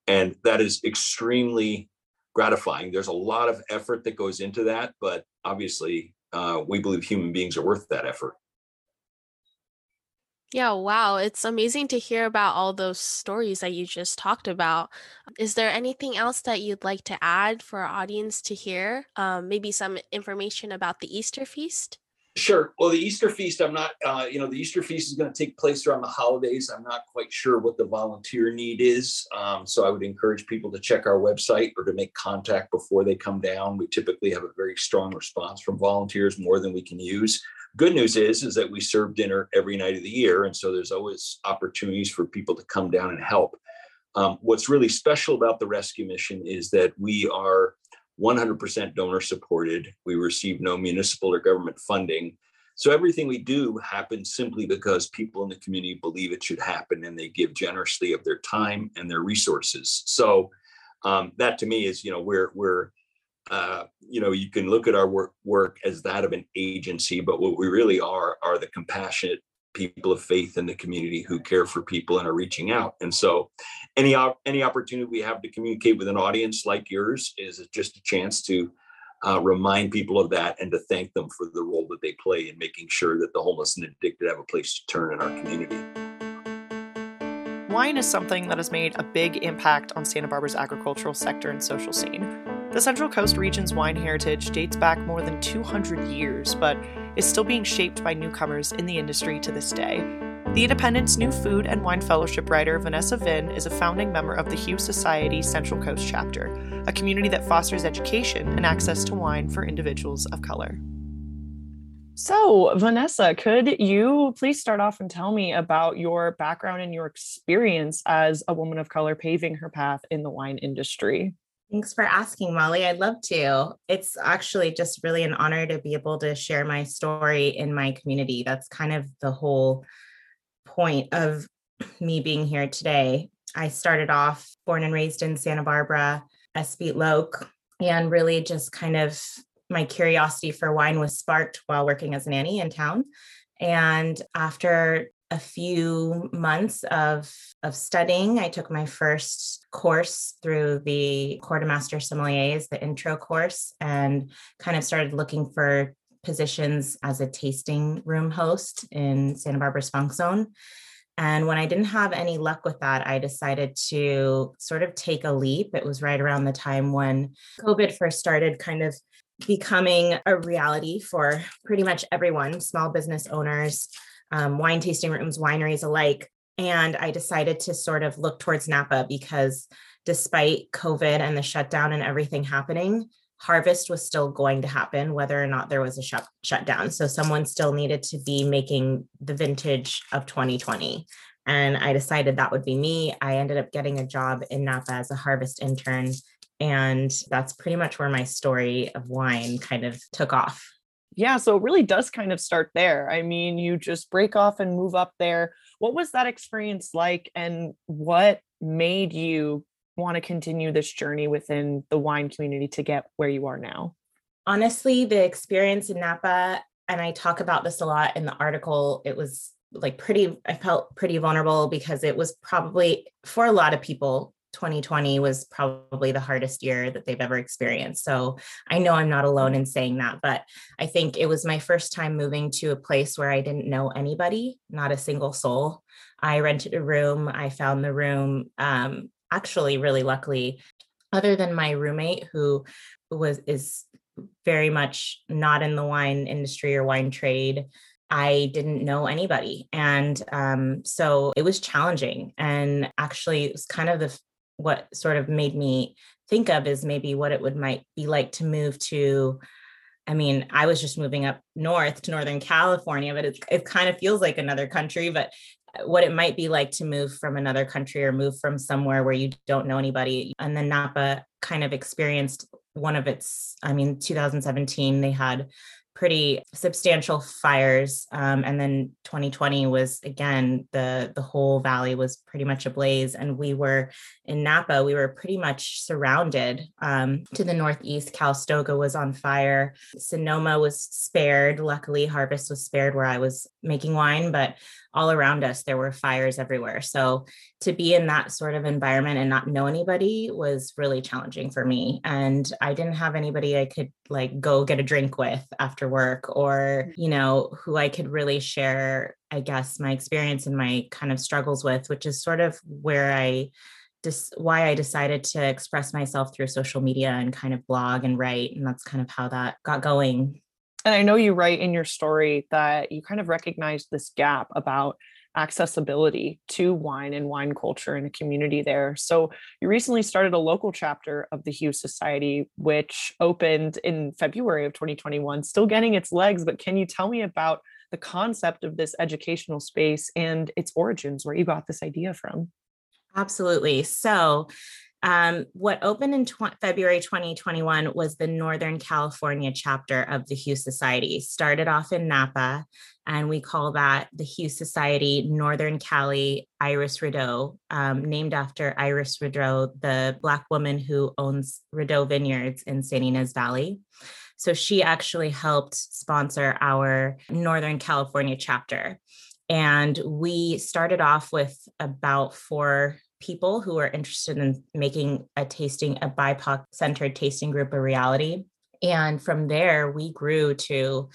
and 0.08 0.36
that 0.44 0.62
is 0.62 0.82
extremely 0.84 1.90
gratifying. 2.34 2.92
There's 2.92 3.08
a 3.08 3.14
lot 3.14 3.50
of 3.50 3.62
effort 3.70 4.04
that 4.04 4.16
goes 4.16 4.40
into 4.40 4.64
that, 4.66 4.94
but 5.00 5.26
obviously, 5.46 6.14
uh, 6.34 6.62
we 6.68 6.80
believe 6.80 7.04
human 7.04 7.32
beings 7.32 7.56
are 7.56 7.66
worth 7.66 7.88
that 7.90 8.06
effort. 8.06 8.34
Yeah, 10.52 10.72
wow. 10.72 11.18
It's 11.18 11.46
amazing 11.46 11.90
to 11.90 12.00
hear 12.00 12.26
about 12.26 12.56
all 12.56 12.74
those 12.74 13.00
stories 13.00 13.60
that 13.60 13.74
you 13.74 13.86
just 13.86 14.18
talked 14.18 14.48
about. 14.48 14.90
Is 15.38 15.54
there 15.54 15.70
anything 15.70 16.18
else 16.18 16.42
that 16.42 16.62
you'd 16.62 16.84
like 16.84 17.04
to 17.04 17.18
add 17.22 17.62
for 17.62 17.80
our 17.80 18.02
audience 18.02 18.42
to 18.44 18.56
hear? 18.56 19.06
Um, 19.16 19.48
maybe 19.48 19.72
some 19.72 20.00
information 20.12 20.72
about 20.72 21.02
the 21.02 21.18
Easter 21.18 21.46
feast? 21.46 22.00
Sure. 22.36 22.74
Well, 22.80 22.90
the 22.90 22.98
Easter 22.98 23.30
feast, 23.30 23.62
I'm 23.62 23.74
not, 23.74 23.92
uh, 24.04 24.26
you 24.30 24.40
know, 24.40 24.48
the 24.48 24.60
Easter 24.60 24.82
feast 24.82 25.12
is 25.12 25.18
going 25.18 25.32
to 25.32 25.38
take 25.38 25.58
place 25.58 25.86
around 25.86 26.02
the 26.02 26.08
holidays. 26.08 26.72
I'm 26.76 26.84
not 26.84 27.06
quite 27.12 27.32
sure 27.32 27.60
what 27.60 27.78
the 27.78 27.86
volunteer 27.86 28.52
need 28.52 28.82
is. 28.82 29.28
Um, 29.36 29.68
so 29.68 29.86
I 29.86 29.90
would 29.90 30.04
encourage 30.04 30.48
people 30.48 30.72
to 30.72 30.80
check 30.80 31.06
our 31.06 31.20
website 31.20 31.74
or 31.78 31.84
to 31.84 31.94
make 31.94 32.14
contact 32.14 32.72
before 32.72 33.04
they 33.04 33.16
come 33.16 33.42
down. 33.42 33.78
We 33.78 33.88
typically 33.88 34.32
have 34.32 34.44
a 34.44 34.54
very 34.56 34.76
strong 34.78 35.14
response 35.14 35.62
from 35.62 35.78
volunteers, 35.78 36.40
more 36.40 36.60
than 36.60 36.72
we 36.74 36.82
can 36.82 37.00
use. 37.00 37.44
Good 37.78 37.94
news 37.94 38.16
is 38.16 38.44
is 38.44 38.56
that 38.56 38.70
we 38.70 38.82
serve 38.82 39.16
dinner 39.16 39.48
every 39.54 39.78
night 39.78 39.96
of 39.96 40.04
the 40.04 40.10
year, 40.10 40.46
and 40.46 40.56
so 40.56 40.72
there's 40.72 40.92
always 40.92 41.40
opportunities 41.46 42.10
for 42.10 42.26
people 42.26 42.56
to 42.56 42.66
come 42.66 42.90
down 42.90 43.12
and 43.12 43.24
help. 43.24 43.56
Um, 44.16 44.38
what's 44.42 44.70
really 44.70 44.90
special 44.90 45.36
about 45.36 45.60
the 45.60 45.68
rescue 45.68 46.06
mission 46.06 46.46
is 46.46 46.72
that 46.72 46.94
we 46.98 47.30
are 47.30 47.76
100% 48.20 48.96
donor 48.96 49.22
supported. 49.22 49.88
We 50.06 50.16
receive 50.16 50.60
no 50.60 50.78
municipal 50.78 51.34
or 51.34 51.40
government 51.40 51.80
funding. 51.80 52.36
So 52.76 52.92
everything 52.92 53.28
we 53.28 53.38
do 53.38 53.78
happens 53.84 54.36
simply 54.36 54.66
because 54.66 55.10
people 55.10 55.44
in 55.44 55.50
the 55.50 55.58
community 55.58 56.00
believe 56.02 56.32
it 56.32 56.44
should 56.44 56.60
happen 56.60 57.04
and 57.04 57.18
they 57.18 57.30
give 57.30 57.54
generously 57.54 58.14
of 58.14 58.24
their 58.24 58.40
time 58.40 58.90
and 58.96 59.10
their 59.10 59.22
resources. 59.22 60.04
So 60.06 60.50
um, 61.04 61.34
that 61.38 61.58
to 61.60 61.66
me 61.66 61.86
is, 61.86 62.04
you 62.04 62.12
know, 62.12 62.22
we're 62.22 62.52
we're 62.54 62.92
uh, 63.50 63.86
you 64.00 64.22
know, 64.22 64.32
you 64.32 64.50
can 64.50 64.70
look 64.70 64.88
at 64.88 64.96
our 64.96 65.08
work, 65.08 65.34
work 65.44 65.78
as 65.84 66.02
that 66.04 66.24
of 66.24 66.34
an 66.34 66.46
agency, 66.56 67.20
but 67.20 67.40
what 67.40 67.58
we 67.58 67.68
really 67.68 68.00
are 68.00 68.38
are 68.44 68.58
the 68.58 68.68
compassionate 68.68 69.40
people 69.74 70.12
of 70.12 70.22
faith 70.22 70.58
in 70.58 70.66
the 70.66 70.76
community 70.76 71.22
who 71.22 71.40
care 71.40 71.66
for 71.66 71.82
people 71.82 72.20
and 72.20 72.28
are 72.28 72.34
reaching 72.34 72.72
out. 72.72 72.96
And 73.02 73.14
so, 73.14 73.50
any 73.98 74.16
any 74.46 74.64
opportunity 74.64 75.08
we 75.10 75.22
have 75.22 75.42
to 75.42 75.52
communicate 75.52 75.98
with 75.98 76.08
an 76.08 76.18
audience 76.18 76.66
like 76.66 76.90
yours 76.90 77.34
is 77.38 77.66
just 77.74 77.98
a 77.98 78.02
chance 78.04 78.42
to 78.44 78.72
uh, 79.26 79.42
remind 79.42 79.92
people 79.92 80.20
of 80.20 80.30
that 80.30 80.56
and 80.60 80.72
to 80.72 80.80
thank 80.90 81.14
them 81.14 81.28
for 81.36 81.48
the 81.54 81.62
role 81.62 81.88
that 81.90 82.02
they 82.02 82.16
play 82.24 82.50
in 82.50 82.58
making 82.58 82.88
sure 82.90 83.20
that 83.20 83.34
the 83.34 83.42
homeless 83.42 83.78
and 83.78 83.86
addicted 83.86 84.30
have 84.30 84.40
a 84.40 84.44
place 84.44 84.80
to 84.80 84.86
turn 84.88 85.14
in 85.14 85.22
our 85.22 85.30
community. 85.42 85.78
Wine 87.70 87.98
is 87.98 88.10
something 88.10 88.48
that 88.48 88.58
has 88.58 88.72
made 88.72 88.98
a 88.98 89.04
big 89.04 89.38
impact 89.44 89.92
on 89.96 90.04
Santa 90.04 90.28
Barbara's 90.28 90.56
agricultural 90.56 91.14
sector 91.14 91.52
and 91.52 91.64
social 91.64 91.94
scene. 91.94 92.59
The 92.72 92.80
Central 92.80 93.10
Coast 93.10 93.36
region's 93.36 93.74
wine 93.74 93.96
heritage 93.96 94.52
dates 94.52 94.78
back 94.78 95.00
more 95.00 95.24
than 95.24 95.42
200 95.42 96.08
years, 96.08 96.54
but 96.54 96.78
is 97.16 97.26
still 97.26 97.44
being 97.44 97.64
shaped 97.64 98.04
by 98.04 98.14
newcomers 98.14 98.74
in 98.74 98.86
the 98.86 98.96
industry 98.96 99.40
to 99.40 99.52
this 99.52 99.72
day. 99.72 100.02
The 100.54 100.66
Independent's 100.66 101.18
new 101.18 101.32
food 101.32 101.66
and 101.66 101.84
wine 101.84 102.00
fellowship 102.00 102.48
writer, 102.48 102.78
Vanessa 102.78 103.18
Vin, 103.18 103.50
is 103.50 103.66
a 103.66 103.72
founding 103.72 104.12
member 104.12 104.36
of 104.36 104.52
the 104.52 104.56
Hue 104.56 104.78
Society 104.78 105.42
Central 105.42 105.82
Coast 105.82 106.08
chapter, 106.08 106.46
a 106.86 106.94
community 106.94 107.28
that 107.30 107.44
fosters 107.48 107.86
education 107.86 108.48
and 108.50 108.68
access 108.68 109.04
to 109.06 109.16
wine 109.16 109.50
for 109.50 109.66
individuals 109.66 110.28
of 110.28 110.44
color. 110.44 110.78
So, 112.14 112.78
Vanessa, 112.78 113.34
could 113.34 113.80
you 113.80 114.36
please 114.38 114.62
start 114.62 114.80
off 114.80 115.00
and 115.00 115.10
tell 115.10 115.32
me 115.32 115.54
about 115.54 115.98
your 115.98 116.36
background 116.38 116.84
and 116.84 116.94
your 116.94 117.08
experience 117.08 118.04
as 118.06 118.44
a 118.48 118.54
woman 118.54 118.78
of 118.78 118.90
color 118.90 119.16
paving 119.16 119.56
her 119.56 119.70
path 119.70 120.02
in 120.12 120.22
the 120.22 120.30
wine 120.30 120.60
industry? 120.60 121.34
Thanks 121.72 121.94
for 121.94 122.04
asking, 122.04 122.56
Molly. 122.56 122.86
I'd 122.86 122.98
love 122.98 123.22
to. 123.26 123.76
It's 123.88 124.18
actually 124.18 124.72
just 124.72 125.04
really 125.04 125.22
an 125.22 125.36
honor 125.36 125.68
to 125.68 125.78
be 125.78 125.94
able 125.94 126.18
to 126.18 126.34
share 126.34 126.66
my 126.66 126.84
story 126.84 127.50
in 127.50 127.76
my 127.76 127.92
community. 127.92 128.42
That's 128.44 128.68
kind 128.68 128.92
of 128.92 129.08
the 129.22 129.32
whole 129.32 129.86
point 130.66 131.14
of 131.14 131.46
me 132.00 132.22
being 132.22 132.48
here 132.48 132.68
today. 132.68 133.30
I 133.56 133.68
started 133.68 134.10
off 134.10 134.50
born 134.66 134.84
and 134.84 134.94
raised 134.94 135.22
in 135.22 135.38
Santa 135.38 135.62
Barbara, 135.62 136.24
Espete 136.56 136.96
Loke, 136.96 137.48
and 137.80 138.10
really 138.10 138.42
just 138.42 138.72
kind 138.72 138.98
of 138.98 139.22
my 139.70 139.86
curiosity 139.86 140.52
for 140.52 140.74
wine 140.74 141.00
was 141.00 141.20
sparked 141.20 141.62
while 141.68 141.86
working 141.86 142.16
as 142.16 142.26
a 142.26 142.32
nanny 142.32 142.60
in 142.60 142.72
town. 142.72 143.06
And 143.60 144.20
after 144.34 145.12
a 145.32 145.40
few 145.40 146.30
months 146.34 146.84
of 146.86 147.32
of 147.64 147.76
studying. 147.76 148.40
I 148.40 148.50
took 148.50 148.72
my 148.72 148.86
first 148.86 149.66
course 149.72 150.36
through 150.42 150.82
the 150.86 151.40
Court 151.42 151.62
of 151.62 151.68
Master 151.68 151.98
Sommeliers, 151.98 152.68
the 152.70 152.82
intro 152.82 153.16
course, 153.16 153.74
and 153.80 154.32
kind 154.60 154.78
of 154.78 154.84
started 154.84 155.14
looking 155.14 155.52
for 155.52 155.94
positions 156.24 156.98
as 157.04 157.22
a 157.22 157.28
tasting 157.28 158.02
room 158.06 158.32
host 158.32 158.86
in 158.92 159.36
Santa 159.36 159.60
Barbara's 159.60 159.90
Funk 159.90 160.14
Zone. 160.14 160.48
And 161.18 161.48
when 161.48 161.58
I 161.58 161.66
didn't 161.66 161.86
have 161.86 162.14
any 162.14 162.38
luck 162.38 162.64
with 162.64 162.80
that, 162.80 163.06
I 163.06 163.20
decided 163.20 163.76
to 163.90 164.54
sort 164.58 164.84
of 164.84 164.96
take 164.96 165.26
a 165.26 165.34
leap. 165.34 165.76
It 165.76 165.86
was 165.86 166.02
right 166.02 166.20
around 166.20 166.46
the 166.46 166.54
time 166.54 166.94
when 166.94 167.36
COVID 167.60 167.98
first 167.98 168.20
started 168.20 168.58
kind 168.58 168.82
of 168.82 168.96
becoming 169.46 170.18
a 170.26 170.38
reality 170.38 171.00
for 171.00 171.44
pretty 171.66 171.84
much 171.84 172.06
everyone, 172.12 172.62
small 172.62 172.90
business 172.90 173.28
owners, 173.28 173.90
um, 174.32 174.58
wine 174.58 174.80
tasting 174.80 175.12
rooms, 175.12 175.38
wineries 175.38 175.84
alike. 175.84 176.30
And 176.58 176.98
I 176.98 177.12
decided 177.12 177.62
to 177.62 177.74
sort 177.74 178.04
of 178.04 178.18
look 178.18 178.40
towards 178.40 178.68
Napa 178.68 179.06
because 179.08 179.68
despite 180.06 180.72
COVID 180.72 181.20
and 181.20 181.38
the 181.38 181.42
shutdown 181.42 181.94
and 181.94 182.04
everything 182.04 182.44
happening, 182.44 183.10
harvest 183.38 183.90
was 183.90 184.06
still 184.06 184.30
going 184.30 184.62
to 184.62 184.68
happen 184.68 185.14
whether 185.14 185.42
or 185.42 185.48
not 185.48 185.70
there 185.70 185.82
was 185.82 185.98
a 185.98 186.04
shut 186.04 186.28
shutdown. 186.44 186.92
So 186.92 187.08
someone 187.08 187.46
still 187.46 187.72
needed 187.72 188.04
to 188.04 188.20
be 188.20 188.44
making 188.44 189.08
the 189.22 189.34
vintage 189.34 190.02
of 190.12 190.26
2020. 190.26 191.06
And 191.46 191.78
I 191.78 191.94
decided 191.94 192.36
that 192.36 192.52
would 192.52 192.66
be 192.66 192.76
me. 192.76 193.16
I 193.22 193.38
ended 193.38 193.58
up 193.58 193.72
getting 193.72 194.00
a 194.00 194.06
job 194.06 194.44
in 194.52 194.66
Napa 194.66 194.92
as 194.92 195.10
a 195.10 195.16
harvest 195.16 195.62
intern. 195.62 196.12
And 196.60 197.12
that's 197.30 197.54
pretty 197.54 197.78
much 197.78 197.98
where 197.98 198.10
my 198.10 198.26
story 198.26 198.94
of 198.94 199.08
wine 199.08 199.58
kind 199.58 199.86
of 199.86 200.00
took 200.12 200.34
off 200.34 200.68
yeah, 201.16 201.38
so 201.38 201.58
it 201.58 201.64
really 201.64 201.84
does 201.84 202.10
kind 202.10 202.32
of 202.32 202.40
start 202.40 202.72
there. 202.76 203.10
I 203.10 203.22
mean, 203.22 203.58
you 203.58 203.78
just 203.78 204.10
break 204.10 204.36
off 204.36 204.60
and 204.60 204.76
move 204.76 204.96
up 204.96 205.14
there. 205.20 205.54
What 205.80 205.94
was 205.94 206.12
that 206.12 206.28
experience 206.28 206.92
like, 206.94 207.32
and 207.36 207.74
what 207.86 208.42
made 208.62 209.14
you 209.14 209.66
want 209.98 210.16
to 210.16 210.22
continue 210.22 210.72
this 210.72 210.92
journey 210.92 211.28
within 211.28 211.84
the 211.90 211.98
wine 211.98 212.30
community 212.30 212.68
to 212.70 212.84
get 212.84 213.06
where 213.18 213.30
you 213.30 213.48
are 213.48 213.58
now? 213.58 213.96
Honestly, 214.46 215.06
the 215.06 215.24
experience 215.24 215.90
in 215.90 216.00
Napa, 216.00 216.62
and 216.88 217.02
I 217.02 217.12
talk 217.12 217.40
about 217.40 217.64
this 217.64 217.82
a 217.82 217.86
lot 217.86 218.16
in 218.16 218.26
the 218.26 218.34
article, 218.34 219.02
it 219.06 219.16
was 219.16 219.52
like 219.72 219.98
pretty, 219.98 220.38
I 220.46 220.56
felt 220.56 220.96
pretty 220.96 221.18
vulnerable 221.18 221.68
because 221.68 222.04
it 222.04 222.18
was 222.18 222.36
probably 222.42 223.08
for 223.26 223.46
a 223.46 223.52
lot 223.52 223.74
of 223.74 223.82
people 223.82 224.34
2020 224.54 225.20
was 225.20 225.46
probably 225.46 226.12
the 226.12 226.20
hardest 226.20 226.64
year 226.64 226.90
that 226.92 227.06
they've 227.06 227.20
ever 227.20 227.38
experienced. 227.38 228.04
So 228.04 228.38
I 228.70 228.80
know 228.80 228.94
I'm 228.94 229.10
not 229.10 229.26
alone 229.26 229.56
in 229.56 229.66
saying 229.66 229.98
that, 229.98 230.20
but 230.22 230.44
I 230.80 230.86
think 230.86 231.18
it 231.18 231.28
was 231.28 231.46
my 231.46 231.60
first 231.60 231.94
time 231.94 232.18
moving 232.18 232.52
to 232.52 232.72
a 232.72 232.76
place 232.76 233.18
where 233.18 233.32
I 233.32 233.42
didn't 233.42 233.70
know 233.70 233.90
anybody, 233.90 234.60
not 234.70 234.92
a 234.92 234.98
single 234.98 235.34
soul. 235.34 235.84
I 236.20 236.40
rented 236.40 236.74
a 236.74 236.84
room. 236.84 237.30
I 237.34 237.50
found 237.50 237.84
the 237.84 237.94
room 237.94 238.50
um, 238.58 239.10
actually 239.32 239.78
really 239.78 240.04
luckily, 240.04 240.62
other 241.14 241.36
than 241.36 241.54
my 241.54 241.72
roommate 241.72 242.28
who 242.32 242.66
was 243.10 243.40
is 243.48 243.86
very 244.46 244.70
much 244.70 245.22
not 245.30 245.62
in 245.62 245.76
the 245.76 245.86
wine 245.86 246.28
industry 246.28 246.76
or 246.76 246.84
wine 246.84 247.12
trade. 247.12 247.66
I 248.10 248.50
didn't 248.54 248.84
know 248.84 249.06
anybody. 249.06 249.68
And 249.72 250.22
um, 250.32 250.84
so 250.84 251.32
it 251.38 251.44
was 251.44 251.60
challenging. 251.60 252.34
And 252.38 252.92
actually, 252.98 253.46
it 253.46 253.52
was 253.54 253.66
kind 253.66 253.90
of 253.90 254.00
the 254.00 254.20
what 254.60 254.94
sort 254.94 255.16
of 255.16 255.30
made 255.30 255.56
me 255.56 255.96
think 256.30 256.50
of 256.50 256.68
is 256.68 256.84
maybe 256.84 257.16
what 257.16 257.32
it 257.32 257.42
would 257.42 257.56
might 257.56 257.84
be 257.96 258.08
like 258.08 258.34
to 258.34 258.46
move 258.46 258.78
to 258.80 259.40
I 260.06 260.16
mean, 260.16 260.48
I 260.50 260.66
was 260.66 260.82
just 260.82 260.98
moving 260.98 261.28
up 261.28 261.40
north 261.56 262.02
to 262.02 262.12
Northern 262.12 262.40
California, 262.40 263.14
but 263.14 263.26
it, 263.26 263.46
it 263.52 263.64
kind 263.64 263.88
of 263.88 264.00
feels 264.00 264.22
like 264.22 264.40
another 264.40 264.66
country. 264.66 265.12
But 265.12 265.32
uh, 265.78 265.84
what 265.86 266.04
it 266.04 266.12
might 266.12 266.36
be 266.36 266.50
like 266.50 266.72
to 266.72 266.86
move 266.86 267.16
from 267.20 267.38
another 267.38 267.64
country 267.64 268.04
or 268.04 268.12
move 268.12 268.40
from 268.40 268.58
somewhere 268.58 269.04
where 269.04 269.14
you 269.14 269.30
don't 269.46 269.68
know 269.68 269.78
anybody. 269.78 270.34
And 270.40 270.58
then 270.58 270.68
Napa 270.68 271.26
kind 271.44 271.64
of 271.64 271.74
experienced 271.74 272.48
one 272.74 272.96
of 272.96 273.08
its, 273.08 273.56
I 273.62 273.74
mean, 273.74 274.00
2017, 274.00 275.00
they 275.00 275.12
had 275.12 275.50
pretty 276.00 276.42
substantial 276.54 277.20
fires. 277.20 278.08
Um, 278.10 278.46
and 278.46 278.58
then 278.58 278.92
2020 279.04 279.68
was 279.68 280.00
again 280.02 280.66
the 280.72 281.12
the 281.14 281.22
whole 281.22 281.60
valley 281.60 281.94
was 281.94 282.24
pretty 282.26 282.46
much 282.46 282.66
ablaze, 282.66 283.16
and 283.16 283.38
we 283.38 283.54
were 283.54 283.92
in 284.24 284.42
Napa. 284.42 284.82
We 284.82 284.94
were 284.94 285.10
pretty 285.10 285.38
much 285.38 285.82
surrounded. 285.82 286.62
Um, 286.82 287.26
to 287.36 287.44
the 287.44 287.54
northeast, 287.54 288.14
Calistoga 288.14 288.78
was 288.78 288.96
on 288.96 289.12
fire. 289.12 289.76
Sonoma 289.98 290.58
was 290.58 290.82
spared. 290.82 291.60
Luckily, 291.60 292.06
Harvest 292.06 292.50
was 292.50 292.64
spared 292.64 292.96
where 292.96 293.04
I 293.04 293.18
was 293.18 293.48
making 293.62 293.94
wine, 293.94 294.32
but 294.32 294.56
all 294.94 295.12
around 295.12 295.44
us 295.44 295.64
there 295.64 295.78
were 295.78 295.92
fires 295.92 296.40
everywhere. 296.40 296.82
So 296.82 297.26
to 297.62 297.74
be 297.74 297.94
in 297.94 298.08
that 298.08 298.32
sort 298.32 298.56
of 298.56 298.66
environment 298.66 299.20
and 299.20 299.30
not 299.30 299.48
know 299.48 299.68
anybody 299.68 300.30
was 300.32 300.74
really 300.78 301.02
challenging 301.02 301.52
for 301.52 301.64
me. 301.64 302.02
And 302.04 302.52
I 302.62 302.74
didn't 302.74 302.96
have 302.96 303.16
anybody 303.16 303.58
I 303.58 303.66
could 303.66 303.92
like 304.10 304.40
go 304.40 304.66
get 304.66 304.80
a 304.80 304.84
drink 304.84 305.18
with 305.18 305.46
after 305.60 305.88
work 305.88 306.36
or, 306.36 306.88
mm. 306.88 306.94
you 306.98 307.10
know, 307.10 307.56
who 307.64 307.78
I 307.78 307.90
could 307.90 308.10
really 308.10 308.40
share, 308.40 309.16
I 309.30 309.42
guess, 309.42 309.80
my 309.80 309.92
experience 309.92 310.48
and 310.48 310.58
my 310.58 310.88
kind 310.92 311.12
of 311.12 311.20
struggles 311.20 311.64
with, 311.64 311.90
which 311.90 312.06
is 312.06 312.24
sort 312.24 312.40
of 312.40 312.60
where 312.66 313.14
I 313.14 313.50
just 314.04 314.34
why 314.38 314.68
I 314.68 314.76
decided 314.76 315.24
to 315.26 315.44
express 315.44 315.94
myself 315.94 316.34
through 316.34 316.48
social 316.48 316.82
media 316.82 317.10
and 317.10 317.34
kind 317.34 317.54
of 317.54 317.68
blog 317.68 318.06
and 318.06 318.18
write. 318.18 318.56
And 318.56 318.66
that's 318.66 318.84
kind 318.84 319.02
of 319.02 319.10
how 319.10 319.28
that 319.28 319.58
got 319.64 319.82
going. 319.82 320.42
And 320.86 320.96
I 320.96 321.02
know 321.04 321.16
you 321.16 321.34
write 321.34 321.60
in 321.60 321.74
your 321.74 321.86
story 321.86 322.48
that 322.52 322.92
you 322.92 323.02
kind 323.02 323.20
of 323.20 323.28
recognized 323.28 323.90
this 323.92 324.12
gap 324.16 324.48
about 324.56 324.98
accessibility 325.36 326.40
to 326.48 326.74
wine 326.74 327.14
and 327.14 327.28
wine 327.28 327.54
culture 327.54 327.96
in 327.96 328.06
a 328.06 328.10
community 328.10 328.62
there. 328.62 328.96
So 328.96 329.32
you 329.62 329.68
recently 329.68 330.02
started 330.02 330.34
a 330.34 330.40
local 330.40 330.72
chapter 330.72 331.28
of 331.32 331.44
the 331.44 331.52
Hue 331.52 331.72
Society, 331.72 332.50
which 332.58 333.14
opened 333.20 333.78
in 333.84 334.14
February 334.14 334.66
of 334.66 334.74
2021, 334.74 335.44
still 335.44 335.68
getting 335.68 335.94
its 335.94 336.12
legs. 336.12 336.44
But 336.44 336.60
can 336.60 336.78
you 336.78 336.86
tell 336.86 337.10
me 337.10 337.22
about 337.22 337.62
the 337.92 337.98
concept 337.98 338.64
of 338.64 338.78
this 338.78 338.96
educational 339.00 339.60
space 339.60 340.10
and 340.16 340.52
its 340.56 340.72
origins, 340.76 341.26
where 341.26 341.36
you 341.36 341.46
got 341.46 341.68
this 341.68 341.84
idea 341.84 342.14
from? 342.14 342.52
Absolutely. 343.16 343.84
So 343.84 344.48
um, 345.02 345.46
what 345.54 345.82
opened 345.82 346.14
in 346.14 346.26
tw- 346.26 346.60
February 346.60 347.00
2021 347.00 347.94
was 347.94 348.16
the 348.16 348.28
Northern 348.28 348.80
California 348.80 349.52
chapter 349.54 350.04
of 350.04 350.28
the 350.28 350.36
Hue 350.36 350.56
Society. 350.56 351.22
Started 351.22 351.68
off 351.70 351.94
in 351.94 352.08
Napa, 352.08 352.66
and 353.08 353.30
we 353.30 353.40
call 353.40 353.72
that 353.74 354.10
the 354.14 354.26
Hue 354.26 354.50
Society 354.50 355.26
Northern 355.30 355.80
Cali 355.80 356.50
Iris 356.60 357.02
Rideau, 357.02 357.58
um, 357.70 358.04
named 358.04 358.34
after 358.34 358.74
Iris 358.78 359.22
Rideau, 359.22 359.72
the 359.80 360.18
Black 360.22 360.46
woman 360.52 360.78
who 360.78 361.14
owns 361.18 361.62
Rideau 361.72 362.04
Vineyards 362.04 362.64
in 362.64 362.84
Santa 362.84 363.06
Ynez 363.06 363.34
Valley. 363.34 363.80
So 364.36 364.54
she 364.54 364.84
actually 364.84 365.30
helped 365.30 365.76
sponsor 365.76 366.58
our 366.60 367.18
Northern 367.30 367.80
California 367.80 368.36
chapter. 368.38 369.00
And 369.50 370.00
we 370.06 370.60
started 370.60 371.02
off 371.02 371.34
with 371.34 371.58
about 371.80 372.36
four 372.36 372.98
people 373.20 373.62
who 373.62 373.78
are 373.78 373.88
interested 373.88 374.38
in 374.38 374.64
making 374.74 375.28
a 375.36 375.46
tasting, 375.46 375.98
a 376.02 376.10
BIPOC 376.10 376.66
centered 376.72 377.16
tasting 377.16 377.52
group 377.52 377.74
a 377.74 377.82
reality. 377.82 378.46
And 378.82 379.22
from 379.22 379.48
there, 379.48 379.92
we 379.92 380.12
grew 380.12 380.54
to 380.56 381.10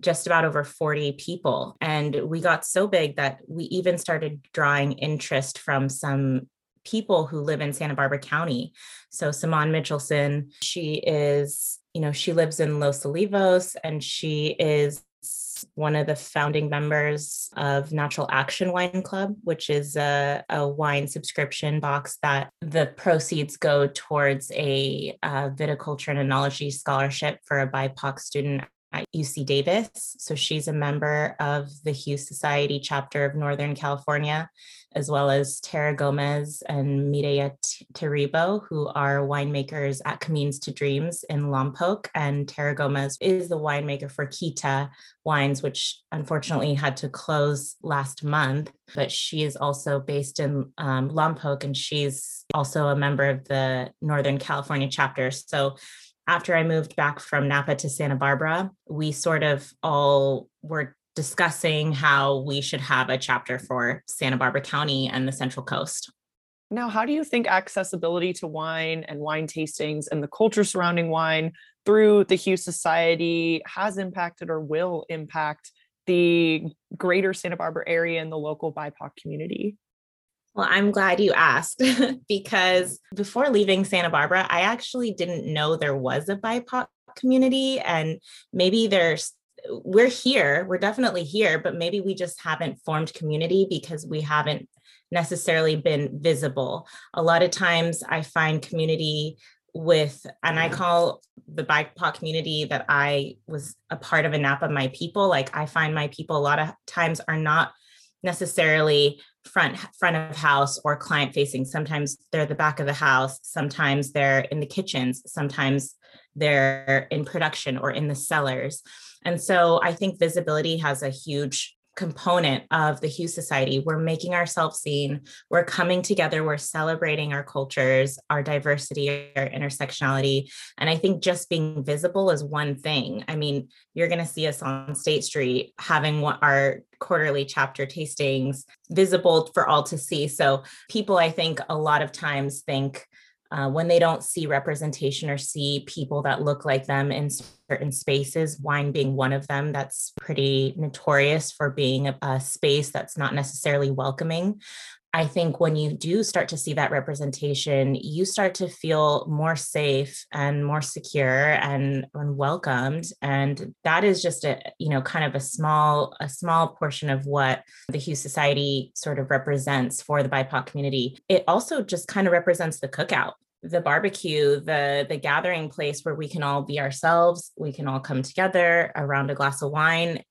just 0.00 0.26
about 0.26 0.44
over 0.44 0.62
40 0.62 1.12
people. 1.12 1.76
And 1.80 2.14
we 2.14 2.40
got 2.40 2.64
so 2.64 2.86
big 2.86 3.16
that 3.16 3.40
we 3.48 3.64
even 3.64 3.98
started 3.98 4.46
drawing 4.52 4.92
interest 4.92 5.58
from 5.58 5.88
some 5.88 6.48
people 6.84 7.26
who 7.26 7.40
live 7.40 7.60
in 7.60 7.72
Santa 7.72 7.94
Barbara 7.94 8.18
County. 8.18 8.72
So 9.10 9.30
Simone 9.30 9.72
Mitchelson, 9.72 10.52
she 10.62 10.94
is, 10.94 11.78
you 11.92 12.00
know, 12.00 12.12
she 12.12 12.32
lives 12.32 12.60
in 12.60 12.80
Los 12.80 13.04
Olivos 13.04 13.76
and 13.82 14.02
she 14.02 14.48
is 14.48 15.02
one 15.74 15.96
of 15.96 16.06
the 16.06 16.16
founding 16.16 16.68
members 16.68 17.50
of 17.56 17.92
Natural 17.92 18.28
Action 18.30 18.72
Wine 18.72 19.02
Club, 19.02 19.34
which 19.42 19.70
is 19.70 19.96
a, 19.96 20.44
a 20.48 20.66
wine 20.68 21.08
subscription 21.08 21.80
box 21.80 22.18
that 22.22 22.50
the 22.60 22.92
proceeds 22.96 23.56
go 23.56 23.86
towards 23.86 24.50
a, 24.52 25.18
a 25.22 25.50
viticulture 25.50 26.08
and 26.08 26.30
enology 26.30 26.72
scholarship 26.72 27.40
for 27.44 27.60
a 27.60 27.68
BIPOC 27.68 28.18
student 28.20 28.64
at 28.92 29.06
UC 29.14 29.44
Davis. 29.46 30.16
So 30.18 30.34
she's 30.34 30.68
a 30.68 30.72
member 30.72 31.36
of 31.38 31.68
the 31.84 31.92
Hue 31.92 32.16
Society 32.16 32.80
chapter 32.80 33.24
of 33.24 33.34
Northern 33.34 33.74
California, 33.74 34.50
as 34.94 35.10
well 35.10 35.30
as 35.30 35.60
Tara 35.60 35.94
Gomez 35.94 36.62
and 36.68 37.12
Mireia 37.14 37.52
Taribó, 37.92 38.62
who 38.68 38.88
are 38.88 39.18
winemakers 39.18 40.00
at 40.04 40.20
Camins 40.20 40.58
to 40.60 40.72
Dreams 40.72 41.24
in 41.28 41.46
Lompoc. 41.46 42.06
And 42.14 42.48
Tara 42.48 42.74
Gomez 42.74 43.18
is 43.20 43.48
the 43.48 43.58
winemaker 43.58 44.10
for 44.10 44.26
Kita 44.26 44.88
Wines, 45.24 45.62
which 45.62 46.00
unfortunately 46.10 46.74
had 46.74 46.96
to 46.98 47.08
close 47.08 47.76
last 47.82 48.24
month. 48.24 48.72
But 48.94 49.12
she 49.12 49.42
is 49.42 49.56
also 49.56 50.00
based 50.00 50.40
in 50.40 50.72
um, 50.78 51.10
Lompoc 51.10 51.64
and 51.64 51.76
she's 51.76 52.46
also 52.54 52.88
a 52.88 52.96
member 52.96 53.28
of 53.28 53.46
the 53.46 53.92
Northern 54.00 54.38
California 54.38 54.88
chapter. 54.90 55.30
So 55.30 55.76
after 56.28 56.54
I 56.54 56.62
moved 56.62 56.94
back 56.94 57.20
from 57.20 57.48
Napa 57.48 57.74
to 57.76 57.88
Santa 57.88 58.14
Barbara, 58.14 58.70
we 58.86 59.12
sort 59.12 59.42
of 59.42 59.72
all 59.82 60.48
were 60.62 60.94
discussing 61.16 61.90
how 61.92 62.40
we 62.40 62.60
should 62.60 62.82
have 62.82 63.08
a 63.08 63.16
chapter 63.16 63.58
for 63.58 64.04
Santa 64.06 64.36
Barbara 64.36 64.60
County 64.60 65.08
and 65.08 65.26
the 65.26 65.32
Central 65.32 65.64
Coast. 65.64 66.12
Now, 66.70 66.90
how 66.90 67.06
do 67.06 67.14
you 67.14 67.24
think 67.24 67.48
accessibility 67.48 68.34
to 68.34 68.46
wine 68.46 69.04
and 69.08 69.20
wine 69.20 69.46
tastings 69.46 70.04
and 70.12 70.22
the 70.22 70.28
culture 70.28 70.64
surrounding 70.64 71.08
wine 71.08 71.52
through 71.86 72.24
the 72.24 72.34
Hue 72.34 72.58
Society 72.58 73.62
has 73.66 73.96
impacted 73.96 74.50
or 74.50 74.60
will 74.60 75.06
impact 75.08 75.72
the 76.06 76.66
greater 76.94 77.32
Santa 77.32 77.56
Barbara 77.56 77.84
area 77.86 78.20
and 78.20 78.30
the 78.30 78.36
local 78.36 78.70
BIPOC 78.72 79.16
community? 79.20 79.78
Well, 80.58 80.66
I'm 80.68 80.90
glad 80.90 81.20
you 81.20 81.32
asked 81.34 81.80
because 82.28 82.98
before 83.14 83.48
leaving 83.48 83.84
Santa 83.84 84.10
Barbara, 84.10 84.44
I 84.50 84.62
actually 84.62 85.12
didn't 85.12 85.46
know 85.46 85.76
there 85.76 85.96
was 85.96 86.28
a 86.28 86.34
BIPOC 86.34 86.86
community. 87.16 87.78
And 87.78 88.18
maybe 88.52 88.88
there's, 88.88 89.34
we're 89.70 90.08
here, 90.08 90.66
we're 90.68 90.78
definitely 90.78 91.22
here, 91.22 91.60
but 91.60 91.76
maybe 91.76 92.00
we 92.00 92.12
just 92.12 92.42
haven't 92.42 92.80
formed 92.84 93.14
community 93.14 93.68
because 93.70 94.04
we 94.04 94.20
haven't 94.20 94.68
necessarily 95.12 95.76
been 95.76 96.18
visible. 96.20 96.88
A 97.14 97.22
lot 97.22 97.44
of 97.44 97.52
times 97.52 98.02
I 98.02 98.22
find 98.22 98.60
community 98.60 99.36
with, 99.74 100.26
and 100.42 100.58
I 100.58 100.70
call 100.70 101.22
the 101.46 101.62
BIPOC 101.62 102.14
community 102.14 102.64
that 102.64 102.84
I 102.88 103.36
was 103.46 103.76
a 103.90 103.96
part 103.96 104.24
of 104.24 104.34
in 104.34 104.42
Napa 104.42 104.68
my 104.68 104.88
people. 104.88 105.28
Like 105.28 105.56
I 105.56 105.66
find 105.66 105.94
my 105.94 106.08
people 106.08 106.36
a 106.36 106.42
lot 106.42 106.58
of 106.58 106.72
times 106.84 107.20
are 107.28 107.38
not 107.38 107.70
necessarily 108.24 109.20
front 109.48 109.76
front 109.98 110.16
of 110.16 110.36
house 110.36 110.78
or 110.84 110.96
client 110.96 111.34
facing. 111.34 111.64
Sometimes 111.64 112.18
they're 112.30 112.46
the 112.46 112.54
back 112.54 112.80
of 112.80 112.86
the 112.86 112.92
house 112.92 113.38
sometimes 113.42 114.12
they're 114.12 114.40
in 114.40 114.60
the 114.60 114.66
kitchens 114.66 115.22
sometimes 115.26 115.94
they're 116.36 117.08
in 117.10 117.24
production 117.24 117.78
or 117.78 117.90
in 117.90 118.08
the 118.08 118.14
cellars. 118.14 118.82
And 119.24 119.40
so 119.40 119.80
i 119.82 119.92
think 119.92 120.18
visibility 120.18 120.76
has 120.78 121.02
a 121.02 121.10
huge 121.10 121.77
component 121.98 122.62
of 122.70 123.00
the 123.00 123.08
Hue 123.08 123.26
Society. 123.26 123.80
We're 123.84 123.98
making 123.98 124.32
ourselves 124.32 124.78
seen. 124.78 125.22
We're 125.50 125.64
coming 125.64 126.00
together. 126.00 126.44
We're 126.44 126.56
celebrating 126.56 127.32
our 127.32 127.42
cultures, 127.42 128.20
our 128.30 128.40
diversity, 128.40 129.32
our 129.34 129.48
intersectionality. 129.48 130.48
And 130.78 130.88
I 130.88 130.94
think 130.96 131.24
just 131.24 131.50
being 131.50 131.84
visible 131.84 132.30
is 132.30 132.44
one 132.44 132.76
thing. 132.76 133.24
I 133.26 133.34
mean, 133.34 133.70
you're 133.94 134.06
going 134.06 134.20
to 134.20 134.26
see 134.26 134.46
us 134.46 134.62
on 134.62 134.94
State 134.94 135.24
Street 135.24 135.74
having 135.80 136.22
our 136.22 136.82
quarterly 137.00 137.44
chapter 137.44 137.84
tastings 137.84 138.62
visible 138.90 139.50
for 139.52 139.68
all 139.68 139.82
to 139.82 139.98
see. 139.98 140.28
So 140.28 140.62
people, 140.88 141.18
I 141.18 141.30
think, 141.30 141.58
a 141.68 141.76
lot 141.76 142.02
of 142.02 142.12
times 142.12 142.60
think, 142.60 143.04
uh, 143.50 143.68
when 143.68 143.88
they 143.88 143.98
don't 143.98 144.22
see 144.22 144.46
representation 144.46 145.30
or 145.30 145.38
see 145.38 145.84
people 145.86 146.22
that 146.22 146.42
look 146.42 146.64
like 146.64 146.86
them 146.86 147.10
in 147.10 147.30
certain 147.70 147.90
spaces, 147.92 148.60
wine 148.60 148.92
being 148.92 149.16
one 149.16 149.32
of 149.32 149.46
them, 149.48 149.72
that's 149.72 150.12
pretty 150.20 150.74
notorious 150.76 151.50
for 151.50 151.70
being 151.70 152.08
a, 152.08 152.18
a 152.20 152.40
space 152.40 152.90
that's 152.90 153.16
not 153.16 153.34
necessarily 153.34 153.90
welcoming. 153.90 154.60
I 155.14 155.26
think 155.26 155.58
when 155.58 155.74
you 155.74 155.92
do 155.92 156.22
start 156.22 156.48
to 156.48 156.58
see 156.58 156.74
that 156.74 156.90
representation, 156.90 157.94
you 157.94 158.24
start 158.24 158.54
to 158.56 158.68
feel 158.68 159.26
more 159.26 159.56
safe 159.56 160.26
and 160.32 160.64
more 160.64 160.82
secure 160.82 161.54
and, 161.54 162.06
and 162.14 162.36
welcomed. 162.36 163.06
And 163.22 163.74
that 163.84 164.04
is 164.04 164.22
just 164.22 164.44
a, 164.44 164.60
you 164.78 164.90
know, 164.90 165.00
kind 165.00 165.24
of 165.24 165.34
a 165.34 165.40
small, 165.40 166.14
a 166.20 166.28
small 166.28 166.68
portion 166.68 167.08
of 167.08 167.24
what 167.24 167.62
the 167.88 167.98
Hue 167.98 168.14
Society 168.14 168.92
sort 168.94 169.18
of 169.18 169.30
represents 169.30 170.02
for 170.02 170.22
the 170.22 170.28
BIPOC 170.28 170.66
community. 170.66 171.18
It 171.28 171.44
also 171.48 171.82
just 171.82 172.06
kind 172.06 172.26
of 172.26 172.32
represents 172.32 172.80
the 172.80 172.88
cookout 172.88 173.32
the 173.64 173.80
barbecue 173.80 174.60
the 174.60 175.04
the 175.08 175.16
gathering 175.16 175.68
place 175.68 176.04
where 176.04 176.14
we 176.14 176.28
can 176.28 176.44
all 176.44 176.62
be 176.62 176.78
ourselves 176.78 177.50
we 177.58 177.72
can 177.72 177.88
all 177.88 177.98
come 177.98 178.22
together 178.22 178.92
around 178.94 179.30
a 179.30 179.34
glass 179.34 179.62
of 179.62 179.72
wine 179.72 180.22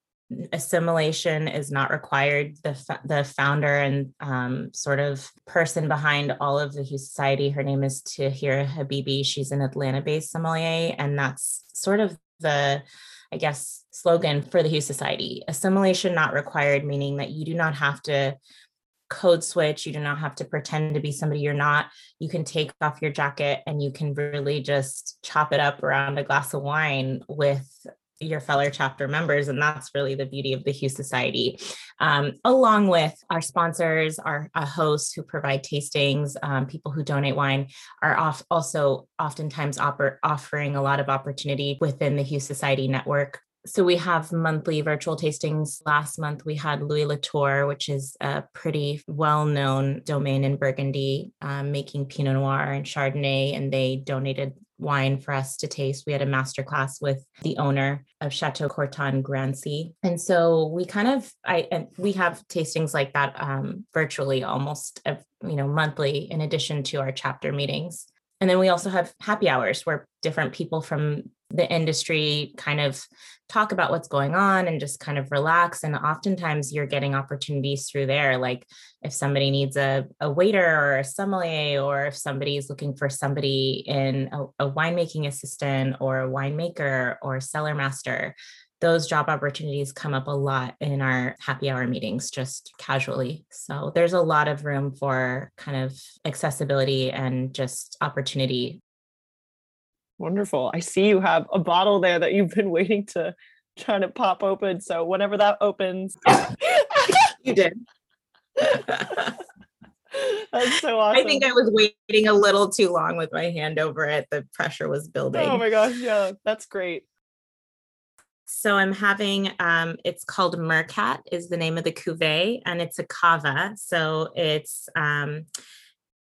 assimilation 0.52 1.48
is 1.48 1.72
not 1.72 1.92
required 1.92 2.58
the 2.64 3.00
the 3.06 3.24
founder 3.24 3.78
and 3.78 4.14
um, 4.20 4.70
sort 4.74 5.00
of 5.00 5.30
person 5.46 5.88
behind 5.88 6.36
all 6.42 6.60
of 6.60 6.74
the 6.74 6.84
Hue 6.84 6.98
Society 6.98 7.50
her 7.50 7.64
name 7.64 7.84
is 7.84 8.02
Tahiirah 8.02 8.68
Habibi 8.68 9.26
she's 9.26 9.52
an 9.52 9.62
Atlanta 9.62 10.02
based 10.02 10.32
sommelier 10.32 10.96
and 10.98 11.18
that's 11.18 11.64
sort 11.74 12.02
of 12.02 12.18
the 12.40 12.84
I 13.32 13.38
guess 13.38 13.86
slogan 13.92 14.42
for 14.42 14.62
the 14.62 14.70
Hue 14.70 14.82
Society 14.82 15.44
assimilation 15.48 16.14
not 16.14 16.34
required 16.34 16.84
meaning 16.84 17.18
that 17.18 17.30
you 17.30 17.46
do 17.46 17.54
not 17.54 17.76
have 17.76 18.02
to 18.04 18.38
code 19.10 19.44
switch. 19.44 19.86
You 19.86 19.94
do 19.94 20.00
not 20.00 20.20
have 20.20 20.36
to 20.36 20.46
pretend 20.46 20.94
to 20.94 21.00
be 21.00 21.12
somebody 21.12 21.42
you're 21.42 21.54
not. 21.54 21.88
You 22.20 22.30
can 22.30 22.44
take 22.44 22.72
off 22.82 23.02
your 23.02 23.12
jacket 23.12 23.62
and 23.66 23.82
you 23.82 23.92
can 23.92 24.14
really 24.14 24.62
just 24.62 25.20
chop 25.24 25.54
it 25.54 25.60
up 25.60 25.84
around 25.84 26.18
a 26.18 26.24
glass 26.24 26.54
of 26.54 26.62
wine 26.62 27.22
with 27.28 27.68
your 28.20 28.40
fellow 28.40 28.70
chapter 28.70 29.08
members. 29.08 29.48
And 29.48 29.62
that's 29.62 29.92
really 29.94 30.16
the 30.16 30.26
beauty 30.26 30.54
of 30.54 30.64
the 30.64 30.72
Hue 30.72 30.90
Society, 30.90 31.60
um, 32.00 32.34
along 32.44 32.88
with 32.88 33.16
our 33.30 33.42
sponsors, 33.42 34.20
our, 34.20 34.50
hosts 34.56 35.14
who 35.14 35.24
provide 35.24 35.64
tastings, 35.64 36.36
um, 36.44 36.66
people 36.66 36.92
who 36.92 37.04
donate 37.04 37.36
wine 37.36 37.68
are 38.02 38.18
off 38.18 38.44
also 38.52 39.08
oftentimes 39.20 39.78
oper- 39.78 40.18
offering 40.24 40.76
a 40.76 40.82
lot 40.82 41.00
of 41.00 41.10
opportunity 41.10 41.78
within 41.80 42.16
the 42.16 42.24
Hue 42.24 42.40
Society 42.40 42.88
network 42.88 43.40
so 43.68 43.84
we 43.84 43.98
have 43.98 44.32
monthly 44.32 44.82
virtual 44.82 45.18
tastings. 45.18 45.82
Last 45.86 46.20
month 46.20 46.46
we 46.46 46.56
had 46.56 46.82
Louis 46.82 47.06
Latour, 47.06 47.68
which 47.68 47.90
is 47.90 48.16
a 48.22 48.44
pretty 48.54 49.04
well-known 49.08 50.02
domain 50.04 50.44
in 50.44 50.58
Burgundy, 50.58 51.34
um, 51.42 51.72
making 51.72 52.06
Pinot 52.06 52.34
Noir 52.34 52.72
and 52.72 52.86
Chardonnay, 52.86 53.56
and 53.56 53.72
they 53.72 53.98
donated 53.98 54.54
wine 54.80 55.20
for 55.20 55.34
us 55.34 55.58
to 55.58 55.68
taste. 55.68 56.06
We 56.06 56.14
had 56.14 56.22
a 56.22 56.28
master 56.28 56.64
class 56.64 57.02
with 57.02 57.26
the 57.42 57.58
owner 57.58 58.06
of 58.22 58.34
Chateau 58.34 58.70
Corton 58.70 59.24
Grancey. 59.24 59.94
And 60.04 60.20
so 60.22 60.68
we 60.68 60.86
kind 60.86 61.08
of 61.08 61.32
I 61.46 61.68
and 61.72 61.88
we 61.98 62.14
have 62.14 62.44
tastings 62.48 62.94
like 62.94 63.14
that 63.14 63.36
um, 63.42 63.86
virtually 63.94 64.44
almost 64.44 65.02
you 65.06 65.56
know 65.56 65.68
monthly 65.68 66.32
in 66.32 66.42
addition 66.42 66.84
to 66.84 67.00
our 67.00 67.12
chapter 67.12 67.52
meetings. 67.52 68.08
And 68.40 68.50
then 68.50 68.60
we 68.60 68.70
also 68.70 68.92
have 68.92 69.14
happy 69.20 69.50
hours 69.50 69.84
where 69.84 70.08
different 70.22 70.54
people 70.54 70.82
from 70.82 71.24
the 71.50 71.70
industry 71.72 72.54
kind 72.58 72.80
of 72.80 73.02
talk 73.50 73.72
about 73.72 73.92
what's 73.92 74.10
going 74.10 74.36
on 74.36 74.68
and 74.68 74.80
just 74.80 75.00
kind 75.00 75.18
of 75.18 75.32
relax. 75.32 75.84
And 75.84 75.96
oftentimes 75.96 76.74
you're 76.74 76.86
getting 76.86 77.16
opportunities 77.16 77.90
through 77.90 78.08
there. 78.08 78.38
Like 78.38 78.66
if 79.02 79.14
somebody 79.14 79.52
needs 79.52 79.78
a, 79.78 80.06
a 80.20 80.30
waiter 80.30 80.66
or 80.66 80.98
a 80.98 81.04
sommelier, 81.04 81.82
or 81.82 82.06
if 82.08 82.18
somebody 82.18 82.58
is 82.58 82.70
looking 82.70 82.96
for 82.96 83.10
somebody 83.10 83.84
in 83.86 84.30
a, 84.34 84.66
a 84.66 84.72
winemaking 84.72 85.28
assistant 85.28 85.96
or 86.02 86.22
a 86.22 86.30
winemaker 86.30 87.16
or 87.22 87.40
cellar 87.40 87.74
master, 87.74 88.36
those 88.80 89.08
job 89.08 89.28
opportunities 89.28 89.92
come 89.92 90.14
up 90.14 90.28
a 90.28 90.32
lot 90.32 90.76
in 90.80 91.02
our 91.02 91.36
happy 91.40 91.70
hour 91.70 91.88
meetings 91.88 92.30
just 92.30 92.72
casually. 92.78 93.44
So 93.50 93.92
there's 93.96 94.14
a 94.14 94.22
lot 94.22 94.48
of 94.48 94.66
room 94.66 94.94
for 94.94 95.52
kind 95.58 95.84
of 95.86 96.00
accessibility 96.26 97.12
and 97.12 97.54
just 97.54 97.98
opportunity 98.02 98.82
Wonderful. 100.18 100.72
I 100.74 100.80
see 100.80 101.08
you 101.08 101.20
have 101.20 101.48
a 101.54 101.60
bottle 101.60 102.00
there 102.00 102.20
that 102.20 102.34
you've 102.34 102.52
been 102.52 102.72
waiting 102.72 103.06
to 103.08 103.36
try 103.78 104.00
to 104.00 104.08
pop 104.08 104.44
open. 104.44 104.82
So 104.82 105.06
whenever 105.06 105.38
that 105.38 105.58
opens, 105.62 106.18
you 107.44 107.54
did. 107.54 107.80
That's 110.52 110.80
so 110.80 111.00
awesome. 111.00 111.20
I 111.20 111.24
think 111.24 111.44
I 111.44 111.52
was 111.52 111.70
waiting 111.72 112.28
a 112.28 112.34
little 112.34 112.70
too 112.70 112.90
long 112.90 113.18
with 113.18 113.32
my 113.32 113.52
hand 113.52 113.78
over 113.78 114.06
it. 114.06 114.28
The 114.32 114.48
pressure 114.54 114.90
was 114.90 115.08
building. 115.08 115.48
Oh 115.48 115.58
my 115.58 115.70
gosh, 115.70 115.98
yeah, 115.98 116.32
that's 116.44 116.66
great. 116.66 117.04
So 118.46 118.76
I'm 118.76 118.94
having 118.94 119.52
um, 119.60 119.98
it's 120.06 120.24
called 120.24 120.58
Mercat 120.58 121.20
is 121.32 121.50
the 121.50 121.58
name 121.58 121.78
of 121.78 121.84
the 121.84 121.92
cuvee, 121.92 122.62
and 122.66 122.82
it's 122.82 122.98
a 122.98 123.04
cava. 123.04 123.74
So 123.76 124.30
it's 124.36 124.88
um, 124.96 125.46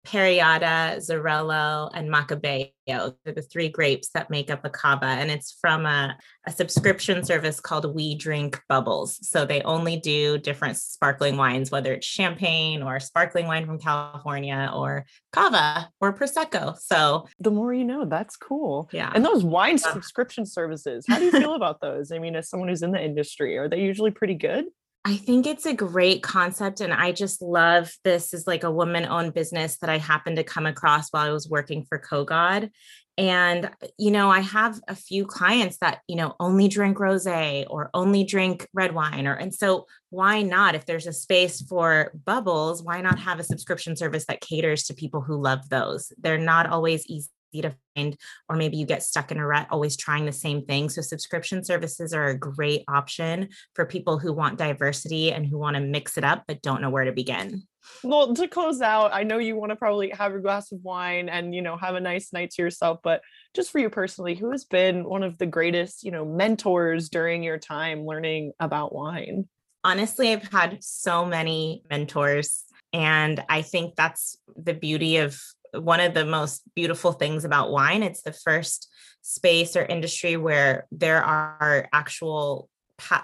Parellada, 0.05 0.99
Xarel-lo, 0.99 1.91
and 1.95 2.11
Macabeo. 2.11 2.71
They're 2.87 3.35
the 3.35 3.43
three 3.43 3.69
grapes 3.69 4.11
that 4.11 4.31
make 4.31 4.51
up 4.51 4.65
a 4.65 4.71
cava, 4.71 5.07
and 5.07 5.31
it's 5.31 5.57
from 5.61 5.87
a, 5.87 6.17
a, 6.47 6.53
subscription 6.53 7.25
service 7.25 7.59
called 7.59 7.95
We 7.95 8.15
Drink 8.15 8.61
Bubbles. 8.69 9.19
So 9.27 9.47
they 9.47 9.63
only 9.63 9.97
do 9.97 10.37
different 10.39 10.77
sparkling 10.77 11.37
wines, 11.37 11.71
whether 11.71 11.95
it's 11.95 12.07
champagne 12.07 12.83
or 12.83 13.01
sparkling 13.01 13.47
wine 13.47 13.65
from 13.65 13.79
California 13.79 14.71
or 14.75 15.07
cava 15.33 15.89
or 16.01 16.13
prosecco. 16.13 16.79
So 16.79 17.27
the 17.41 17.51
more 17.51 17.73
you 17.73 17.85
know, 17.85 18.05
that's 18.05 18.37
cool. 18.37 18.91
Yeah. 18.93 19.11
And 19.15 19.25
those 19.25 19.43
wine 19.43 19.79
subscription 19.79 20.45
services, 20.45 21.07
how 21.09 21.19
do 21.19 21.25
you 21.25 21.31
feel 21.31 21.55
about 21.57 21.81
those? 21.81 22.13
I 22.13 22.19
mean, 22.19 22.37
as 22.37 22.51
someone 22.51 22.69
who's 22.69 22.83
in 22.83 22.93
the 22.93 23.03
industry, 23.03 23.57
are 23.57 23.69
they 23.69 23.81
usually 23.81 24.11
pretty 24.11 24.35
good? 24.35 24.67
I 25.07 25.17
think 25.17 25.47
it's 25.47 25.67
a 25.67 25.75
great 25.75 26.23
concept. 26.23 26.81
And 26.81 26.93
I 26.93 27.13
just 27.13 27.43
love 27.43 27.93
this 28.05 28.33
is 28.33 28.47
like 28.47 28.65
a 28.65 28.71
woman 28.71 29.05
owned 29.05 29.35
business 29.35 29.77
that 29.79 29.91
I 29.91 29.99
happened 29.99 30.37
to 30.37 30.45
come 30.45 30.65
across 30.65 31.11
while 31.11 31.27
I 31.27 31.33
was 31.33 31.49
working 31.49 31.85
for 31.85 31.99
Kogod. 31.99 32.71
And, 33.17 33.67
uh, 33.67 33.87
you 33.99 34.11
know, 34.11 34.31
I 34.31 34.41
have 34.41 34.81
a 34.89 34.97
few 34.97 35.27
clients 35.27 35.77
that, 35.79 36.01
you 36.09 36.17
know, 36.17 36.35
only 36.41 36.69
drink 36.69 36.99
rose 36.99 37.27
or 37.27 37.91
only 37.93 38.25
drink 38.25 38.67
red 38.73 38.95
wine. 38.95 39.27
Or, 39.27 39.35
and 39.35 39.55
so 39.55 39.87
why 40.09 40.43
not? 40.43 40.75
If 40.75 40.87
there's 40.87 41.07
a 41.07 41.13
space 41.13 41.61
for 41.61 42.11
bubbles, 42.25 42.83
why 42.83 43.03
not 43.03 43.19
have 43.19 43.39
a 43.39 43.45
subscription 43.45 43.97
service 43.97 44.25
that 44.27 44.41
caters 44.41 44.85
to 44.85 44.95
people 44.95 45.21
who 45.21 45.41
love 45.41 45.69
those? 45.69 46.13
They're 46.19 46.39
not 46.39 46.69
always 46.71 47.07
easy 47.07 47.29
to 47.63 47.75
find, 47.95 48.17
or 48.49 48.57
maybe 48.57 48.77
you 48.77 48.87
get 48.87 49.03
stuck 49.03 49.31
in 49.31 49.39
a 49.39 49.47
rut 49.47 49.67
always 49.71 49.97
trying 49.97 50.27
the 50.27 50.33
same 50.33 50.65
thing. 50.65 50.89
So, 50.89 51.01
subscription 51.01 51.65
services 51.65 52.13
are 52.13 52.29
a 52.29 52.39
great 52.39 52.85
option 52.89 53.49
for 53.75 53.87
people 53.87 54.19
who 54.19 54.33
want 54.33 54.59
diversity 54.59 55.33
and 55.33 55.47
who 55.47 55.59
want 55.59 55.77
to 55.77 55.83
mix 55.83 56.19
it 56.19 56.25
up 56.25 56.45
but 56.47 56.63
don't 56.63 56.83
know 56.83 56.91
where 56.91 57.05
to 57.05 57.13
begin. 57.13 57.63
Well, 58.03 58.35
to 58.35 58.49
close 58.49 58.81
out, 58.81 59.13
I 59.13 59.25
know 59.25 59.39
you 59.39 59.57
want 59.57 59.71
to 59.71 59.77
probably 59.77 60.11
have 60.11 60.35
a 60.35 60.41
glass 60.41 60.73
of 60.73 60.79
wine 60.83 61.29
and, 61.29 61.55
you 61.55 61.63
know, 61.63 61.77
have 61.77 61.95
a 61.95 62.01
nice 62.01 62.33
night 62.33 62.51
to 62.53 62.63
yourself, 62.63 63.01
but 63.03 63.21
just 63.55 63.71
for 63.71 63.79
you 63.79 63.91
personally, 63.91 64.35
who 64.35 64.51
has 64.53 64.65
been 64.65 65.05
one 65.05 65.23
of 65.23 65.37
the 65.37 65.47
greatest, 65.47 66.03
you 66.03 66.11
know, 66.11 66.25
mentors 66.25 67.11
during 67.11 67.43
your 67.43 67.59
time 67.59 68.07
learning 68.07 68.53
about 68.59 68.95
wine? 68.95 69.49
Honestly, 69.83 70.33
I've 70.33 70.51
had 70.51 70.83
so 70.83 71.27
many 71.27 71.83
mentors 71.91 72.65
and 72.95 73.45
I 73.49 73.63
think 73.63 73.97
that's 73.97 74.39
the 74.57 74.73
beauty 74.73 75.19
of 75.19 75.39
one 75.81 76.01
of 76.01 76.15
the 76.15 76.25
most 76.25 76.63
beautiful 76.75 77.13
things 77.13 77.45
about 77.45 77.71
wine. 77.71 78.03
It's 78.03 78.23
the 78.23 78.33
first 78.33 78.91
space 79.23 79.77
or 79.77 79.85
industry 79.85 80.37
where 80.37 80.87
there 80.93 81.23
are 81.23 81.89
actual 81.93 82.69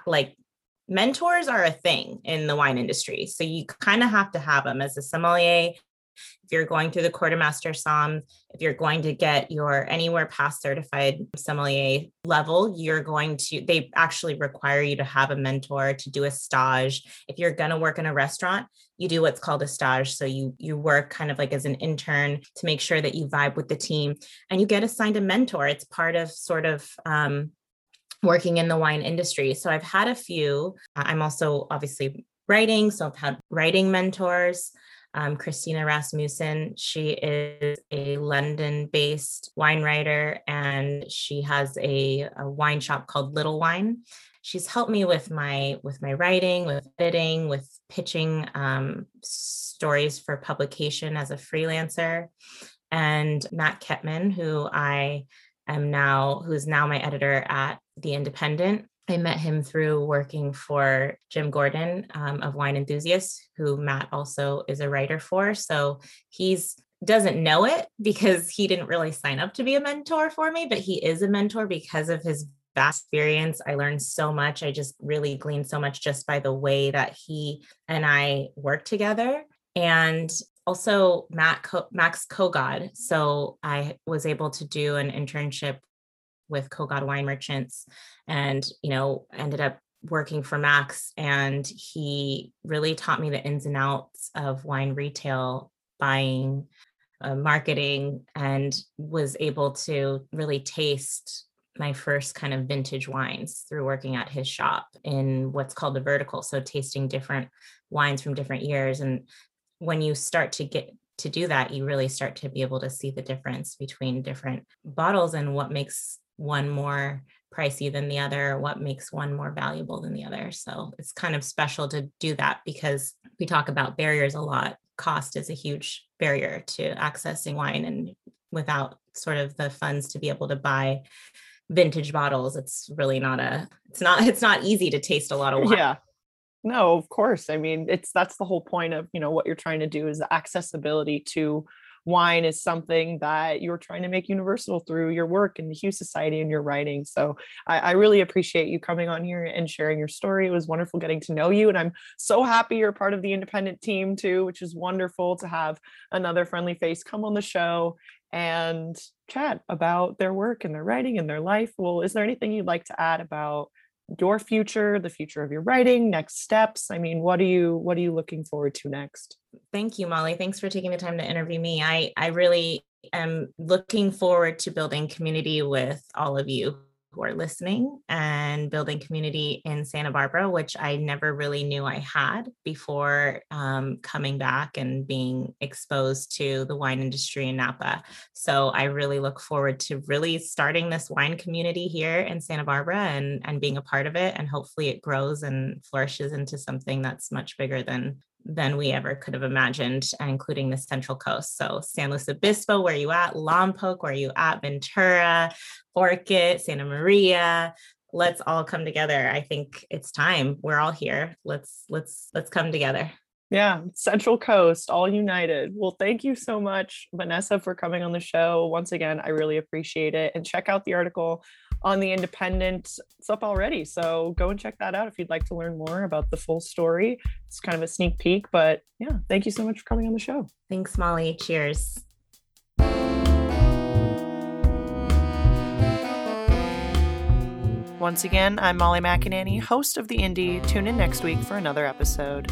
like 0.06 0.36
mentors 0.88 1.46
are 1.46 1.64
a 1.64 1.70
thing 1.70 2.20
in 2.24 2.46
the 2.46 2.56
wine 2.56 2.76
industry. 2.76 3.26
So 3.26 3.44
you 3.44 3.64
kind 3.64 4.02
of 4.02 4.10
have 4.10 4.32
to 4.32 4.38
have 4.38 4.64
them 4.64 4.82
as 4.82 4.96
a 4.96 5.02
sommelier. 5.02 5.70
If 6.44 6.52
you're 6.52 6.64
going 6.64 6.90
through 6.90 7.02
the 7.02 7.10
Court 7.10 7.32
of 7.32 7.38
Master 7.38 7.72
Som, 7.72 8.22
if 8.54 8.60
you're 8.60 8.74
going 8.74 9.02
to 9.02 9.12
get 9.12 9.50
your 9.50 9.88
anywhere 9.88 10.26
past 10.26 10.62
certified 10.62 11.26
sommelier 11.36 12.06
level, 12.24 12.74
you're 12.76 13.02
going 13.02 13.36
to, 13.36 13.64
they 13.64 13.90
actually 13.94 14.34
require 14.34 14.82
you 14.82 14.96
to 14.96 15.04
have 15.04 15.30
a 15.30 15.36
mentor 15.36 15.94
to 15.94 16.10
do 16.10 16.24
a 16.24 16.30
stage. 16.30 17.04
If 17.28 17.38
you're 17.38 17.52
going 17.52 17.70
to 17.70 17.78
work 17.78 17.98
in 17.98 18.06
a 18.06 18.14
restaurant, 18.14 18.66
you 19.00 19.08
do 19.08 19.22
what's 19.22 19.40
called 19.40 19.62
a 19.62 19.66
stage. 19.66 20.14
So 20.14 20.26
you 20.26 20.54
you 20.58 20.76
work 20.76 21.08
kind 21.08 21.30
of 21.30 21.38
like 21.38 21.54
as 21.54 21.64
an 21.64 21.76
intern 21.76 22.40
to 22.56 22.66
make 22.66 22.80
sure 22.80 23.00
that 23.00 23.14
you 23.14 23.28
vibe 23.28 23.56
with 23.56 23.68
the 23.68 23.76
team 23.76 24.16
and 24.50 24.60
you 24.60 24.66
get 24.66 24.84
assigned 24.84 25.16
a 25.16 25.22
mentor. 25.22 25.66
It's 25.66 25.84
part 25.84 26.16
of 26.16 26.30
sort 26.30 26.66
of 26.66 26.88
um, 27.06 27.52
working 28.22 28.58
in 28.58 28.68
the 28.68 28.76
wine 28.76 29.00
industry. 29.02 29.54
So 29.54 29.70
I've 29.70 29.82
had 29.82 30.08
a 30.08 30.14
few. 30.14 30.76
I'm 30.94 31.22
also 31.22 31.66
obviously 31.70 32.26
writing, 32.46 32.90
so 32.90 33.06
I've 33.06 33.16
had 33.16 33.38
writing 33.48 33.90
mentors. 33.90 34.72
Um, 35.12 35.36
Christina 35.36 35.84
Rasmussen, 35.84 36.74
she 36.76 37.10
is 37.10 37.78
a 37.90 38.16
London 38.18 38.86
based 38.86 39.50
wine 39.56 39.82
writer 39.82 40.40
and 40.46 41.10
she 41.10 41.42
has 41.42 41.76
a, 41.78 42.28
a 42.36 42.48
wine 42.48 42.80
shop 42.80 43.06
called 43.06 43.34
Little 43.34 43.58
Wine. 43.58 43.98
She's 44.42 44.66
helped 44.66 44.90
me 44.90 45.04
with 45.04 45.30
my 45.30 45.78
with 45.82 46.00
my 46.00 46.14
writing 46.14 46.64
with 46.64 46.86
editing 46.98 47.48
with 47.48 47.68
pitching 47.88 48.48
um, 48.54 49.06
stories 49.22 50.18
for 50.18 50.36
publication 50.36 51.16
as 51.16 51.30
a 51.30 51.36
freelancer. 51.36 52.28
And 52.90 53.44
Matt 53.52 53.80
Kettmann 53.80 54.32
who 54.32 54.68
i 54.72 55.24
am 55.68 55.90
now 55.90 56.42
who's 56.44 56.66
now 56.66 56.86
my 56.86 56.98
editor 56.98 57.44
at 57.48 57.78
the 57.96 58.14
independent 58.14 58.86
i 59.10 59.16
met 59.16 59.38
him 59.38 59.62
through 59.62 60.04
working 60.04 60.52
for 60.52 61.16
jim 61.28 61.50
gordon 61.50 62.06
um, 62.14 62.42
of 62.42 62.54
wine 62.54 62.76
enthusiasts 62.76 63.48
who 63.56 63.76
matt 63.76 64.08
also 64.12 64.62
is 64.68 64.80
a 64.80 64.88
writer 64.88 65.18
for 65.18 65.54
so 65.54 66.00
he's 66.28 66.76
doesn't 67.04 67.42
know 67.42 67.64
it 67.64 67.86
because 68.00 68.50
he 68.50 68.66
didn't 68.66 68.86
really 68.86 69.12
sign 69.12 69.38
up 69.38 69.54
to 69.54 69.64
be 69.64 69.74
a 69.74 69.80
mentor 69.80 70.30
for 70.30 70.52
me, 70.52 70.66
but 70.66 70.78
he 70.78 71.02
is 71.04 71.22
a 71.22 71.28
mentor 71.28 71.66
because 71.66 72.08
of 72.08 72.22
his 72.22 72.46
vast 72.74 73.04
experience. 73.04 73.60
I 73.66 73.74
learned 73.74 74.02
so 74.02 74.32
much. 74.32 74.62
I 74.62 74.70
just 74.70 74.94
really 75.00 75.36
gleaned 75.36 75.68
so 75.68 75.80
much 75.80 76.02
just 76.02 76.26
by 76.26 76.38
the 76.38 76.52
way 76.52 76.90
that 76.90 77.16
he 77.16 77.64
and 77.88 78.04
I 78.04 78.48
work 78.54 78.84
together. 78.84 79.44
And 79.74 80.30
also 80.66 81.26
Matt 81.30 81.62
Co- 81.62 81.88
Max 81.90 82.26
Kogod. 82.26 82.96
So 82.96 83.58
I 83.62 83.96
was 84.06 84.26
able 84.26 84.50
to 84.50 84.66
do 84.66 84.96
an 84.96 85.10
internship 85.10 85.78
with 86.50 86.68
Kogod 86.68 87.06
Wine 87.06 87.24
Merchants 87.24 87.86
and, 88.28 88.66
you 88.82 88.90
know, 88.90 89.26
ended 89.32 89.60
up 89.60 89.78
working 90.02 90.42
for 90.42 90.58
Max 90.58 91.12
and 91.16 91.66
he 91.66 92.52
really 92.64 92.94
taught 92.94 93.20
me 93.20 93.30
the 93.30 93.42
ins 93.42 93.66
and 93.66 93.76
outs 93.76 94.30
of 94.34 94.64
wine 94.64 94.94
retail 94.94 95.70
buying 95.98 96.66
uh, 97.20 97.34
marketing 97.34 98.22
and 98.34 98.74
was 98.96 99.36
able 99.40 99.72
to 99.72 100.26
really 100.32 100.60
taste 100.60 101.46
my 101.78 101.92
first 101.92 102.34
kind 102.34 102.52
of 102.52 102.66
vintage 102.66 103.08
wines 103.08 103.64
through 103.68 103.84
working 103.84 104.16
at 104.16 104.28
his 104.28 104.48
shop 104.48 104.86
in 105.04 105.52
what's 105.52 105.74
called 105.74 105.94
the 105.94 106.00
vertical. 106.00 106.42
So 106.42 106.60
tasting 106.60 107.08
different 107.08 107.48
wines 107.90 108.22
from 108.22 108.34
different 108.34 108.64
years. 108.64 109.00
And 109.00 109.28
when 109.78 110.00
you 110.02 110.14
start 110.14 110.52
to 110.52 110.64
get 110.64 110.94
to 111.18 111.28
do 111.28 111.46
that, 111.48 111.72
you 111.72 111.84
really 111.84 112.08
start 112.08 112.36
to 112.36 112.48
be 112.48 112.62
able 112.62 112.80
to 112.80 112.90
see 112.90 113.10
the 113.10 113.22
difference 113.22 113.76
between 113.76 114.22
different 114.22 114.64
bottles 114.84 115.34
and 115.34 115.54
what 115.54 115.70
makes 115.70 116.18
one 116.40 116.70
more 116.70 117.22
pricey 117.54 117.92
than 117.92 118.08
the 118.08 118.18
other, 118.18 118.58
what 118.58 118.80
makes 118.80 119.12
one 119.12 119.34
more 119.34 119.50
valuable 119.50 120.00
than 120.00 120.14
the 120.14 120.24
other. 120.24 120.50
So 120.50 120.92
it's 120.98 121.12
kind 121.12 121.36
of 121.36 121.44
special 121.44 121.86
to 121.88 122.08
do 122.18 122.34
that 122.36 122.60
because 122.64 123.14
we 123.38 123.46
talk 123.46 123.68
about 123.68 123.98
barriers 123.98 124.34
a 124.34 124.40
lot. 124.40 124.76
Cost 124.96 125.36
is 125.36 125.50
a 125.50 125.54
huge 125.54 126.06
barrier 126.18 126.64
to 126.66 126.94
accessing 126.94 127.54
wine 127.54 127.84
and 127.84 128.16
without 128.50 128.98
sort 129.14 129.36
of 129.36 129.56
the 129.56 129.68
funds 129.68 130.08
to 130.08 130.18
be 130.18 130.28
able 130.28 130.48
to 130.48 130.56
buy 130.56 131.02
vintage 131.68 132.12
bottles 132.12 132.56
it's 132.56 132.90
really 132.96 133.20
not 133.20 133.38
a 133.38 133.68
it's 133.88 134.00
not 134.00 134.22
it's 134.26 134.42
not 134.42 134.64
easy 134.64 134.90
to 134.90 134.98
taste 134.98 135.30
a 135.30 135.36
lot 135.36 135.54
of 135.54 135.60
wine 135.60 135.78
yeah 135.78 135.96
no 136.64 136.96
of 136.96 137.08
course 137.08 137.48
i 137.48 137.56
mean 137.56 137.86
it's 137.88 138.10
that's 138.12 138.36
the 138.36 138.44
whole 138.44 138.60
point 138.60 138.92
of 138.92 139.08
you 139.12 139.20
know 139.20 139.30
what 139.30 139.46
you're 139.46 139.54
trying 139.54 139.80
to 139.80 139.86
do 139.86 140.08
is 140.08 140.20
accessibility 140.32 141.20
to 141.20 141.64
wine 142.04 142.44
is 142.44 142.62
something 142.62 143.18
that 143.20 143.62
you're 143.62 143.78
trying 143.78 144.02
to 144.02 144.08
make 144.08 144.28
universal 144.28 144.80
through 144.80 145.10
your 145.10 145.26
work 145.26 145.58
in 145.58 145.68
the 145.68 145.74
Hue 145.74 145.92
Society 145.92 146.40
and 146.40 146.50
your 146.50 146.62
writing. 146.62 147.04
So 147.04 147.36
I, 147.66 147.78
I, 147.78 147.90
really 147.92 148.20
appreciate 148.20 148.68
you 148.68 148.80
coming 148.80 149.08
on 149.08 149.24
here 149.24 149.44
and 149.44 149.68
sharing 149.68 149.98
your 149.98 150.08
story. 150.08 150.46
It 150.46 150.50
was 150.50 150.66
wonderful 150.66 150.98
getting 150.98 151.20
to 151.20 151.34
know 151.34 151.50
you. 151.50 151.68
And 151.68 151.76
I'm 151.76 151.92
so 152.16 152.42
happy 152.42 152.76
you're 152.76 152.92
part 152.92 153.14
of 153.14 153.22
the 153.22 153.32
independent 153.32 153.82
team 153.82 154.16
too, 154.16 154.44
which 154.46 154.62
is 154.62 154.74
wonderful 154.74 155.36
to 155.38 155.48
have 155.48 155.78
another 156.10 156.46
friendly 156.46 156.74
face 156.74 157.02
come 157.02 157.24
on 157.24 157.34
the 157.34 157.42
show 157.42 157.96
and 158.32 158.96
chat 159.28 159.60
about 159.68 160.18
their 160.18 160.32
work 160.32 160.64
and 160.64 160.74
their 160.74 160.84
writing 160.84 161.18
and 161.18 161.28
their 161.28 161.40
life. 161.40 161.72
Well, 161.76 162.02
is 162.02 162.12
there 162.12 162.24
anything 162.24 162.52
you'd 162.52 162.66
like 162.66 162.84
to 162.84 163.00
add 163.00 163.20
about 163.20 163.70
your 164.18 164.38
future, 164.38 164.98
the 164.98 165.10
future 165.10 165.42
of 165.42 165.52
your 165.52 165.62
writing, 165.62 166.10
next 166.10 166.40
steps? 166.40 166.90
I 166.90 166.98
mean, 166.98 167.20
what 167.20 167.40
are 167.40 167.44
you 167.44 167.76
what 167.76 167.96
are 167.96 168.00
you 168.00 168.14
looking 168.14 168.44
forward 168.44 168.74
to 168.76 168.88
next? 168.88 169.36
Thank 169.72 169.98
you, 169.98 170.06
Molly. 170.06 170.34
Thanks 170.34 170.60
for 170.60 170.68
taking 170.68 170.90
the 170.90 170.96
time 170.96 171.18
to 171.18 171.24
interview 171.24 171.60
me. 171.60 171.82
I 171.82 172.12
I 172.16 172.28
really 172.28 172.84
am 173.12 173.52
looking 173.58 174.10
forward 174.10 174.58
to 174.60 174.70
building 174.70 175.08
community 175.08 175.62
with 175.62 176.02
all 176.14 176.36
of 176.38 176.48
you 176.48 176.78
who 177.12 177.24
are 177.24 177.34
listening 177.34 178.00
and 178.08 178.70
building 178.70 179.00
community 179.00 179.62
in 179.64 179.84
Santa 179.84 180.10
Barbara, 180.10 180.48
which 180.48 180.76
I 180.78 180.96
never 180.96 181.34
really 181.34 181.64
knew 181.64 181.84
I 181.84 181.98
had 181.98 182.50
before 182.64 183.42
um, 183.50 183.98
coming 184.02 184.38
back 184.38 184.76
and 184.76 185.06
being 185.06 185.54
exposed 185.60 186.36
to 186.36 186.64
the 186.66 186.76
wine 186.76 187.00
industry 187.00 187.48
in 187.48 187.56
Napa. 187.56 188.02
So 188.32 188.68
I 188.68 188.84
really 188.84 189.18
look 189.18 189.40
forward 189.40 189.80
to 189.80 190.02
really 190.06 190.38
starting 190.38 190.88
this 190.88 191.10
wine 191.10 191.36
community 191.36 191.88
here 191.88 192.20
in 192.20 192.40
Santa 192.40 192.64
Barbara 192.64 192.98
and, 192.98 193.40
and 193.44 193.60
being 193.60 193.76
a 193.76 193.82
part 193.82 194.06
of 194.06 194.14
it. 194.14 194.34
And 194.36 194.48
hopefully 194.48 194.88
it 194.88 195.02
grows 195.02 195.42
and 195.42 195.84
flourishes 195.84 196.32
into 196.32 196.58
something 196.58 197.02
that's 197.02 197.32
much 197.32 197.56
bigger 197.56 197.82
than 197.82 198.22
than 198.44 198.76
we 198.76 198.90
ever 198.90 199.14
could 199.14 199.34
have 199.34 199.42
imagined, 199.42 200.10
uh, 200.20 200.24
including 200.24 200.70
the 200.70 200.76
Central 200.76 201.16
Coast. 201.16 201.56
So 201.56 201.80
San 201.82 202.10
Luis 202.10 202.28
Obispo, 202.28 202.80
where 202.80 202.96
you 202.96 203.10
at? 203.10 203.34
Lompoc, 203.34 204.02
where 204.02 204.12
are 204.12 204.14
you 204.14 204.32
at? 204.36 204.62
Ventura, 204.62 205.54
Orcutt, 205.94 206.60
Santa 206.60 206.84
Maria. 206.84 207.74
Let's 208.12 208.40
all 208.46 208.64
come 208.64 208.84
together. 208.84 209.28
I 209.28 209.40
think 209.42 209.86
it's 209.90 210.10
time. 210.10 210.56
We're 210.62 210.78
all 210.78 210.92
here. 210.92 211.36
Let's 211.44 211.84
let's 211.88 212.28
let's 212.34 212.50
come 212.50 212.72
together. 212.72 213.10
Yeah, 213.50 213.82
Central 213.94 214.38
Coast, 214.38 214.90
all 214.90 215.08
united. 215.08 215.72
Well, 215.74 215.96
thank 215.98 216.22
you 216.22 216.36
so 216.36 216.60
much, 216.60 217.08
Vanessa, 217.12 217.58
for 217.58 217.74
coming 217.74 218.04
on 218.04 218.12
the 218.12 218.20
show. 218.20 218.66
Once 218.68 218.92
again, 218.92 219.20
I 219.20 219.30
really 219.30 219.56
appreciate 219.56 220.14
it. 220.14 220.32
And 220.36 220.46
check 220.46 220.68
out 220.68 220.84
the 220.84 220.94
article 220.94 221.42
on 221.82 222.00
the 222.00 222.12
Independent. 222.12 222.98
It's 223.18 223.30
up 223.30 223.42
already. 223.42 223.84
So 223.84 224.34
go 224.36 224.50
and 224.50 224.58
check 224.58 224.78
that 224.78 224.94
out 224.94 225.08
if 225.08 225.18
you'd 225.18 225.30
like 225.30 225.44
to 225.46 225.54
learn 225.54 225.78
more 225.78 226.04
about 226.04 226.30
the 226.30 226.36
full 226.36 226.60
story. 226.60 227.20
It's 227.46 227.60
kind 227.60 227.76
of 227.76 227.82
a 227.82 227.88
sneak 227.88 228.18
peek, 228.18 228.50
but 228.50 228.82
yeah, 228.98 229.18
thank 229.28 229.46
you 229.46 229.52
so 229.52 229.64
much 229.64 229.80
for 229.80 229.84
coming 229.84 230.06
on 230.06 230.12
the 230.12 230.18
show. 230.18 230.46
Thanks, 230.68 230.96
Molly. 230.98 231.36
Cheers. 231.40 232.04
Once 237.98 238.24
again, 238.24 238.58
I'm 238.58 238.78
Molly 238.78 239.00
McAnany, 239.00 239.60
host 239.60 239.98
of 239.98 240.08
The 240.08 240.16
Indy. 240.16 240.60
Tune 240.60 240.86
in 240.86 240.96
next 240.96 241.22
week 241.22 241.38
for 241.40 241.58
another 241.58 241.84
episode. 241.84 242.50